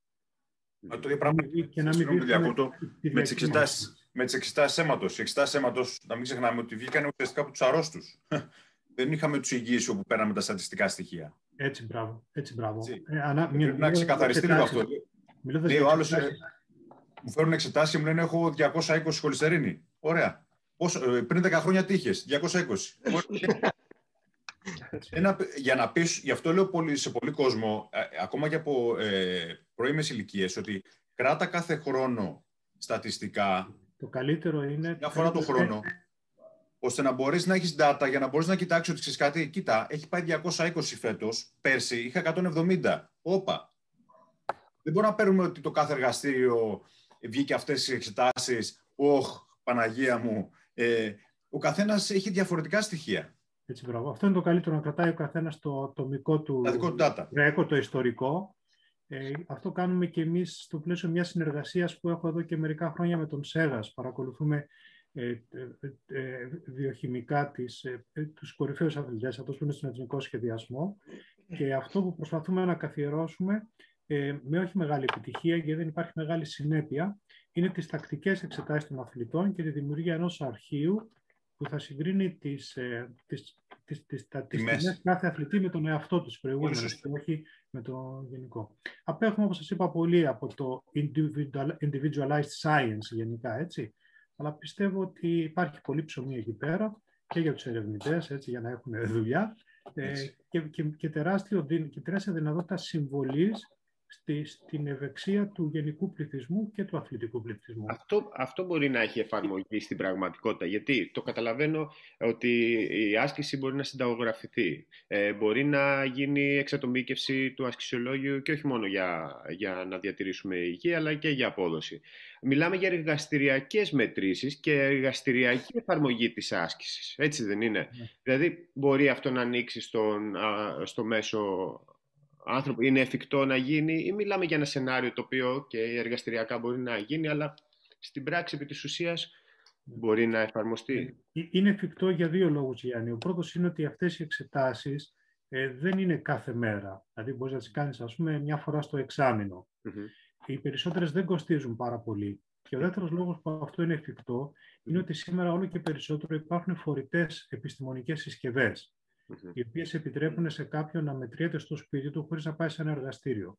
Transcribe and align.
Μα 0.79 0.99
το 0.99 1.07
ίδιο 1.09 1.17
πράγμα 1.17 1.43
και 1.43 1.81
να 1.81 1.83
μην 1.89 1.93
συγγνώμη, 1.93 2.19
δείχνουμε 2.19 2.25
διακόπτω, 2.53 2.69
τη 2.69 2.85
με 2.85 2.89
τις 2.89 3.01
διακύμανση. 3.01 3.33
εξετάσεις 3.33 4.09
με 4.11 4.25
τις 4.25 4.33
εξετάσεις 4.33 4.77
αίματος. 4.77 5.17
Οι 5.17 5.21
εξετάσεις 5.21 5.55
αίματος, 5.55 6.01
να 6.07 6.15
μην 6.15 6.23
ξεχνάμε 6.23 6.61
ότι 6.61 6.75
βγήκαν 6.75 7.05
ουσιαστικά 7.05 7.41
από 7.41 7.51
τους 7.51 7.61
αρρώστους. 7.61 8.19
Δεν 8.95 9.11
είχαμε 9.11 9.39
τους 9.39 9.51
υγιείς 9.51 9.87
όπου 9.89 10.03
πέραμε 10.03 10.33
τα 10.33 10.41
στατιστικά 10.41 10.87
στοιχεία. 10.87 11.37
Έτσι, 11.55 11.85
μπράβο. 11.85 12.25
Έτσι, 12.31 12.53
μπράβο. 12.53 12.77
Έτσι. 12.79 13.03
Ε, 13.07 13.21
ανά- 13.21 13.47
Πρέπει 13.47 13.63
να 13.63 13.65
μιλώντας 13.67 13.91
ξεκαθαριστεί 13.91 14.45
για 14.45 14.55
λίγο 14.55 14.65
εξετάσεις, 14.67 14.93
αυτό. 14.93 15.39
μιλώντας 15.41 15.69
Λέει 15.69 15.79
για 15.79 15.87
ο 15.87 15.91
άλλος, 15.91 16.11
εξετάσεις, 16.13 16.39
Μου 17.23 17.31
φέρουν 17.31 17.53
εξετάσει 17.53 17.91
και 17.91 17.97
μου 17.97 18.05
λένε 18.05 18.21
έχω 18.21 18.53
220 18.57 19.01
χολυστερίνη. 19.19 19.83
Ωραία. 19.99 20.45
Πόσο, 20.77 21.15
ε, 21.15 21.21
πριν 21.21 21.43
10 21.45 21.51
χρόνια 21.51 21.85
τι 21.85 21.93
είχες, 21.93 22.25
220. 22.29 22.97
Ένα, 25.09 25.37
για 25.55 25.75
να 25.75 25.91
πεις, 25.91 26.17
γι' 26.17 26.31
αυτό 26.31 26.53
λέω 26.53 26.65
πολύ, 26.65 26.95
σε 26.95 27.09
πολύ 27.09 27.31
κόσμο, 27.31 27.89
ε, 27.91 27.99
ακόμα 28.21 28.49
και 28.49 28.55
από 28.55 28.97
ε, 28.99 29.59
πρώιμες 29.75 30.09
ηλικίες, 30.09 30.57
ότι 30.57 30.83
κράτα 31.15 31.45
κάθε 31.45 31.75
χρόνο 31.75 32.43
στατιστικά, 32.77 33.75
Το 33.97 34.07
καλύτερο 34.07 34.63
είναι... 34.63 34.95
μια 34.99 35.09
φορά 35.09 35.31
το 35.31 35.39
χρόνο, 35.39 35.81
ώστε 36.79 37.01
να 37.01 37.11
μπορείς 37.11 37.45
να 37.45 37.55
έχεις 37.55 37.75
data 37.79 38.05
για 38.09 38.19
να 38.19 38.27
μπορείς 38.27 38.47
να 38.47 38.55
κοιτάξεις 38.55 38.91
ότι 38.93 38.99
ξέρεις 38.99 39.19
κάτι, 39.19 39.49
κοίτα, 39.49 39.87
έχει 39.89 40.07
πάει 40.07 40.23
220 40.43 40.71
φέτος, 40.81 41.53
πέρσι 41.61 41.99
είχα 41.99 42.21
170. 42.25 42.99
Όπα. 43.21 43.73
Δεν 44.83 44.93
μπορούμε 44.93 45.11
να 45.11 45.15
παίρνουμε 45.15 45.43
ότι 45.43 45.61
το 45.61 45.71
κάθε 45.71 45.93
εργαστήριο 45.93 46.81
βγήκε 47.27 47.53
αυτές 47.53 47.83
τις 47.83 47.93
εξετάσεις, 47.93 48.85
όχ, 48.95 49.37
Παναγία 49.63 50.17
μου. 50.17 50.49
Ε, 50.73 51.13
ο 51.49 51.57
καθένας 51.57 52.09
έχει 52.09 52.29
διαφορετικά 52.29 52.81
στοιχεία. 52.81 53.35
Έτσι, 53.65 53.85
μπράβο. 53.85 54.09
Αυτό 54.09 54.25
είναι 54.25 54.35
το 54.35 54.41
καλύτερο, 54.41 54.75
να 54.75 54.81
κρατάει 54.81 55.09
ο 55.09 55.13
καθένας 55.13 55.59
το 55.59 55.83
ατομικό 55.83 56.41
του 56.41 56.61
Τα 56.63 56.71
δικό 56.71 56.89
του 56.89 56.95
data. 56.99 57.27
ρέκορ, 57.33 57.65
το 57.65 57.75
ιστορικό. 57.75 58.55
Ε, 59.07 59.31
αυτό 59.47 59.71
κάνουμε 59.71 60.05
και 60.05 60.21
εμείς 60.21 60.61
στο 60.61 60.79
πλαίσιο 60.79 61.09
μιας 61.09 61.29
συνεργασίας 61.29 61.99
που 61.99 62.09
έχω 62.09 62.27
εδώ 62.27 62.41
και 62.41 62.57
μερικά 62.57 62.91
χρόνια 62.91 63.17
με 63.17 63.27
τον 63.27 63.43
ΣΕΓΑΣ. 63.43 63.93
Παρακολουθούμε 63.93 64.67
ε, 65.13 65.27
ε, 65.29 65.39
ε, 66.05 66.49
βιοχημικά 66.65 67.51
τις, 67.51 67.83
ε, 67.83 68.05
ε, 68.13 68.25
τους 68.25 68.55
κορυφαίους 68.55 68.97
αθλητές, 68.97 69.39
αυτός 69.39 69.57
που 69.57 69.63
είναι 69.63 69.73
στον 69.73 69.89
εθνικό 69.89 70.19
σχεδιασμό. 70.19 70.97
Και 71.57 71.73
αυτό 71.73 72.01
που 72.03 72.15
προσπαθούμε 72.15 72.65
να 72.65 72.75
καθιερώσουμε 72.75 73.67
ε, 74.11 74.37
με 74.43 74.59
όχι 74.59 74.77
μεγάλη 74.77 75.05
επιτυχία, 75.09 75.55
γιατί 75.55 75.73
δεν 75.73 75.87
υπάρχει 75.87 76.11
μεγάλη 76.15 76.45
συνέπεια, 76.45 77.19
είναι 77.51 77.69
τις 77.69 77.87
τακτικές 77.87 78.43
εξετάσεις 78.43 78.89
των 78.89 78.99
αθλητών 78.99 79.53
και 79.53 79.63
τη 79.63 79.69
δημιουργία 79.69 80.13
ενός 80.13 80.41
αρχείου 80.41 81.11
που 81.57 81.69
θα 81.69 81.79
συγκρίνει 81.79 82.35
τις, 82.35 82.75
ε, 82.75 83.13
τις, 83.25 83.59
τις, 83.85 84.05
τις, 84.05 84.27
τα, 84.27 84.45
τις 84.47 84.59
Τιμές. 84.59 84.77
τιμές 84.77 85.01
κάθε 85.03 85.27
αθλητή 85.27 85.59
με 85.59 85.69
τον 85.69 85.87
εαυτό 85.87 86.21
τους 86.21 86.39
προηγούμενος 86.39 86.79
σωστό. 86.79 87.09
και 87.09 87.19
όχι 87.19 87.43
με 87.69 87.81
το 87.81 88.25
γενικό. 88.29 88.77
Απέχουμε, 89.03 89.45
όπως 89.45 89.57
σας 89.57 89.69
είπα, 89.69 89.91
πολύ 89.91 90.27
από 90.27 90.47
το 90.55 90.83
individual, 90.95 91.69
individualized 91.81 92.51
science 92.63 93.15
γενικά, 93.15 93.57
έτσι. 93.59 93.93
Αλλά 94.35 94.53
πιστεύω 94.53 95.01
ότι 95.01 95.27
υπάρχει 95.37 95.81
πολύ 95.81 96.03
ψωμί 96.03 96.37
εκεί 96.37 96.53
πέρα 96.53 97.01
και 97.27 97.39
για 97.39 97.53
τους 97.53 97.65
ερευνητές, 97.65 98.31
έτσι, 98.31 98.49
για 98.49 98.61
να 98.61 98.69
έχουν 98.69 98.93
δουλειά 99.07 99.55
ε, 99.93 100.09
Έτσι. 100.09 100.35
και, 100.49 100.61
και, 100.61 100.83
και, 100.83 101.09
τεράστιο, 101.09 101.63
δυ- 101.63 101.89
και 101.89 102.01
τεράστια 102.01 102.33
δυνατότητα 102.33 102.77
συμβολής 102.77 103.67
στη, 104.09 104.45
στην 104.45 104.87
ευεξία 104.87 105.47
του 105.47 105.69
γενικού 105.73 106.13
πληθυσμού 106.13 106.71
και 106.71 106.83
του 106.83 106.97
αθλητικού 106.97 107.41
πληθυσμού. 107.41 107.85
Αυτό, 107.89 108.31
αυτό 108.35 108.65
μπορεί 108.65 108.89
να 108.89 109.01
έχει 109.01 109.19
εφαρμογή 109.19 109.79
στην 109.79 109.97
πραγματικότητα, 109.97 110.65
γιατί 110.65 111.11
το 111.13 111.21
καταλαβαίνω 111.21 111.91
ότι 112.19 112.71
η 113.11 113.17
άσκηση 113.17 113.57
μπορεί 113.57 113.75
να 113.75 113.83
συνταγογραφηθεί. 113.83 114.87
Ε, 115.07 115.33
μπορεί 115.33 115.63
να 115.63 116.05
γίνει 116.05 116.57
εξατομίκευση 116.57 117.51
του 117.51 117.65
ασκησιολόγιου 117.65 118.41
και 118.41 118.51
όχι 118.51 118.67
μόνο 118.67 118.85
για, 118.85 119.41
για 119.49 119.85
να 119.89 119.97
διατηρήσουμε 119.97 120.55
υγεία, 120.55 120.97
αλλά 120.97 121.13
και 121.13 121.29
για 121.29 121.47
απόδοση. 121.47 122.01
Μιλάμε 122.41 122.75
για 122.75 122.89
εργαστηριακές 122.89 123.91
μετρήσεις 123.91 124.55
και 124.55 124.73
εργαστηριακή 124.73 125.77
εφαρμογή 125.77 126.31
της 126.31 126.51
άσκησης. 126.51 127.15
Έτσι 127.17 127.43
δεν 127.43 127.61
είναι; 127.61 127.79
Ναι. 127.79 128.09
Δηλαδή, 128.23 128.69
μπορεί 128.73 129.09
αυτό 129.09 129.31
να 129.31 129.41
ανοίξει 129.41 129.81
στον, 129.81 130.35
α, 130.35 130.81
στο 130.85 131.03
μέσο 131.03 131.39
άνθρωπο, 132.45 132.81
είναι 132.81 132.99
εφικτό 132.99 133.45
να 133.45 133.55
γίνει 133.55 134.03
ή 134.05 134.11
μιλάμε 134.11 134.45
για 134.45 134.55
ένα 134.55 134.65
σενάριο 134.65 135.13
το 135.13 135.21
οποίο 135.21 135.65
και 135.69 135.79
εργαστηριακά 135.79 136.59
μπορεί 136.59 136.79
να 136.79 136.97
γίνει, 136.97 137.27
αλλά 137.27 137.53
στην 137.99 138.23
πράξη 138.23 138.55
επί 138.55 138.65
της 138.65 138.83
ουσίας 138.83 139.31
μπορεί 139.83 140.27
να 140.27 140.39
εφαρμοστεί. 140.39 141.23
Ε, 141.31 141.41
Είναι 141.51 141.69
εφικτό 141.69 142.09
για 142.09 142.29
δύο 142.29 142.49
λόγους, 142.49 142.83
Γιάννη. 142.83 143.11
Ο 143.11 143.17
πρώτος 143.17 143.55
είναι 143.55 143.67
ότι 143.67 143.85
αυτές 143.85 144.19
οι 144.19 144.23
εξετάσεις 144.23 145.13
ε, 145.49 145.67
δεν 145.67 145.97
είναι 145.97 146.15
κάθε 146.15 146.53
μέρα. 146.53 147.05
Δηλαδή, 147.13 147.33
μπορείς 147.33 147.53
να 147.53 147.59
τις 147.59 147.71
κάνεις, 147.71 148.01
ας 148.01 148.15
πούμε, 148.15 148.39
μια 148.39 148.57
φορά 148.57 148.81
στο 148.81 148.97
εξάμηνο. 148.97 149.67
Μμμ. 149.81 150.05
Οι 150.45 150.57
περισσότερες 150.57 151.11
δεν 151.11 151.25
κοστίζουν 151.25 151.75
πάρα 151.75 151.99
πολύ. 151.99 152.41
Και 152.61 152.75
ο 152.75 152.79
δεύτερος 152.79 153.11
λόγος 153.11 153.39
που 153.41 153.49
αυτό 153.49 153.83
είναι 153.83 153.93
εφικτό 153.93 154.51
είναι 154.83 154.97
ότι 154.97 155.13
σήμερα 155.13 155.51
όλο 155.51 155.65
και 155.65 155.79
περισσότερο 155.79 156.35
υπάρχουν 156.35 156.75
φορητές 156.75 157.47
επιστημονικές 157.49 158.21
συσκευές, 158.21 158.93
οι 159.53 159.61
οποίες 159.67 159.93
επιτρέπουν 159.93 160.49
σε 160.49 160.63
κάποιον 160.63 161.03
να 161.03 161.13
μετριέται 161.13 161.57
στο 161.57 161.75
σπίτι 161.75 162.09
του 162.09 162.23
χωρίς 162.23 162.45
να 162.45 162.55
πάει 162.55 162.69
σε 162.69 162.81
ένα 162.81 162.91
εργαστήριο. 162.91 163.57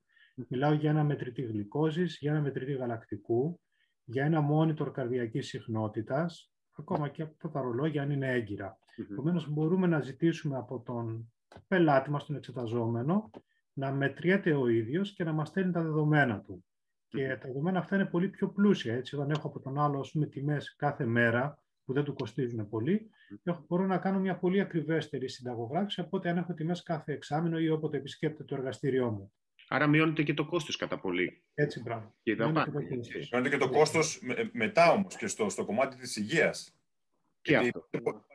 Μιλάω 0.48 0.72
για 0.72 0.90
ένα 0.90 1.04
μετρητή 1.04 1.42
γλυκόζης, 1.42 2.16
για 2.20 2.30
ένα 2.30 2.40
μετρητή 2.40 2.72
γαλακτικού, 2.72 3.60
για 4.04 4.24
ένα 4.24 4.48
monitor 4.50 4.92
καρδιακής 4.92 5.46
συχνότητας, 5.46 6.52
ακόμα 6.76 7.08
και 7.08 7.22
από 7.22 7.48
τα 7.48 7.60
ρολόγια 7.60 8.02
αν 8.02 8.10
είναι 8.10 8.32
έγκυρα. 8.32 8.78
Επομένως, 9.10 9.48
μπορούμε 9.48 9.86
να 9.86 10.00
ζητήσουμε 10.00 10.56
από 10.56 10.80
τον 10.80 11.32
πελάτη 11.68 12.10
μας, 12.10 12.24
τον 12.24 12.36
εξεταζόμενο, 12.36 13.30
να 13.72 13.92
μετριέται 13.92 14.54
ο 14.54 14.68
ίδιος 14.68 15.12
και 15.12 15.24
να 15.24 15.32
μας 15.32 15.48
στέλνει 15.48 15.72
τα 15.72 15.82
δεδομένα 15.82 16.40
του. 16.40 16.64
Και 17.08 17.28
τα 17.28 17.46
δεδομένα 17.46 17.78
αυτά 17.78 17.94
είναι 17.96 18.06
πολύ 18.06 18.28
πιο 18.28 18.48
πλούσια. 18.48 18.94
Έτσι, 18.94 19.16
όταν 19.16 19.30
έχω 19.30 19.46
από 19.46 19.60
τον 19.60 19.78
άλλο 19.78 20.08
με 20.12 20.26
τιμές 20.26 20.76
κάθε 20.76 21.04
μέρα, 21.04 21.58
που 21.90 21.96
δεν 21.96 22.04
του 22.04 22.14
κοστίζουν 22.14 22.68
πολύ, 22.68 23.10
έχω, 23.42 23.64
μπορώ 23.68 23.86
να 23.86 23.98
κάνω 23.98 24.18
μια 24.18 24.38
πολύ 24.38 24.60
ακριβέστερη 24.60 25.28
συνταγογράφηση 25.28 26.00
από 26.00 26.20
αν 26.24 26.36
έχω 26.36 26.54
τιμές 26.54 26.82
κάθε 26.82 27.12
εξάμεινο 27.12 27.58
ή 27.58 27.68
όποτε 27.68 27.96
επισκέπτεται 27.96 28.44
το 28.44 28.54
εργαστήριό 28.54 29.10
μου. 29.10 29.32
Άρα 29.68 29.86
μειώνεται 29.86 30.22
και 30.22 30.34
το 30.34 30.44
κόστος 30.44 30.76
κατά 30.76 31.00
πολύ. 31.00 31.42
Έτσι, 31.54 31.80
μπράβο. 31.80 32.14
Και 32.22 32.34
μειώνεται 32.34 33.48
και 33.48 33.56
το 33.56 33.68
κόστος 33.68 34.20
μετά 34.52 34.92
όμως 34.92 35.16
και 35.16 35.26
στο, 35.26 35.48
στο 35.48 35.64
κομμάτι 35.64 35.96
της 35.96 36.16
υγείας. 36.16 36.80
Και 37.40 37.56
αυτό. 37.56 37.86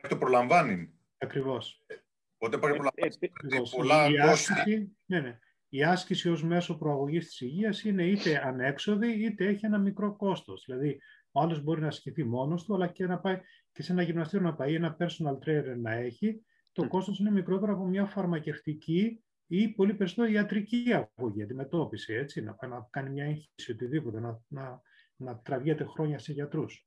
Το 0.08 0.16
προλαμβάνει. 0.16 0.92
Ακριβώς. 1.18 1.84
Οπότε 2.38 2.58
πρέπει 2.58 2.78
να 2.78 2.90
ε, 3.56 3.60
πολλά 3.76 4.08
η 4.08 4.18
άσκηση, 4.18 4.96
ναι, 5.06 5.20
ναι. 5.20 5.38
Η 5.68 5.84
άσκηση 5.84 6.28
ως 6.28 6.44
μέσο 6.44 6.78
προαγωγής 6.78 7.26
της 7.26 7.40
υγείας 7.40 7.82
είναι 7.82 8.04
είτε 8.04 8.46
ανέξοδη 8.46 9.24
είτε 9.24 9.46
έχει 9.46 9.66
ένα 9.66 9.78
μικρό 9.78 10.16
κόστος. 10.16 10.64
Δηλαδή, 10.66 11.00
ο 11.36 11.40
άλλος 11.40 11.62
μπορεί 11.62 11.80
να 11.80 11.86
ασκηθεί 11.86 12.24
μόνος 12.24 12.64
του, 12.64 12.74
αλλά 12.74 12.86
και 12.86 13.06
να 13.06 13.18
πάει 13.18 13.40
και 13.72 13.82
σε 13.82 13.92
ένα 13.92 14.02
γυμναστήριο 14.02 14.46
να 14.46 14.54
πάει, 14.54 14.74
ένα 14.74 14.96
personal 15.00 15.38
trainer 15.46 15.76
να 15.76 15.92
έχει. 15.92 16.44
Το 16.72 16.84
mm. 16.84 16.88
κόστος 16.88 17.18
είναι 17.18 17.30
μικρότερο 17.30 17.72
από 17.72 17.84
μια 17.84 18.04
φαρμακευτική 18.04 19.24
ή 19.46 19.68
πολύ 19.68 19.94
περισσότερο 19.94 20.32
ιατρική 20.32 20.84
αγωγή, 20.92 21.42
αντιμετώπιση, 21.42 22.14
έτσι, 22.14 22.42
να, 22.42 22.56
να 22.68 22.88
κάνει 22.90 23.10
μια 23.10 23.24
έγχυση, 23.24 23.72
οτιδήποτε, 23.72 24.20
να, 24.20 24.40
να, 24.48 24.80
να 25.16 25.38
τραβιέται 25.38 25.84
χρόνια 25.84 26.18
σε 26.18 26.32
γιατρούς. 26.32 26.86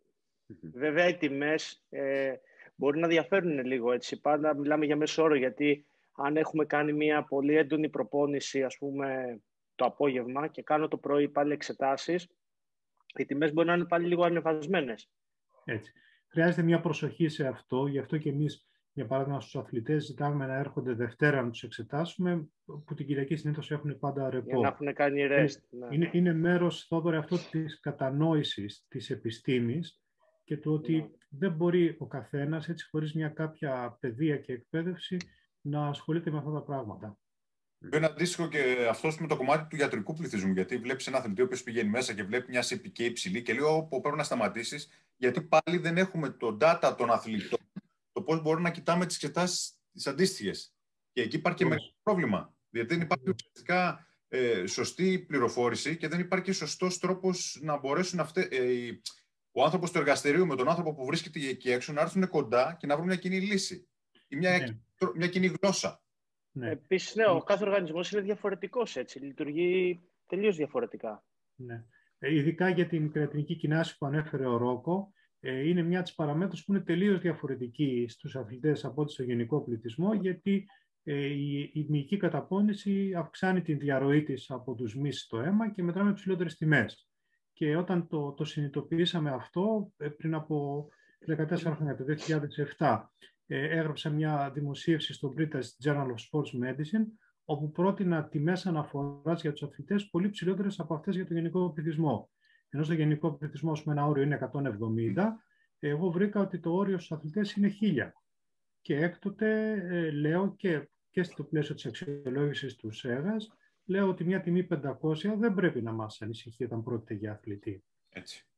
Βέβαια, 0.74 1.08
οι 1.08 1.18
τιμές 1.18 1.86
ε, 1.90 2.34
μπορεί 2.76 3.00
να 3.00 3.08
διαφέρουν 3.08 3.66
λίγο, 3.66 3.92
έτσι. 3.92 4.22
Πάντα 4.22 4.56
μιλάμε 4.56 4.86
για 4.86 4.96
μέσο 4.96 5.24
όρο, 5.24 5.36
γιατί 5.36 5.86
αν 6.16 6.38
έχουμε 6.38 6.66
κάνει 6.66 6.94
μια 6.94 7.24
πολύ 7.24 7.56
έντονη 7.56 7.90
προπόνηση, 7.90 8.64
ας 8.64 8.78
πούμε, 8.78 9.40
το 9.76 9.86
απόγευμα 9.86 10.48
και 10.48 10.64
κάνω 10.64 10.88
το 10.88 10.98
πρωί 10.98 11.30
πάλι 11.30 11.54
εξετάσεις, 11.54 12.28
οι 13.16 13.26
τιμές 13.26 13.54
μπορεί 13.54 13.68
να 13.68 13.74
είναι 13.74 13.86
πάλι 13.86 14.08
λίγο 14.08 14.24
ανεβασμένες. 14.24 15.12
Έτσι. 15.66 15.92
Χρειάζεται 16.28 16.62
μια 16.62 16.80
προσοχή 16.80 17.28
σε 17.28 17.48
αυτό, 17.48 17.88
γι' 17.88 18.00
αυτό 18.00 18.18
και 18.18 18.30
εμείς 18.30 18.70
για 19.00 19.08
παράδειγμα, 19.08 19.40
στους 19.40 19.56
αθλητές 19.56 20.06
ζητάμε 20.06 20.46
να 20.46 20.58
έρχονται 20.58 20.94
Δευτέρα 20.94 21.42
να 21.42 21.50
τους 21.50 21.64
εξετάσουμε, 21.64 22.48
που 22.86 22.94
την 22.96 23.06
Κυριακή 23.06 23.36
συνήθως 23.36 23.72
έχουν 23.72 24.00
πάντα 24.00 24.30
ρεπό. 24.30 24.46
Για 24.50 24.58
να 24.58 24.68
έχουν 24.68 24.94
κάνει 24.94 25.28
rest. 25.32 25.60
Ναι. 25.70 25.88
Είναι, 25.90 26.10
είναι 26.14 26.34
μέρος, 26.34 26.86
Θόδωρε, 26.88 27.18
αυτό 27.18 27.38
της 27.52 27.80
κατανόησης 27.80 28.86
της 28.88 29.10
επιστήμης 29.10 30.02
και 30.44 30.58
του 30.58 30.74
ότι 30.74 30.96
ναι. 30.96 31.08
δεν 31.30 31.52
μπορεί 31.52 31.96
ο 32.00 32.08
καθένας, 32.08 32.70
έτσι 32.70 32.90
χωρίς 32.90 33.14
μια 33.14 33.30
κάποια 33.30 33.98
παιδεία 34.00 34.38
και 34.38 34.54
εκπαίδευση, 34.54 35.18
να 35.62 35.88
ασχολείται 35.88 36.32
με 36.32 36.38
αυτά 36.38 36.52
τα 36.52 36.64
πράγματα. 36.64 37.18
Είναι 37.94 38.06
αντίστοιχο 38.06 38.48
και 38.48 38.88
αυτό 38.90 39.12
με 39.20 39.28
το 39.28 39.36
κομμάτι 39.36 39.68
του 39.70 39.76
ιατρικού 39.76 40.14
πληθυσμού. 40.14 40.54
Γιατί 40.54 40.78
βλέπεις 40.78 41.08
ένα 41.08 41.18
αθλητή 41.18 41.42
ο 41.42 41.44
οποίος 41.44 41.64
πηγαίνει 41.64 41.90
μέσα 41.90 42.14
και 42.14 42.24
βλέπει 42.24 42.50
μια 42.50 42.64
CPK 42.64 43.00
υψηλή 43.00 43.42
και 43.42 43.54
λέει: 43.54 43.64
Όπου 43.64 44.02
πρέπει 44.02 44.18
να 44.18 44.24
σταματήσεις, 44.24 44.90
γιατί 45.18 45.42
πάλι 45.42 45.78
δεν 45.78 45.98
έχουμε 45.98 46.30
το 46.30 46.58
data 46.62 46.94
των 46.98 47.10
αθλητών 47.10 47.60
το 48.12 48.22
πώς 48.22 48.42
μπορούμε 48.42 48.62
να 48.62 48.72
κοιτάμε 48.72 49.06
τις 49.06 49.16
εξετάσεις 49.16 49.74
τις 49.94 50.08
αντίστοιχες. 50.08 50.74
Και 51.12 51.22
εκεί 51.22 51.36
υπάρχει 51.36 51.58
και 51.58 51.66
μεγάλο 51.66 51.94
πρόβλημα. 52.04 52.54
Γιατί 52.70 52.94
δεν 52.94 53.04
υπάρχει 53.04 53.30
ουσιαστικά 53.30 54.08
ε, 54.28 54.66
σωστή 54.66 55.20
πληροφόρηση 55.20 55.98
και 55.98 56.08
δεν 56.08 56.20
υπάρχει 56.20 56.52
σωστός 56.52 57.00
τρόπος 57.00 57.60
να 57.62 57.78
μπορέσουν 57.78 58.20
αυτέ, 58.20 58.42
ε, 58.42 58.92
ο 59.52 59.64
άνθρωπος 59.64 59.92
του 59.92 59.98
εργαστηρίου 59.98 60.46
με 60.46 60.56
τον 60.56 60.70
άνθρωπο 60.70 60.94
που 60.94 61.06
βρίσκεται 61.06 61.40
εκεί 61.40 61.72
έξω 61.72 61.94
να 61.94 62.02
έρθουν 62.02 62.28
κοντά 62.28 62.76
και 62.80 62.88
να 62.88 62.96
βρουν 62.96 63.08
μια 63.08 63.16
κοινή 63.16 63.40
λύση. 63.40 63.88
Ή 64.28 64.36
μια, 64.36 64.58
ναι. 64.58 64.78
μια 65.16 65.28
κοινή 65.28 65.54
γλώσσα. 65.62 66.04
Ναι. 66.52 66.70
Επίσης, 66.70 67.16
ναι, 67.16 67.26
ο 67.26 67.40
κάθε 67.40 67.66
οργανισμός 67.66 68.12
είναι 68.12 68.22
διαφορετικός 68.22 68.96
έτσι. 68.96 69.20
Λειτουργεί 69.20 70.00
τελείως 70.28 70.56
διαφορετικά. 70.56 71.24
Ναι. 71.56 71.86
Ε, 72.20 72.36
ειδικά 72.36 72.70
για 72.70 72.88
την 72.88 73.12
κρεατινική 73.12 73.56
κοινάση 73.56 73.98
που 73.98 74.06
ανέφερε 74.06 74.46
ο 74.46 74.58
Ρόκο, 74.58 75.14
ε, 75.40 75.68
είναι 75.68 75.82
μια 75.82 76.02
της 76.02 76.16
παραμέτρους 76.16 76.66
που 76.66 76.74
είναι 76.74 76.84
τελείως 76.84 77.20
διαφορετική 77.20 78.06
στους 78.10 78.36
αθλητές 78.36 78.86
από 78.86 79.02
ό,τι 79.02 79.12
στο 79.12 79.24
γενικό 79.24 79.62
πληθυσμό, 79.64 80.14
γιατί 80.14 80.66
ε, 81.04 81.26
η, 81.26 81.72
η 81.74 81.86
μυϊκή 81.90 82.18
καταπώνηση 82.18 83.14
αυξάνει 83.18 83.62
την 83.62 83.80
διαρροή 83.80 84.24
της 84.24 84.50
από 84.50 84.74
τους 84.76 84.96
μυς 84.96 85.22
στο 85.22 85.40
αίμα 85.40 85.72
και 85.72 85.84
μετράμε 85.84 86.14
ψηλότερες 86.14 86.56
τιμές. 86.56 87.10
Και 87.54 87.76
όταν 87.76 88.08
το, 88.08 88.32
το 88.32 88.44
συνειδητοποιήσαμε 88.44 89.32
αυτό, 89.32 89.92
ε, 89.98 90.08
πριν 90.08 90.34
από 90.34 90.88
14 91.28 91.58
χρόνια, 91.58 91.96
το 91.96 92.04
2007, 92.78 93.02
έγραψα 93.56 94.10
μια 94.10 94.52
δημοσίευση 94.54 95.14
στο 95.14 95.34
British 95.38 95.68
Journal 95.84 96.08
of 96.08 96.30
Sports 96.32 96.64
Medicine, 96.64 97.06
όπου 97.46 97.72
πρότεινα 97.72 98.28
τιμές 98.28 98.66
αναφοράς 98.66 99.42
για 99.42 99.52
τους 99.52 99.64
αθλητές 99.64 100.10
πολύ 100.10 100.30
ψηλότερες 100.30 100.80
από 100.80 100.94
αυτές 100.94 101.16
για 101.16 101.26
το 101.26 101.34
γενικό 101.34 101.72
πληθυσμό 101.74 102.30
ενώ 102.70 102.84
στο 102.84 102.94
γενικό 102.94 103.32
πληθυσμό 103.32 103.72
με 103.86 103.92
ένα 103.92 104.06
όριο 104.06 104.24
είναι 104.24 104.50
170, 104.54 105.26
εγώ 105.80 106.12
βρήκα 106.12 106.40
ότι 106.40 106.60
το 106.60 106.74
όριο 106.74 106.98
στους 106.98 107.12
αθλητές 107.12 107.54
είναι 107.54 107.74
1000. 107.82 108.12
Και 108.82 108.96
έκτοτε 108.96 109.72
ε, 109.72 110.12
λέω 110.12 110.56
και, 110.56 110.90
και 111.10 111.24
στο 111.24 111.44
πλαίσιο 111.44 111.76
της 111.76 111.86
αξιολόγησης 111.86 112.76
του 112.76 112.92
ΣΕΓΑΣ, 112.92 113.54
λέω 113.86 114.08
ότι 114.08 114.24
μια 114.24 114.42
τιμή 114.42 114.68
500 114.70 115.36
δεν 115.38 115.54
πρέπει 115.54 115.82
να 115.82 115.92
μας 115.92 116.22
ανησυχεί 116.22 116.64
όταν 116.64 116.84
πρόκειται 116.84 117.14
για 117.14 117.32
αθλητή. 117.32 117.84
Έτσι. 118.10 118.49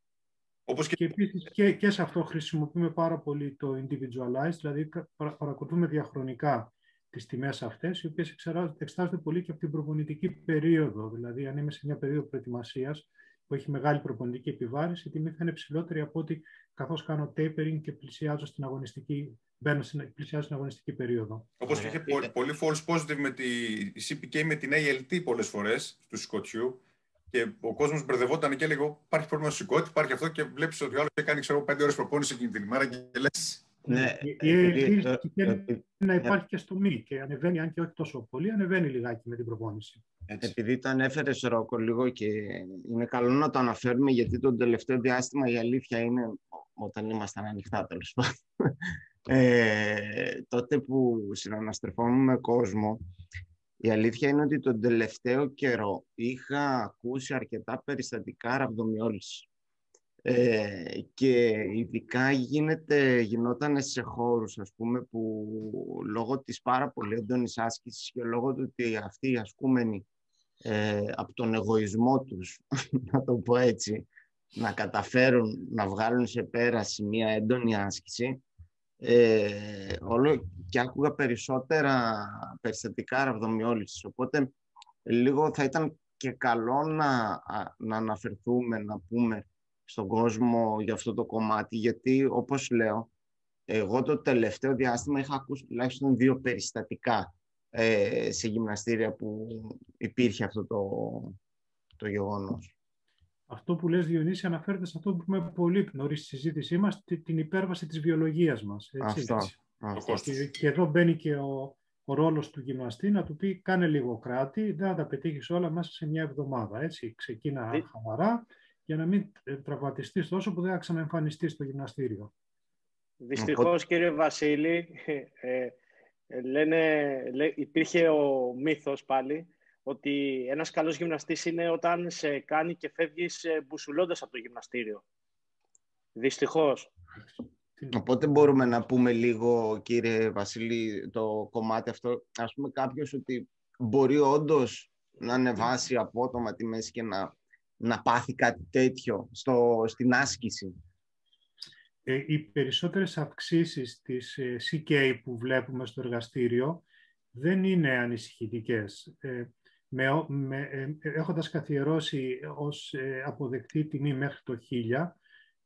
Όπως 0.72 0.88
και... 0.88 0.96
και 0.96 1.06
επίσης 1.06 1.50
και, 1.52 1.72
και 1.72 1.90
σε 1.90 2.02
αυτό 2.02 2.24
χρησιμοποιούμε 2.24 2.90
πάρα 2.90 3.18
πολύ 3.20 3.56
το 3.56 3.74
individualized, 3.76 4.58
δηλαδή 4.62 4.90
παρακολουθούμε 5.16 5.88
διαχρονικά 5.88 6.74
τις 7.10 7.26
τιμές 7.26 7.64
αυτές, 7.64 8.02
οι 8.02 8.08
οποίες 8.08 8.38
εξετάζονται 8.78 9.18
πολύ 9.18 9.42
και 9.42 9.52
από 9.52 9.60
την 9.60 9.72
προπονητική 9.72 10.30
περίοδο. 10.30 11.10
Δηλαδή, 11.10 11.48
αν 11.48 11.58
είμαι 11.58 11.72
σε 11.72 11.80
μια 11.84 11.98
περίοδο 11.98 12.22
προετοιμασίας, 12.22 13.10
που 13.48 13.58
έχει 13.58 13.72
μεγάλη 13.72 14.00
προπονητική 14.00 14.50
επιβάρηση, 14.50 15.08
η 15.08 15.12
τιμή 15.12 15.30
θα 15.30 15.38
είναι 15.42 15.52
ψηλότερη 15.52 16.00
από 16.00 16.20
ότι 16.20 16.42
καθώς 16.74 17.06
κάνω 17.06 17.34
tapering 17.38 17.80
και 17.82 17.92
πλησιάζω 17.92 18.46
στην 18.46 18.64
αγωνιστική, 18.64 19.40
μπαίνω 19.58 19.82
στην, 19.82 20.14
πλησιάζω 20.14 20.44
στην 20.44 20.56
αγωνιστική 20.56 20.94
περίοδο. 20.94 21.48
Όπως 21.58 21.84
είχε 21.84 22.00
πολύ, 22.00 22.30
πολύ 22.30 22.54
false 22.62 22.86
positive 22.86 23.18
με 23.18 23.32
τη 23.32 23.44
CPK 24.10 24.44
με 24.44 24.56
την 24.56 24.72
ALT 24.74 25.24
πολλές 25.24 25.48
φορές 25.48 26.00
του 26.08 26.18
Σκοτιού. 26.18 26.82
Και 27.32 27.52
ο 27.60 27.74
κόσμος 27.74 28.06
μπερδευόταν 28.06 28.56
και 28.56 28.64
έλεγε: 28.64 28.96
Υπάρχει 29.06 29.28
πρόβλημα 29.28 29.52
στο 29.52 29.64
σηκώτη, 29.64 29.90
υπάρχει 29.90 30.14
αυτό. 30.14 30.28
Και 30.28 30.44
βλέπεις 30.44 30.82
ότι 30.82 30.96
ο 30.96 31.00
άλλος 31.00 31.12
κάνει 31.26 31.40
ξέρω, 31.40 31.64
πέντε 31.64 31.84
ώρες 31.84 31.96
προπόνηση 31.96 32.34
εκείνη 32.34 32.52
την 32.52 32.64
ημέρα 32.64 32.86
και 32.86 32.98
λες. 33.20 33.66
Ναι, 33.84 34.18
ή 34.40 35.02
να 35.98 36.14
υπάρχει 36.14 36.46
και 36.46 36.58
στο 36.58 36.76
μη 36.76 37.04
και 37.04 37.22
ανεβαίνει, 37.22 37.60
αν 37.60 37.74
και 37.74 37.82
όχι 37.82 37.92
τόσο 37.94 38.28
πολύ, 38.30 38.52
ανεβαίνει 38.52 38.90
λιγάκι 38.90 39.30
με 39.30 39.36
την 39.36 39.46
προπόνηση. 39.46 40.04
Έτσι. 40.26 40.54
Επειδή 40.56 40.78
το 40.78 40.90
ανέφερες 40.90 41.42
Ρόκο 41.42 41.78
λίγο 41.78 42.10
και 42.10 42.26
είναι 42.90 43.06
καλό 43.06 43.30
να 43.30 43.50
το 43.50 43.60
αναφέρουμε 43.60 44.12
γιατί 44.12 44.40
το 44.40 44.56
τελευταίο 44.56 45.00
διάστημα 45.00 45.48
η 45.48 45.58
αλήθεια 45.58 46.00
είναι 46.00 46.22
όταν 46.74 47.10
ήμασταν 47.10 47.46
ανοιχτά 47.46 47.86
τέλος 47.86 48.16
πάντων. 48.16 48.78
Ε, 49.26 50.42
τότε 50.48 50.80
που 50.80 51.30
συναναστρεφόμουν 51.32 52.24
με 52.24 52.38
κόσμο 52.38 53.00
η 53.84 53.90
αλήθεια 53.90 54.30
είναι 54.30 54.42
ότι 54.42 54.60
τον 54.60 54.82
τελευταίο 54.82 55.48
καιρό 55.48 56.06
είχα 56.16 56.84
ακούσει 56.84 57.34
αρκετά 57.34 57.82
περιστατικά 57.86 58.58
ραβδομιόληση. 58.58 59.50
Ε, 60.24 61.00
και 61.14 61.54
ειδικά 61.76 62.32
γίνεται, 62.32 63.20
γινόταν 63.20 63.82
σε 63.82 64.02
χώρους 64.02 64.58
ας 64.58 64.72
πούμε 64.76 65.02
που 65.02 65.48
λόγω 66.06 66.40
της 66.40 66.62
πάρα 66.62 66.92
πολύ 66.92 67.16
έντονης 67.16 67.58
άσκησης 67.58 68.12
και 68.12 68.24
λόγω 68.24 68.54
του 68.54 68.72
ότι 68.72 68.96
αυτοί 68.96 69.32
οι 69.32 69.38
ασκούμενοι 69.38 70.08
ε, 70.58 71.04
από 71.16 71.34
τον 71.34 71.54
εγωισμό 71.54 72.24
τους, 72.24 72.60
να 73.12 73.24
το 73.24 73.34
πω 73.34 73.56
έτσι, 73.58 74.08
να 74.54 74.72
καταφέρουν 74.72 75.68
να 75.72 75.88
βγάλουν 75.88 76.28
σε 76.28 76.44
πέραση 76.44 77.04
μια 77.04 77.30
έντονη 77.30 77.76
άσκηση, 77.76 78.44
ε, 79.04 79.96
όλο 80.02 80.50
και 80.70 80.80
άκουγα 80.80 81.14
περισσότερα 81.14 82.26
περιστατικά 82.62 83.24
ραβδομιόλυσης. 83.24 84.06
Οπότε 84.06 84.52
λίγο 85.04 85.54
θα 85.54 85.64
ήταν 85.64 86.00
και 86.18 86.32
καλό 86.32 86.84
να, 86.84 87.42
να 87.78 87.98
αναφερθούμε, 87.98 88.78
να 88.78 89.00
πούμε 89.00 89.48
στον 89.84 90.08
κόσμο 90.08 90.82
για 90.82 90.94
αυτό 90.94 91.14
το 91.14 91.26
κομμάτι, 91.26 91.78
γιατί 91.78 92.26
όπως 92.26 92.70
λέω, 92.70 93.12
εγώ 93.66 94.02
το 94.02 94.22
τελευταίο 94.22 94.76
διάστημα 94.76 95.20
είχα 95.20 95.36
ακούσει 95.36 95.66
τουλάχιστον 95.66 96.16
δύο 96.16 96.40
περιστατικά 96.40 97.36
ε, 97.70 98.32
σε 98.32 98.48
γυμναστήρια 98.48 99.14
που 99.14 99.48
υπήρχε 99.98 100.44
αυτό 100.44 100.66
το, 100.66 100.90
το 101.96 102.08
γεγονός. 102.08 102.76
Αυτό 103.52 103.76
που 103.76 103.88
λες 103.88 104.08
Διονύση 104.08 104.46
αναφέρεται 104.46 104.86
σε 104.86 104.94
αυτό 104.98 105.14
που 105.16 105.24
είπαμε 105.28 105.52
πολύ 105.56 105.90
νωρίς 105.94 106.20
στη 106.20 106.28
συζήτησή 106.28 106.78
μας, 106.78 107.04
την 107.04 107.38
υπέρβαση 107.38 107.88
της 107.88 108.00
βιολογίας 108.00 108.64
μας. 108.64 108.90
Έτσι. 108.94 109.34
Αυτό. 109.80 110.14
Και, 110.14 110.46
και 110.46 110.68
εδώ 110.68 110.86
μπαίνει 110.86 111.16
και 111.16 111.36
ο, 111.36 111.78
ο 112.04 112.14
ρόλος 112.14 112.50
του 112.50 112.62
γυμναστή 112.62 113.12
να 113.12 113.24
του 113.24 113.36
πει 113.36 113.62
κάνε 113.62 113.88
λίγο 113.88 114.18
κράτη, 114.18 114.72
δεν 114.72 114.88
θα 114.88 114.96
τα 114.96 115.06
πετύχεις 115.06 115.50
όλα 115.50 115.70
μέσα 115.70 115.92
σε 115.92 116.08
μια 116.08 116.22
εβδομάδα. 116.22 116.82
Έτσι, 116.82 117.14
ξεκίνα 117.16 117.70
Δι... 117.70 117.82
χαμαρά 117.82 118.46
για 118.86 118.96
να 118.96 119.06
μην 119.06 119.32
τραυματιστείς 119.64 120.28
τόσο 120.28 120.54
που 120.54 120.62
δεν 120.62 120.72
θα 120.72 120.78
ξαναεμφανιστείς 120.78 121.52
στο 121.52 121.64
γυμναστήριο. 121.64 122.34
Δυστυχώς 123.18 123.86
κύριε 123.86 124.12
Βασίλη, 124.12 124.88
ε, 125.42 125.68
ε, 126.28 126.42
λένε, 126.42 127.22
λέ, 127.34 127.54
υπήρχε 127.56 128.10
ο 128.10 128.54
μύθος 128.54 129.06
πάλι 129.06 129.48
ότι 129.84 130.46
ένας 130.50 130.72
καλός 130.72 130.98
γυμναστής 130.98 131.46
είναι 131.46 131.70
όταν 131.70 132.10
σε 132.10 132.40
κάνει 132.40 132.76
και 132.76 132.92
φεύγεις 132.96 133.44
ε, 133.44 133.62
μπουσουλώντας 133.68 134.22
από 134.22 134.32
το 134.32 134.38
γυμναστήριο. 134.38 135.06
Δυστυχώς. 136.12 136.94
Οπότε 137.96 138.28
μπορούμε 138.28 138.66
να 138.66 138.86
πούμε 138.86 139.12
λίγο, 139.12 139.82
κύριε 139.84 140.30
Βασίλη, 140.30 141.10
το 141.10 141.48
κομμάτι 141.52 141.90
αυτό, 141.90 142.26
ας 142.38 142.54
πούμε 142.54 142.70
κάποιος 142.70 143.14
ότι 143.14 143.50
μπορεί 143.78 144.18
όντως 144.18 144.92
να 145.12 145.34
ανεβάσει 145.34 145.96
απότομα 145.96 146.56
τη 146.56 146.66
μέση 146.66 146.92
και 146.92 147.04
να, 147.04 147.38
να 147.76 148.02
πάθει 148.02 148.36
κάτι 148.36 148.68
τέτοιο 148.72 149.30
στο, 149.32 149.84
στην 149.88 150.14
άσκηση. 150.14 150.76
Ε, 152.04 152.24
οι 152.28 152.40
περισσότερες 152.40 153.18
αυξήσεις 153.18 154.02
της 154.02 154.38
ε, 154.38 154.56
CK 154.72 155.20
που 155.24 155.38
βλέπουμε 155.38 155.86
στο 155.86 156.02
εργαστήριο 156.02 156.84
δεν 157.32 157.64
είναι 157.64 157.98
ανησυχητικές. 157.98 159.16
Ε, 159.20 159.44
με, 159.94 160.26
με, 160.28 160.62
ε, 160.62 160.96
έχοντας 161.02 161.50
καθιερώσει 161.50 162.40
ως 162.56 162.94
ε, 162.94 163.24
αποδεκτή 163.26 163.86
τιμή 163.86 164.14
μέχρι 164.14 164.40
το 164.44 164.58
1000, 164.72 165.12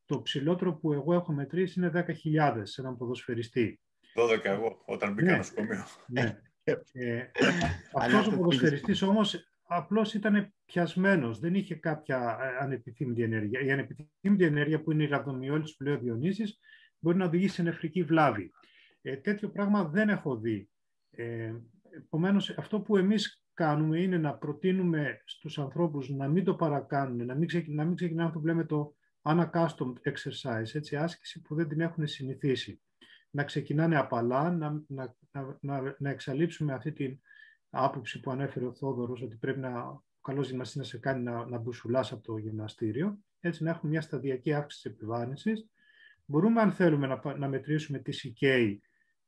το 0.06 0.22
ψηλότερο 0.22 0.74
που 0.74 0.94
εγώ 0.94 1.14
έχω 1.14 1.34
μετρήσει 1.34 1.80
είναι 1.80 1.92
10.000 1.94 2.62
σε 2.64 2.82
έναν 2.82 2.98
ποδοσφαιριστή. 2.98 3.80
12 4.16 4.40
εγώ, 4.44 4.84
όταν 4.86 5.14
μπήκα 5.14 5.32
ναι, 5.32 5.38
νοσοκομείο. 5.38 5.86
Ναι. 6.08 6.40
ε, 6.64 7.24
αυτός 8.02 8.28
ο 8.28 8.38
ποδοσφαιριστής 8.38 9.02
όμως 9.02 9.50
απλώς 9.68 10.14
ήταν 10.14 10.54
πιασμένος, 10.66 11.40
δεν 11.40 11.56
είχε 11.56 11.76
κάποια 11.76 12.38
ε, 12.42 12.64
ανεπιθύμητη 12.64 13.22
ενέργεια. 13.24 13.60
Η 13.60 13.72
ανεπιθύμητη 13.72 14.44
ενέργεια 14.44 14.82
που 14.82 14.92
είναι 14.92 15.04
η 15.04 15.08
ραβδομιόλης 15.08 15.76
που 15.76 15.84
λέει 15.84 15.94
ο 15.94 16.00
Διονύσης 16.00 16.60
μπορεί 17.00 17.18
να 17.18 17.26
οδηγήσει 17.26 17.56
σε 17.56 17.64
νεφρική 17.64 18.04
βλάβη. 18.04 18.52
Ε, 19.02 19.16
τέτοιο 19.16 19.50
πράγμα 19.50 19.84
δεν 19.84 20.10
έχω 20.10 20.38
δει. 20.38 20.70
Ε, 21.10 21.54
Επομένως, 21.98 22.50
αυτό 22.50 22.80
που 22.82 22.98
εμείς 22.98 23.45
κάνουμε 23.56 24.02
είναι 24.02 24.18
να 24.18 24.34
προτείνουμε 24.34 25.22
στους 25.26 25.60
ανθρώπους 25.60 26.10
να 26.10 26.28
μην 26.28 26.44
το 26.44 26.56
παρακάνουν, 26.56 27.26
να 27.26 27.36
μην, 27.36 27.48
ξεκι, 27.48 27.72
να 27.72 27.84
μην 27.86 27.96
ξεκινάμε 27.96 28.28
αυτό 28.28 28.40
που 28.40 28.46
λέμε 28.46 28.66
το 28.66 28.96
unaccustomed 29.22 29.96
exercise, 30.04 30.74
έτσι, 30.74 30.96
άσκηση 30.96 31.42
που 31.42 31.56
δεν 31.56 31.68
την 31.68 31.82
έχουν 31.82 32.08
συνηθίσει. 32.08 32.82
Να 33.30 33.44
ξεκινάνε 33.44 33.98
απαλά, 33.98 34.52
να, 34.52 34.84
να, 34.88 35.16
να, 35.60 35.96
να 35.98 36.10
εξαλείψουμε 36.10 36.74
αυτή 36.74 36.92
την 36.92 37.20
άποψη 37.70 38.20
που 38.20 38.32
ανέφερε 38.32 38.66
ο 38.66 38.74
Θόδωρος, 38.74 39.22
ότι 39.22 39.36
πρέπει 39.36 39.60
να, 39.60 39.80
ο 39.88 40.04
καλός 40.22 40.50
γυμναστής 40.50 40.76
να 40.76 40.84
σε 40.84 40.98
κάνει 40.98 41.24
να, 41.24 41.46
να 41.46 41.58
μπουσουλάς 41.58 42.12
από 42.12 42.24
το 42.24 42.38
γυμναστήριο, 42.38 43.18
έτσι 43.40 43.64
να 43.64 43.70
έχουμε 43.70 43.92
μια 43.92 44.02
σταδιακή 44.02 44.54
αύξηση 44.54 44.84
της 44.84 44.92
επιβάρυνσης. 44.92 45.70
Μπορούμε, 46.26 46.62
αν 46.62 46.72
θέλουμε, 46.72 47.08
να, 47.08 47.38
να 47.38 47.48
μετρήσουμε 47.48 48.00
τη 48.00 48.34
CK 48.42 48.76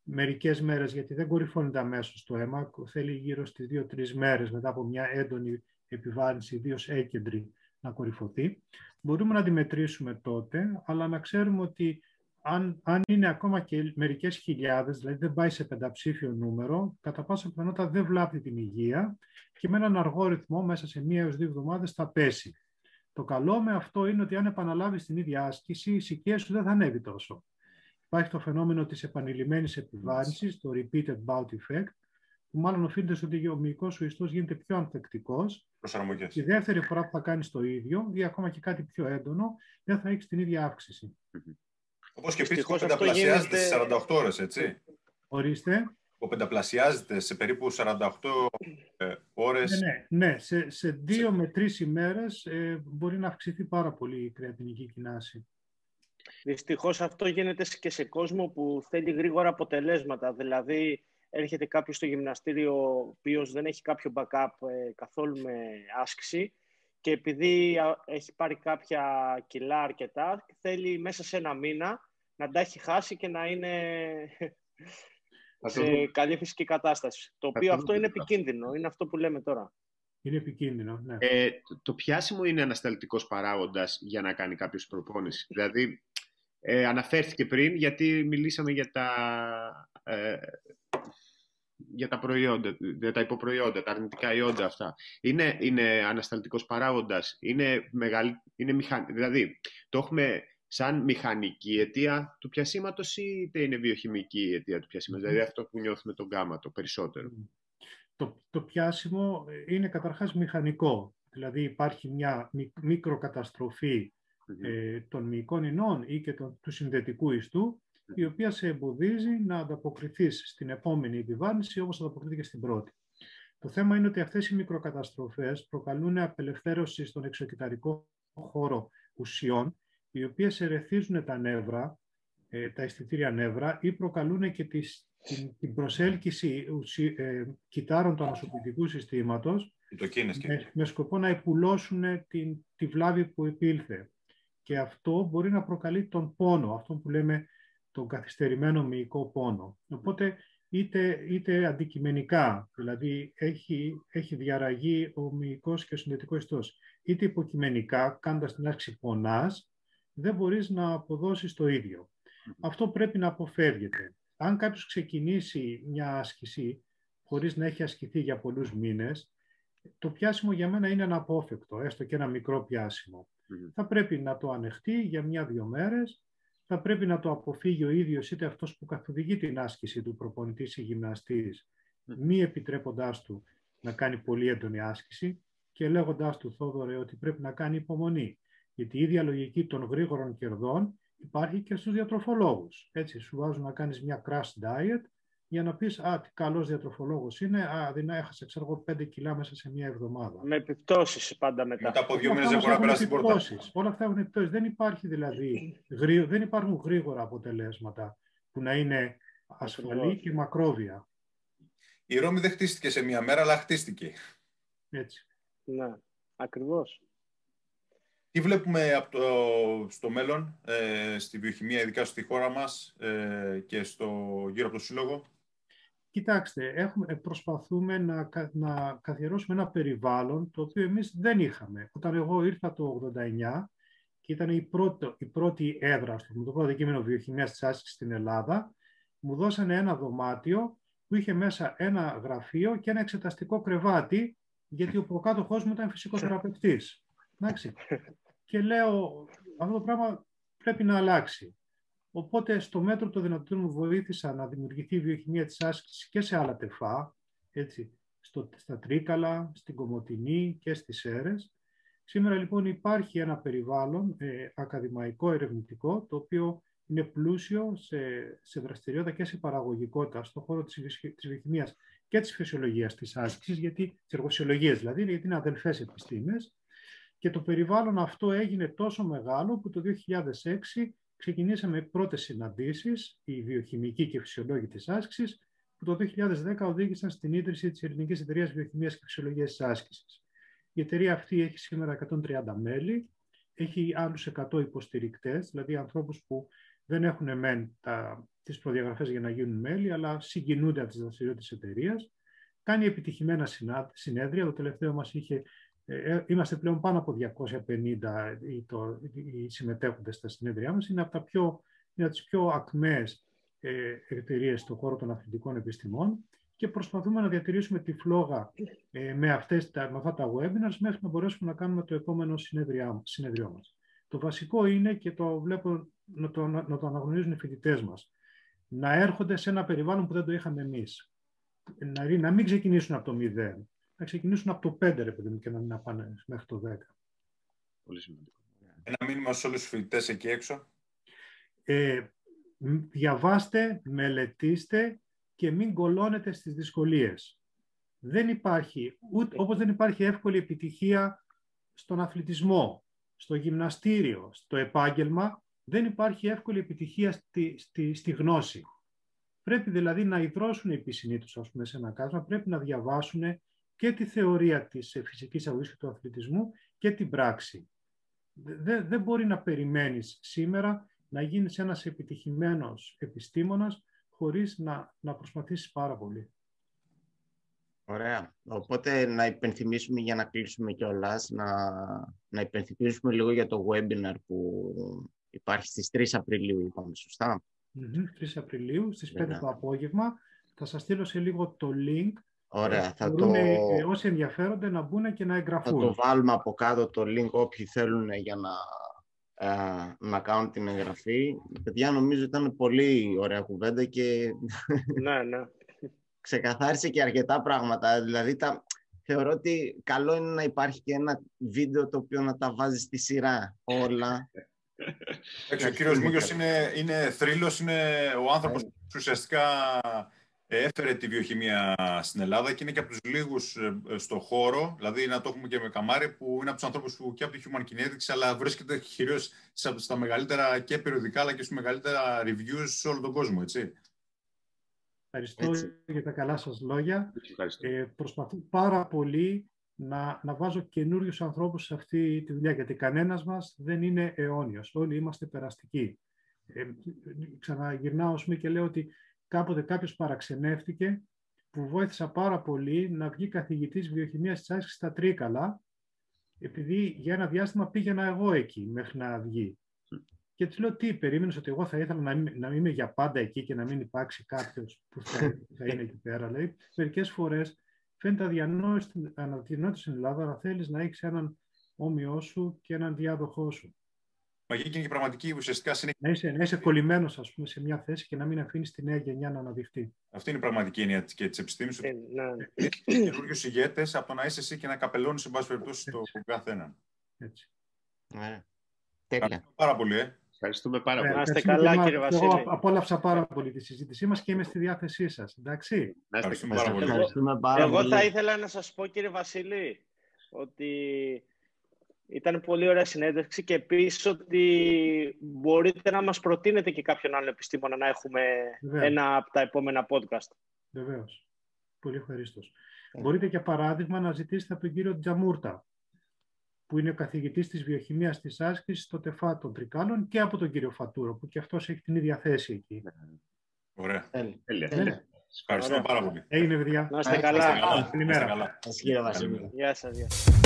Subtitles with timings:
[0.09, 4.83] μερικές μέρες, γιατί δεν κορυφώνεται αμέσως το αίμα, θέλει γύρω στις δύο-τρεις μέρες μετά από
[4.83, 8.63] μια έντονη επιβάρυνση, ιδίως έκεντρη, να κορυφωθεί.
[9.01, 12.01] Μπορούμε να τη μετρήσουμε τότε, αλλά να ξέρουμε ότι
[12.41, 17.49] αν, αν είναι ακόμα και μερικές χιλιάδες, δηλαδή δεν πάει σε πενταψήφιο νούμερο, κατά πάσα
[17.49, 19.17] πιθανότητα δεν βλάπτει την υγεία
[19.59, 22.55] και με έναν αργό ρυθμό μέσα σε μία έως δύο εβδομάδες θα πέσει.
[23.13, 26.63] Το καλό με αυτό είναι ότι αν επαναλάβεις την ίδια άσκηση, η σικαία σου δεν
[26.63, 27.43] θα ανέβει τόσο.
[28.07, 31.87] Υπάρχει το φαινόμενο της επανειλημμένης επιβάρυνσης, το repeated bout effect,
[32.49, 35.67] που μάλλον οφείλεται στο ότι ο μυϊκός σου ιστός γίνεται πιο ανθεκτικός.
[35.79, 36.33] Προσαρμογές.
[36.33, 39.99] Τη δεύτερη φορά που θα κάνεις το ίδιο ή ακόμα και κάτι πιο έντονο, δεν
[39.99, 41.17] θα έχεις την ίδια αύξηση.
[42.13, 44.81] Όπως και πείτε, πενταπλασιάζεται σε 48 ώρες, έτσι.
[45.27, 45.83] Ορίστε.
[46.17, 48.09] Ο πενταπλασιάζεται σε περίπου 48
[48.97, 49.79] ε, ώρες.
[49.79, 50.39] Ναι, ναι, ναι.
[50.39, 55.47] Σε, σε δύο με τρεις ημέρες ε, μπορεί να αυξηθεί πάρα πολύ η κρεατινική κοινάση.
[56.43, 60.33] Δυστυχώς αυτό γίνεται και σε κόσμο που θέλει γρήγορα αποτελέσματα.
[60.33, 65.53] Δηλαδή, έρχεται κάποιος στο γυμναστήριο ο οποίος δεν έχει κάποιο backup ε, καθόλου με
[66.01, 66.53] άσκηση
[67.01, 69.03] και επειδή έχει πάρει κάποια
[69.47, 71.99] κιλά αρκετά, θέλει μέσα σε ένα μήνα
[72.35, 73.71] να τα έχει χάσει και να είναι
[75.61, 77.33] σε καλή φυσική κατάσταση.
[77.37, 79.73] Το οποίο αυτό είναι επικίνδυνο, είναι αυτό που λέμε τώρα.
[80.21, 81.17] Είναι επικίνδυνο, ναι.
[81.19, 81.49] Ε,
[81.81, 85.45] το πιάσιμο είναι ανασταλτικός παράγοντας για να κάνει κάποιος προπόνηση.
[85.49, 86.03] Δηλαδή,
[86.59, 89.09] ε, αναφέρθηκε πριν γιατί μιλήσαμε για τα,
[90.03, 90.37] ε,
[91.77, 94.95] για τα προϊόντα, για τα υποπροϊόντα, τα αρνητικά ιόντα αυτά.
[95.21, 98.75] Είναι, είναι ανασταλτικός παράγοντας, είναι, μεγάλη, είναι
[99.13, 105.29] δηλαδή το έχουμε σαν μηχανική αιτία του πιασήματος ή είτε είναι βιοχημική αιτία του πιασήματος,
[105.29, 107.31] δηλαδή αυτό που νιώθουμε τον γάμα το περισσότερο.
[108.15, 112.51] Το, το πιάσιμο είναι καταρχάς μηχανικό, δηλαδή υπάρχει μια
[112.81, 114.11] μικροκαταστροφή
[114.61, 117.81] ε, των μυϊκών ινών ή και των, του συνδετικού ιστού,
[118.15, 122.91] η οποία σε εμποδίζει να ανταποκριθείς στην επόμενη επιβάρυνση όπως ανταποκρίθηκε στην πρώτη.
[123.59, 129.77] Το θέμα είναι ότι αυτές οι μικροκαταστροφές προκαλούν απελευθέρωση στον εξωκυταρικό χώρο ουσιών,
[130.11, 131.99] οι οποίες ερεθίζουν τα νεύρα,
[132.49, 138.23] ε, τα αισθητήρια νεύρα ή προκαλούν και τις, την, την προσέλκυση ουσι, ε, κυτάρων του
[138.23, 139.75] ανασωπητικού συστήματος
[140.47, 144.11] με, με, σκοπό να επουλώσουν την, τη βλάβη που επήλθε
[144.67, 147.47] και αυτό μπορεί να προκαλεί τον πόνο, αυτό που λέμε
[147.91, 149.77] τον καθυστερημένο μυϊκό πόνο.
[149.87, 150.37] Οπότε
[150.69, 158.17] είτε, είτε αντικειμενικά, δηλαδή έχει, έχει διαραγεί ο μυϊκός και ο συνδετικός ιστός, είτε υποκειμενικά,
[158.21, 159.71] κάνοντας την άσκηση πονάς,
[160.13, 162.09] δεν μπορείς να αποδώσεις το ίδιο.
[162.59, 164.15] Αυτό πρέπει να αποφεύγεται.
[164.37, 166.85] Αν κάποιος ξεκινήσει μια άσκηση
[167.23, 169.31] χωρίς να έχει ασκηθεί για πολλούς μήνες,
[169.97, 173.27] το πιάσιμο για μένα είναι αναπόφευκτο, έστω και ένα μικρό πιάσιμο.
[173.73, 176.21] Θα πρέπει να το ανεχτεί για μια-δυο μέρες,
[176.65, 180.77] θα πρέπει να το αποφύγει ο ίδιος είτε αυτός που καθοδηγεί την άσκηση του προπονητής
[180.77, 181.69] ή γυμναστής,
[182.03, 183.43] μη επιτρέποντάς του
[183.79, 185.41] να κάνει πολύ έντονη άσκηση
[185.71, 188.39] και λέγοντάς του Θόδωρε ότι πρέπει να κάνει υπομονή.
[188.73, 192.89] Γιατί η ίδια λογική των γρήγορων κερδών υπάρχει και στους διατροφολόγους.
[192.91, 195.01] Έτσι, σου βάζουν να κάνεις μια crash diet
[195.47, 199.35] για να πεις «Α, τι καλός διατροφολόγος είναι, α, δεν έχασε, ξέρω εγώ, 5 κιλά
[199.35, 200.39] μέσα σε μια εβδομάδα».
[200.43, 201.87] Με επιπτώσεις πάντα μετά.
[201.87, 203.41] Μετά από δύο μήνες δεν μπορεί να περάσει την πόρτα.
[203.73, 204.49] Όλα αυτά έχουν επιπτώσεις.
[204.49, 205.81] Δεν υπάρχει δηλαδή,
[206.27, 208.17] δεν υπάρχουν γρήγορα αποτελέσματα
[208.51, 209.17] που να είναι
[209.47, 211.07] ασφαλή και μακρόβια.
[212.05, 214.13] Η Ρώμη δεν χτίστηκε σε μία μέρα, αλλά χτίστηκε.
[214.89, 215.25] Έτσι.
[215.63, 215.95] Ναι,
[216.35, 217.01] ακριβώς.
[218.31, 223.83] Τι βλέπουμε από το, στο μέλλον, ε, στη βιοχημία, ειδικά στη χώρα μας ε, και
[223.83, 224.05] στο,
[224.53, 225.25] γύρω από το Σύλλογο;
[226.17, 231.89] Κοιτάξτε, έχουμε, προσπαθούμε να, να καθιερώσουμε ένα περιβάλλον το οποίο εμείς δεν είχαμε.
[231.93, 233.63] Όταν εγώ ήρθα το 89
[234.21, 238.75] και ήταν η πρώτη, η πρώτη έδρα στο το Αντικείμενο Βιοχημίας της Άσκησης στην Ελλάδα,
[239.19, 244.37] μου δώσανε ένα δωμάτιο που είχε μέσα ένα γραφείο και ένα εξεταστικό κρεβάτι,
[244.67, 247.03] γιατί ο προκάτοχός μου ήταν φυσικοθεραπευτής.
[247.39, 247.73] Εντάξει.
[248.45, 249.25] Και λέω,
[249.59, 250.25] αυτό το πράγμα
[250.57, 251.55] πρέπει να αλλάξει.
[252.17, 256.37] Οπότε, στο μέτρο το δυνατόν μου βοήθησα να δημιουργηθεί η βιοχημία της άσκησης και σε
[256.37, 257.15] άλλα τεφά,
[257.51, 261.53] έτσι, στο, στα Τρίκαλα, στην Κομωτινή και στις Σέρες.
[262.03, 267.99] Σήμερα, λοιπόν, υπάρχει ένα περιβάλλον ε, ακαδημαϊκό, ερευνητικό, το οποίο είναι πλούσιο σε,
[268.41, 271.75] σε δραστηριότητα και σε παραγωγικότητα στον χώρο της, της βιοχημίας
[272.07, 276.55] και της φυσιολογίας της άσκησης, γιατί, της εργοσιολογίας δηλαδή, γιατί είναι αδελφές επιστήμες.
[277.17, 284.07] Και το περιβάλλον αυτό έγινε τόσο μεγάλο που το 2006 ξεκινήσαμε πρώτες συναντήσεις, η βιοχημική
[284.07, 285.39] και φυσιολόγη της άσκησης,
[285.77, 290.21] που το 2010 οδήγησαν στην ίδρυση της Ελληνικής Εταιρείας Βιοχημίας και Φυσιολογίας της Άσκησης.
[290.73, 293.09] Η εταιρεία αυτή έχει σήμερα 130 μέλη,
[293.53, 296.47] έχει άλλους 100 υποστηρικτές, δηλαδή ανθρώπους που
[296.85, 301.47] δεν έχουν μεν τα, τις προδιαγραφές για να γίνουν μέλη, αλλά συγκινούνται από τις δραστηριότητες
[301.47, 302.11] της εταιρείας.
[302.63, 303.47] Κάνει επιτυχημένα
[303.93, 304.45] συνέδρια.
[304.45, 305.43] Το τελευταίο μας είχε...
[305.89, 307.15] Ε, ε, είμαστε πλέον πάνω από
[307.67, 310.87] 250 οι, το, οι συμμετέχοντες στα συνέδριά μας.
[310.87, 311.61] Είναι από, τα πιο,
[311.93, 313.27] είναι από τις πιο ακμαίες
[313.59, 316.17] ε, εταιρείες στον χώρο των αθλητικών επιστημών
[316.55, 318.53] και προσπαθούμε να διατηρήσουμε τη φλόγα
[318.91, 322.37] ε, με, αυτές, με αυτά τα webinars μέχρι να μπορέσουμε να κάνουμε το επόμενο
[323.03, 323.77] συνέδριό μας.
[324.07, 328.11] Το βασικό είναι, και το βλέπω να το, να το αναγνωρίζουν οι φοιτητές μας,
[328.67, 331.11] να έρχονται σε ένα περιβάλλον που δεν το είχαμε εμείς.
[331.79, 333.67] Να, να μην ξεκινήσουν από το 0,
[333.97, 336.77] να ξεκινήσουν από το 5, ρε παιδί και να μην πάνε μέχρι το 10.
[337.83, 338.37] Πολύ σημαντικό.
[338.83, 340.67] Ένα μήνυμα σε όλους τους φοιτητές εκεί έξω.
[341.63, 342.07] Ε,
[342.91, 344.99] διαβάστε, μελετήστε
[345.35, 347.39] και μην κολώνετε στις δυσκολίες.
[347.99, 351.25] Δεν υπάρχει, ούτε, όπως δεν υπάρχει εύκολη επιτυχία
[351.73, 352.83] στον αθλητισμό,
[353.15, 358.63] στο γυμναστήριο, στο επάγγελμα, δεν υπάρχει εύκολη επιτυχία στη, στη, στη γνώση.
[359.43, 363.41] Πρέπει δηλαδή να ιδρώσουν οι πισινοί τους, ας πούμε, σε ένα κάσμα, πρέπει να διαβάσουν
[363.77, 367.69] και τη θεωρία της φυσικής αγωγής και του αθλητισμού και την πράξη.
[368.33, 375.71] Δεν, δεν μπορεί να περιμένεις σήμερα να γίνεις ένας επιτυχημένος επιστήμονας χωρίς να, να προσπαθήσεις
[375.71, 376.31] πάρα πολύ.
[377.85, 378.35] Ωραία.
[378.43, 381.45] Οπότε να υπενθυμίσουμε για να κλείσουμε κιόλας, να,
[382.27, 384.73] να υπενθυμίσουμε λίγο για το webinar που
[385.29, 387.43] υπάρχει στις 3 Απριλίου, είπαμε σωστά;
[387.79, 390.13] Mm-hmm, 3 Απριλίου, στις 5 το απόγευμα.
[390.53, 392.13] Θα σας στείλω σε λίγο το link.
[392.47, 393.31] Ωραία, θα το...
[393.35, 395.79] Ε, όσοι ενδιαφέρονται να μπουν και να εγγραφούν.
[395.79, 398.51] Θα το βάλουμε από κάτω το link όποιοι θέλουν για να,
[399.33, 401.35] ε, να κάνουν την εγγραφή.
[401.63, 404.29] Παιδιά, νομίζω ήταν πολύ ωραία κουβέντα και...
[405.03, 405.37] ναι, ναι
[406.27, 408.03] ξεκαθάρισε και αρκετά πράγματα.
[408.03, 408.63] Δηλαδή, τα...
[409.03, 412.97] θεωρώ ότι καλό είναι να υπάρχει και ένα βίντεο το οποίο να τα βάζεις στη
[412.97, 414.29] σειρά όλα.
[415.51, 419.41] ο κύριος Μούγιος είναι, είναι θρύλος, είναι ο άνθρωπος που ουσιαστικά
[420.47, 425.07] έφερε τη βιοχημία στην Ελλάδα και είναι και από τους λίγους ε, στο χώρο, δηλαδή
[425.07, 427.41] να το έχουμε και με καμάρι, που είναι από τους ανθρώπους που και από τη
[427.45, 429.31] Human Kinetics, αλλά βρίσκεται κυρίως
[429.75, 433.73] στα μεγαλύτερα και περιοδικά, αλλά και στους μεγαλύτερα reviews σε όλο τον κόσμο, έτσι.
[435.11, 437.13] Ευχαριστώ για τα καλά σας λόγια.
[437.59, 443.23] Ε, προσπαθώ πάρα πολύ να, να βάζω καινούριους ανθρώπους σε αυτή τη δουλειά, γιατί κανένας
[443.23, 444.75] μας δεν είναι αιώνιος.
[444.75, 445.99] Όλοι είμαστε περαστικοί.
[446.45, 446.65] Ε,
[447.39, 448.93] ξαναγυρνάω και λέω ότι
[449.27, 451.01] κάποτε κάποιος παραξενεύτηκε
[451.49, 455.61] που βοήθησα πάρα πολύ να βγει καθηγητής βιοχημίας της άσκησης στα Τρίκαλα,
[456.39, 459.57] επειδή για ένα διάστημα πήγαινα εγώ εκεί μέχρι να βγει.
[460.35, 463.43] Και της λέω, τι, περίμενες ότι εγώ θα ήθελα να, να είμαι για πάντα εκεί
[463.43, 465.19] και να μην υπάρξει κάποιος που θα,
[465.57, 466.27] θα είναι εκεί πέρα.
[466.27, 467.61] Δηλαδή, μερικές φορές
[467.97, 471.39] φαίνεται αδιανόητο στην Ελλάδα να θέλεις να έχεις έναν
[471.75, 473.75] όμοιό σου και έναν διάδοχό σου.
[474.49, 475.99] Μα και είναι και πραγματική ουσιαστικά συνέχεια.
[476.01, 479.29] Να είσαι, να είσαι κολλημένος, σε μια θέση και να μην αφήνεις τη νέα γενιά
[479.29, 479.93] να αναδειχθεί.
[480.09, 481.79] Αυτή είναι η πραγματική έννοια και της επιστήμης.
[481.79, 482.67] Ε, ναι.
[482.85, 486.75] καινούριους ηγέτες από το να είσαι εσύ και να καπελώνεις, σε πάση περιπτώσει, το καθένα.
[487.17, 487.49] Έτσι.
[488.07, 488.43] Ναι.
[489.07, 489.43] Τέλεια.
[489.55, 490.17] Πάρα πολύ, ε.
[490.31, 491.15] Ευχαριστούμε πάρα Ε, πολύ.
[491.15, 492.19] Να είστε ευχαριστούμε καλά, και κύριε εμάς.
[492.19, 492.39] Βασίλη.
[492.41, 495.35] Εγώ απόλαυσα πάρα πολύ τη συζήτησή μας και είμαι στη διάθεσή σας.
[495.39, 495.75] Εντάξει.
[495.77, 496.65] Να είστε Ευχαριστούμε καλά.
[496.65, 496.89] πάρα πολύ.
[496.91, 497.89] Ευχαριστούμε πάρα Εγώ πολύ.
[497.89, 499.85] θα ήθελα να σας πω, κύριε Βασίλη,
[500.29, 500.67] ότι
[502.07, 507.77] ήταν πολύ ωραία συνέντευξη και επίσης ότι μπορείτε να μας προτείνετε και κάποιον άλλο επιστήμονα
[507.77, 508.21] να έχουμε
[508.61, 508.83] Βεβαίως.
[508.83, 510.31] ένα από τα επόμενα podcast.
[510.69, 511.27] Βεβαίως.
[511.79, 512.51] Πολύ ευχαρίστως.
[512.91, 513.01] Ε.
[513.01, 515.65] Μπορείτε για παράδειγμα να ζητήσετε από τον κύριο Τζαμούρτα,
[516.65, 520.51] που είναι ο καθηγητής της βιοχημίας της άσκησης στο ΤΕΦΑ των Τρικάλων και από τον
[520.51, 522.83] κύριο Φατούρο, που και αυτός έχει την ίδια θέση εκεί.
[523.73, 524.09] Ωραία.
[524.09, 524.39] Τέλεια.
[524.45, 524.83] Τέλεια.
[524.83, 525.01] Ναι.
[525.39, 526.23] Ευχαριστούμε πάρα πολύ.
[526.27, 526.87] Έγινε, παιδιά.
[526.91, 527.47] Να είστε Να είστε καλά.
[527.47, 527.89] Να είστε καλά.
[527.91, 528.19] Καλημέρα.
[528.19, 528.57] Να είστε καλά.
[528.61, 529.49] Σας κύριε Βασίλη.
[529.53, 529.97] Γεια σας.
[529.97, 530.36] Γεια.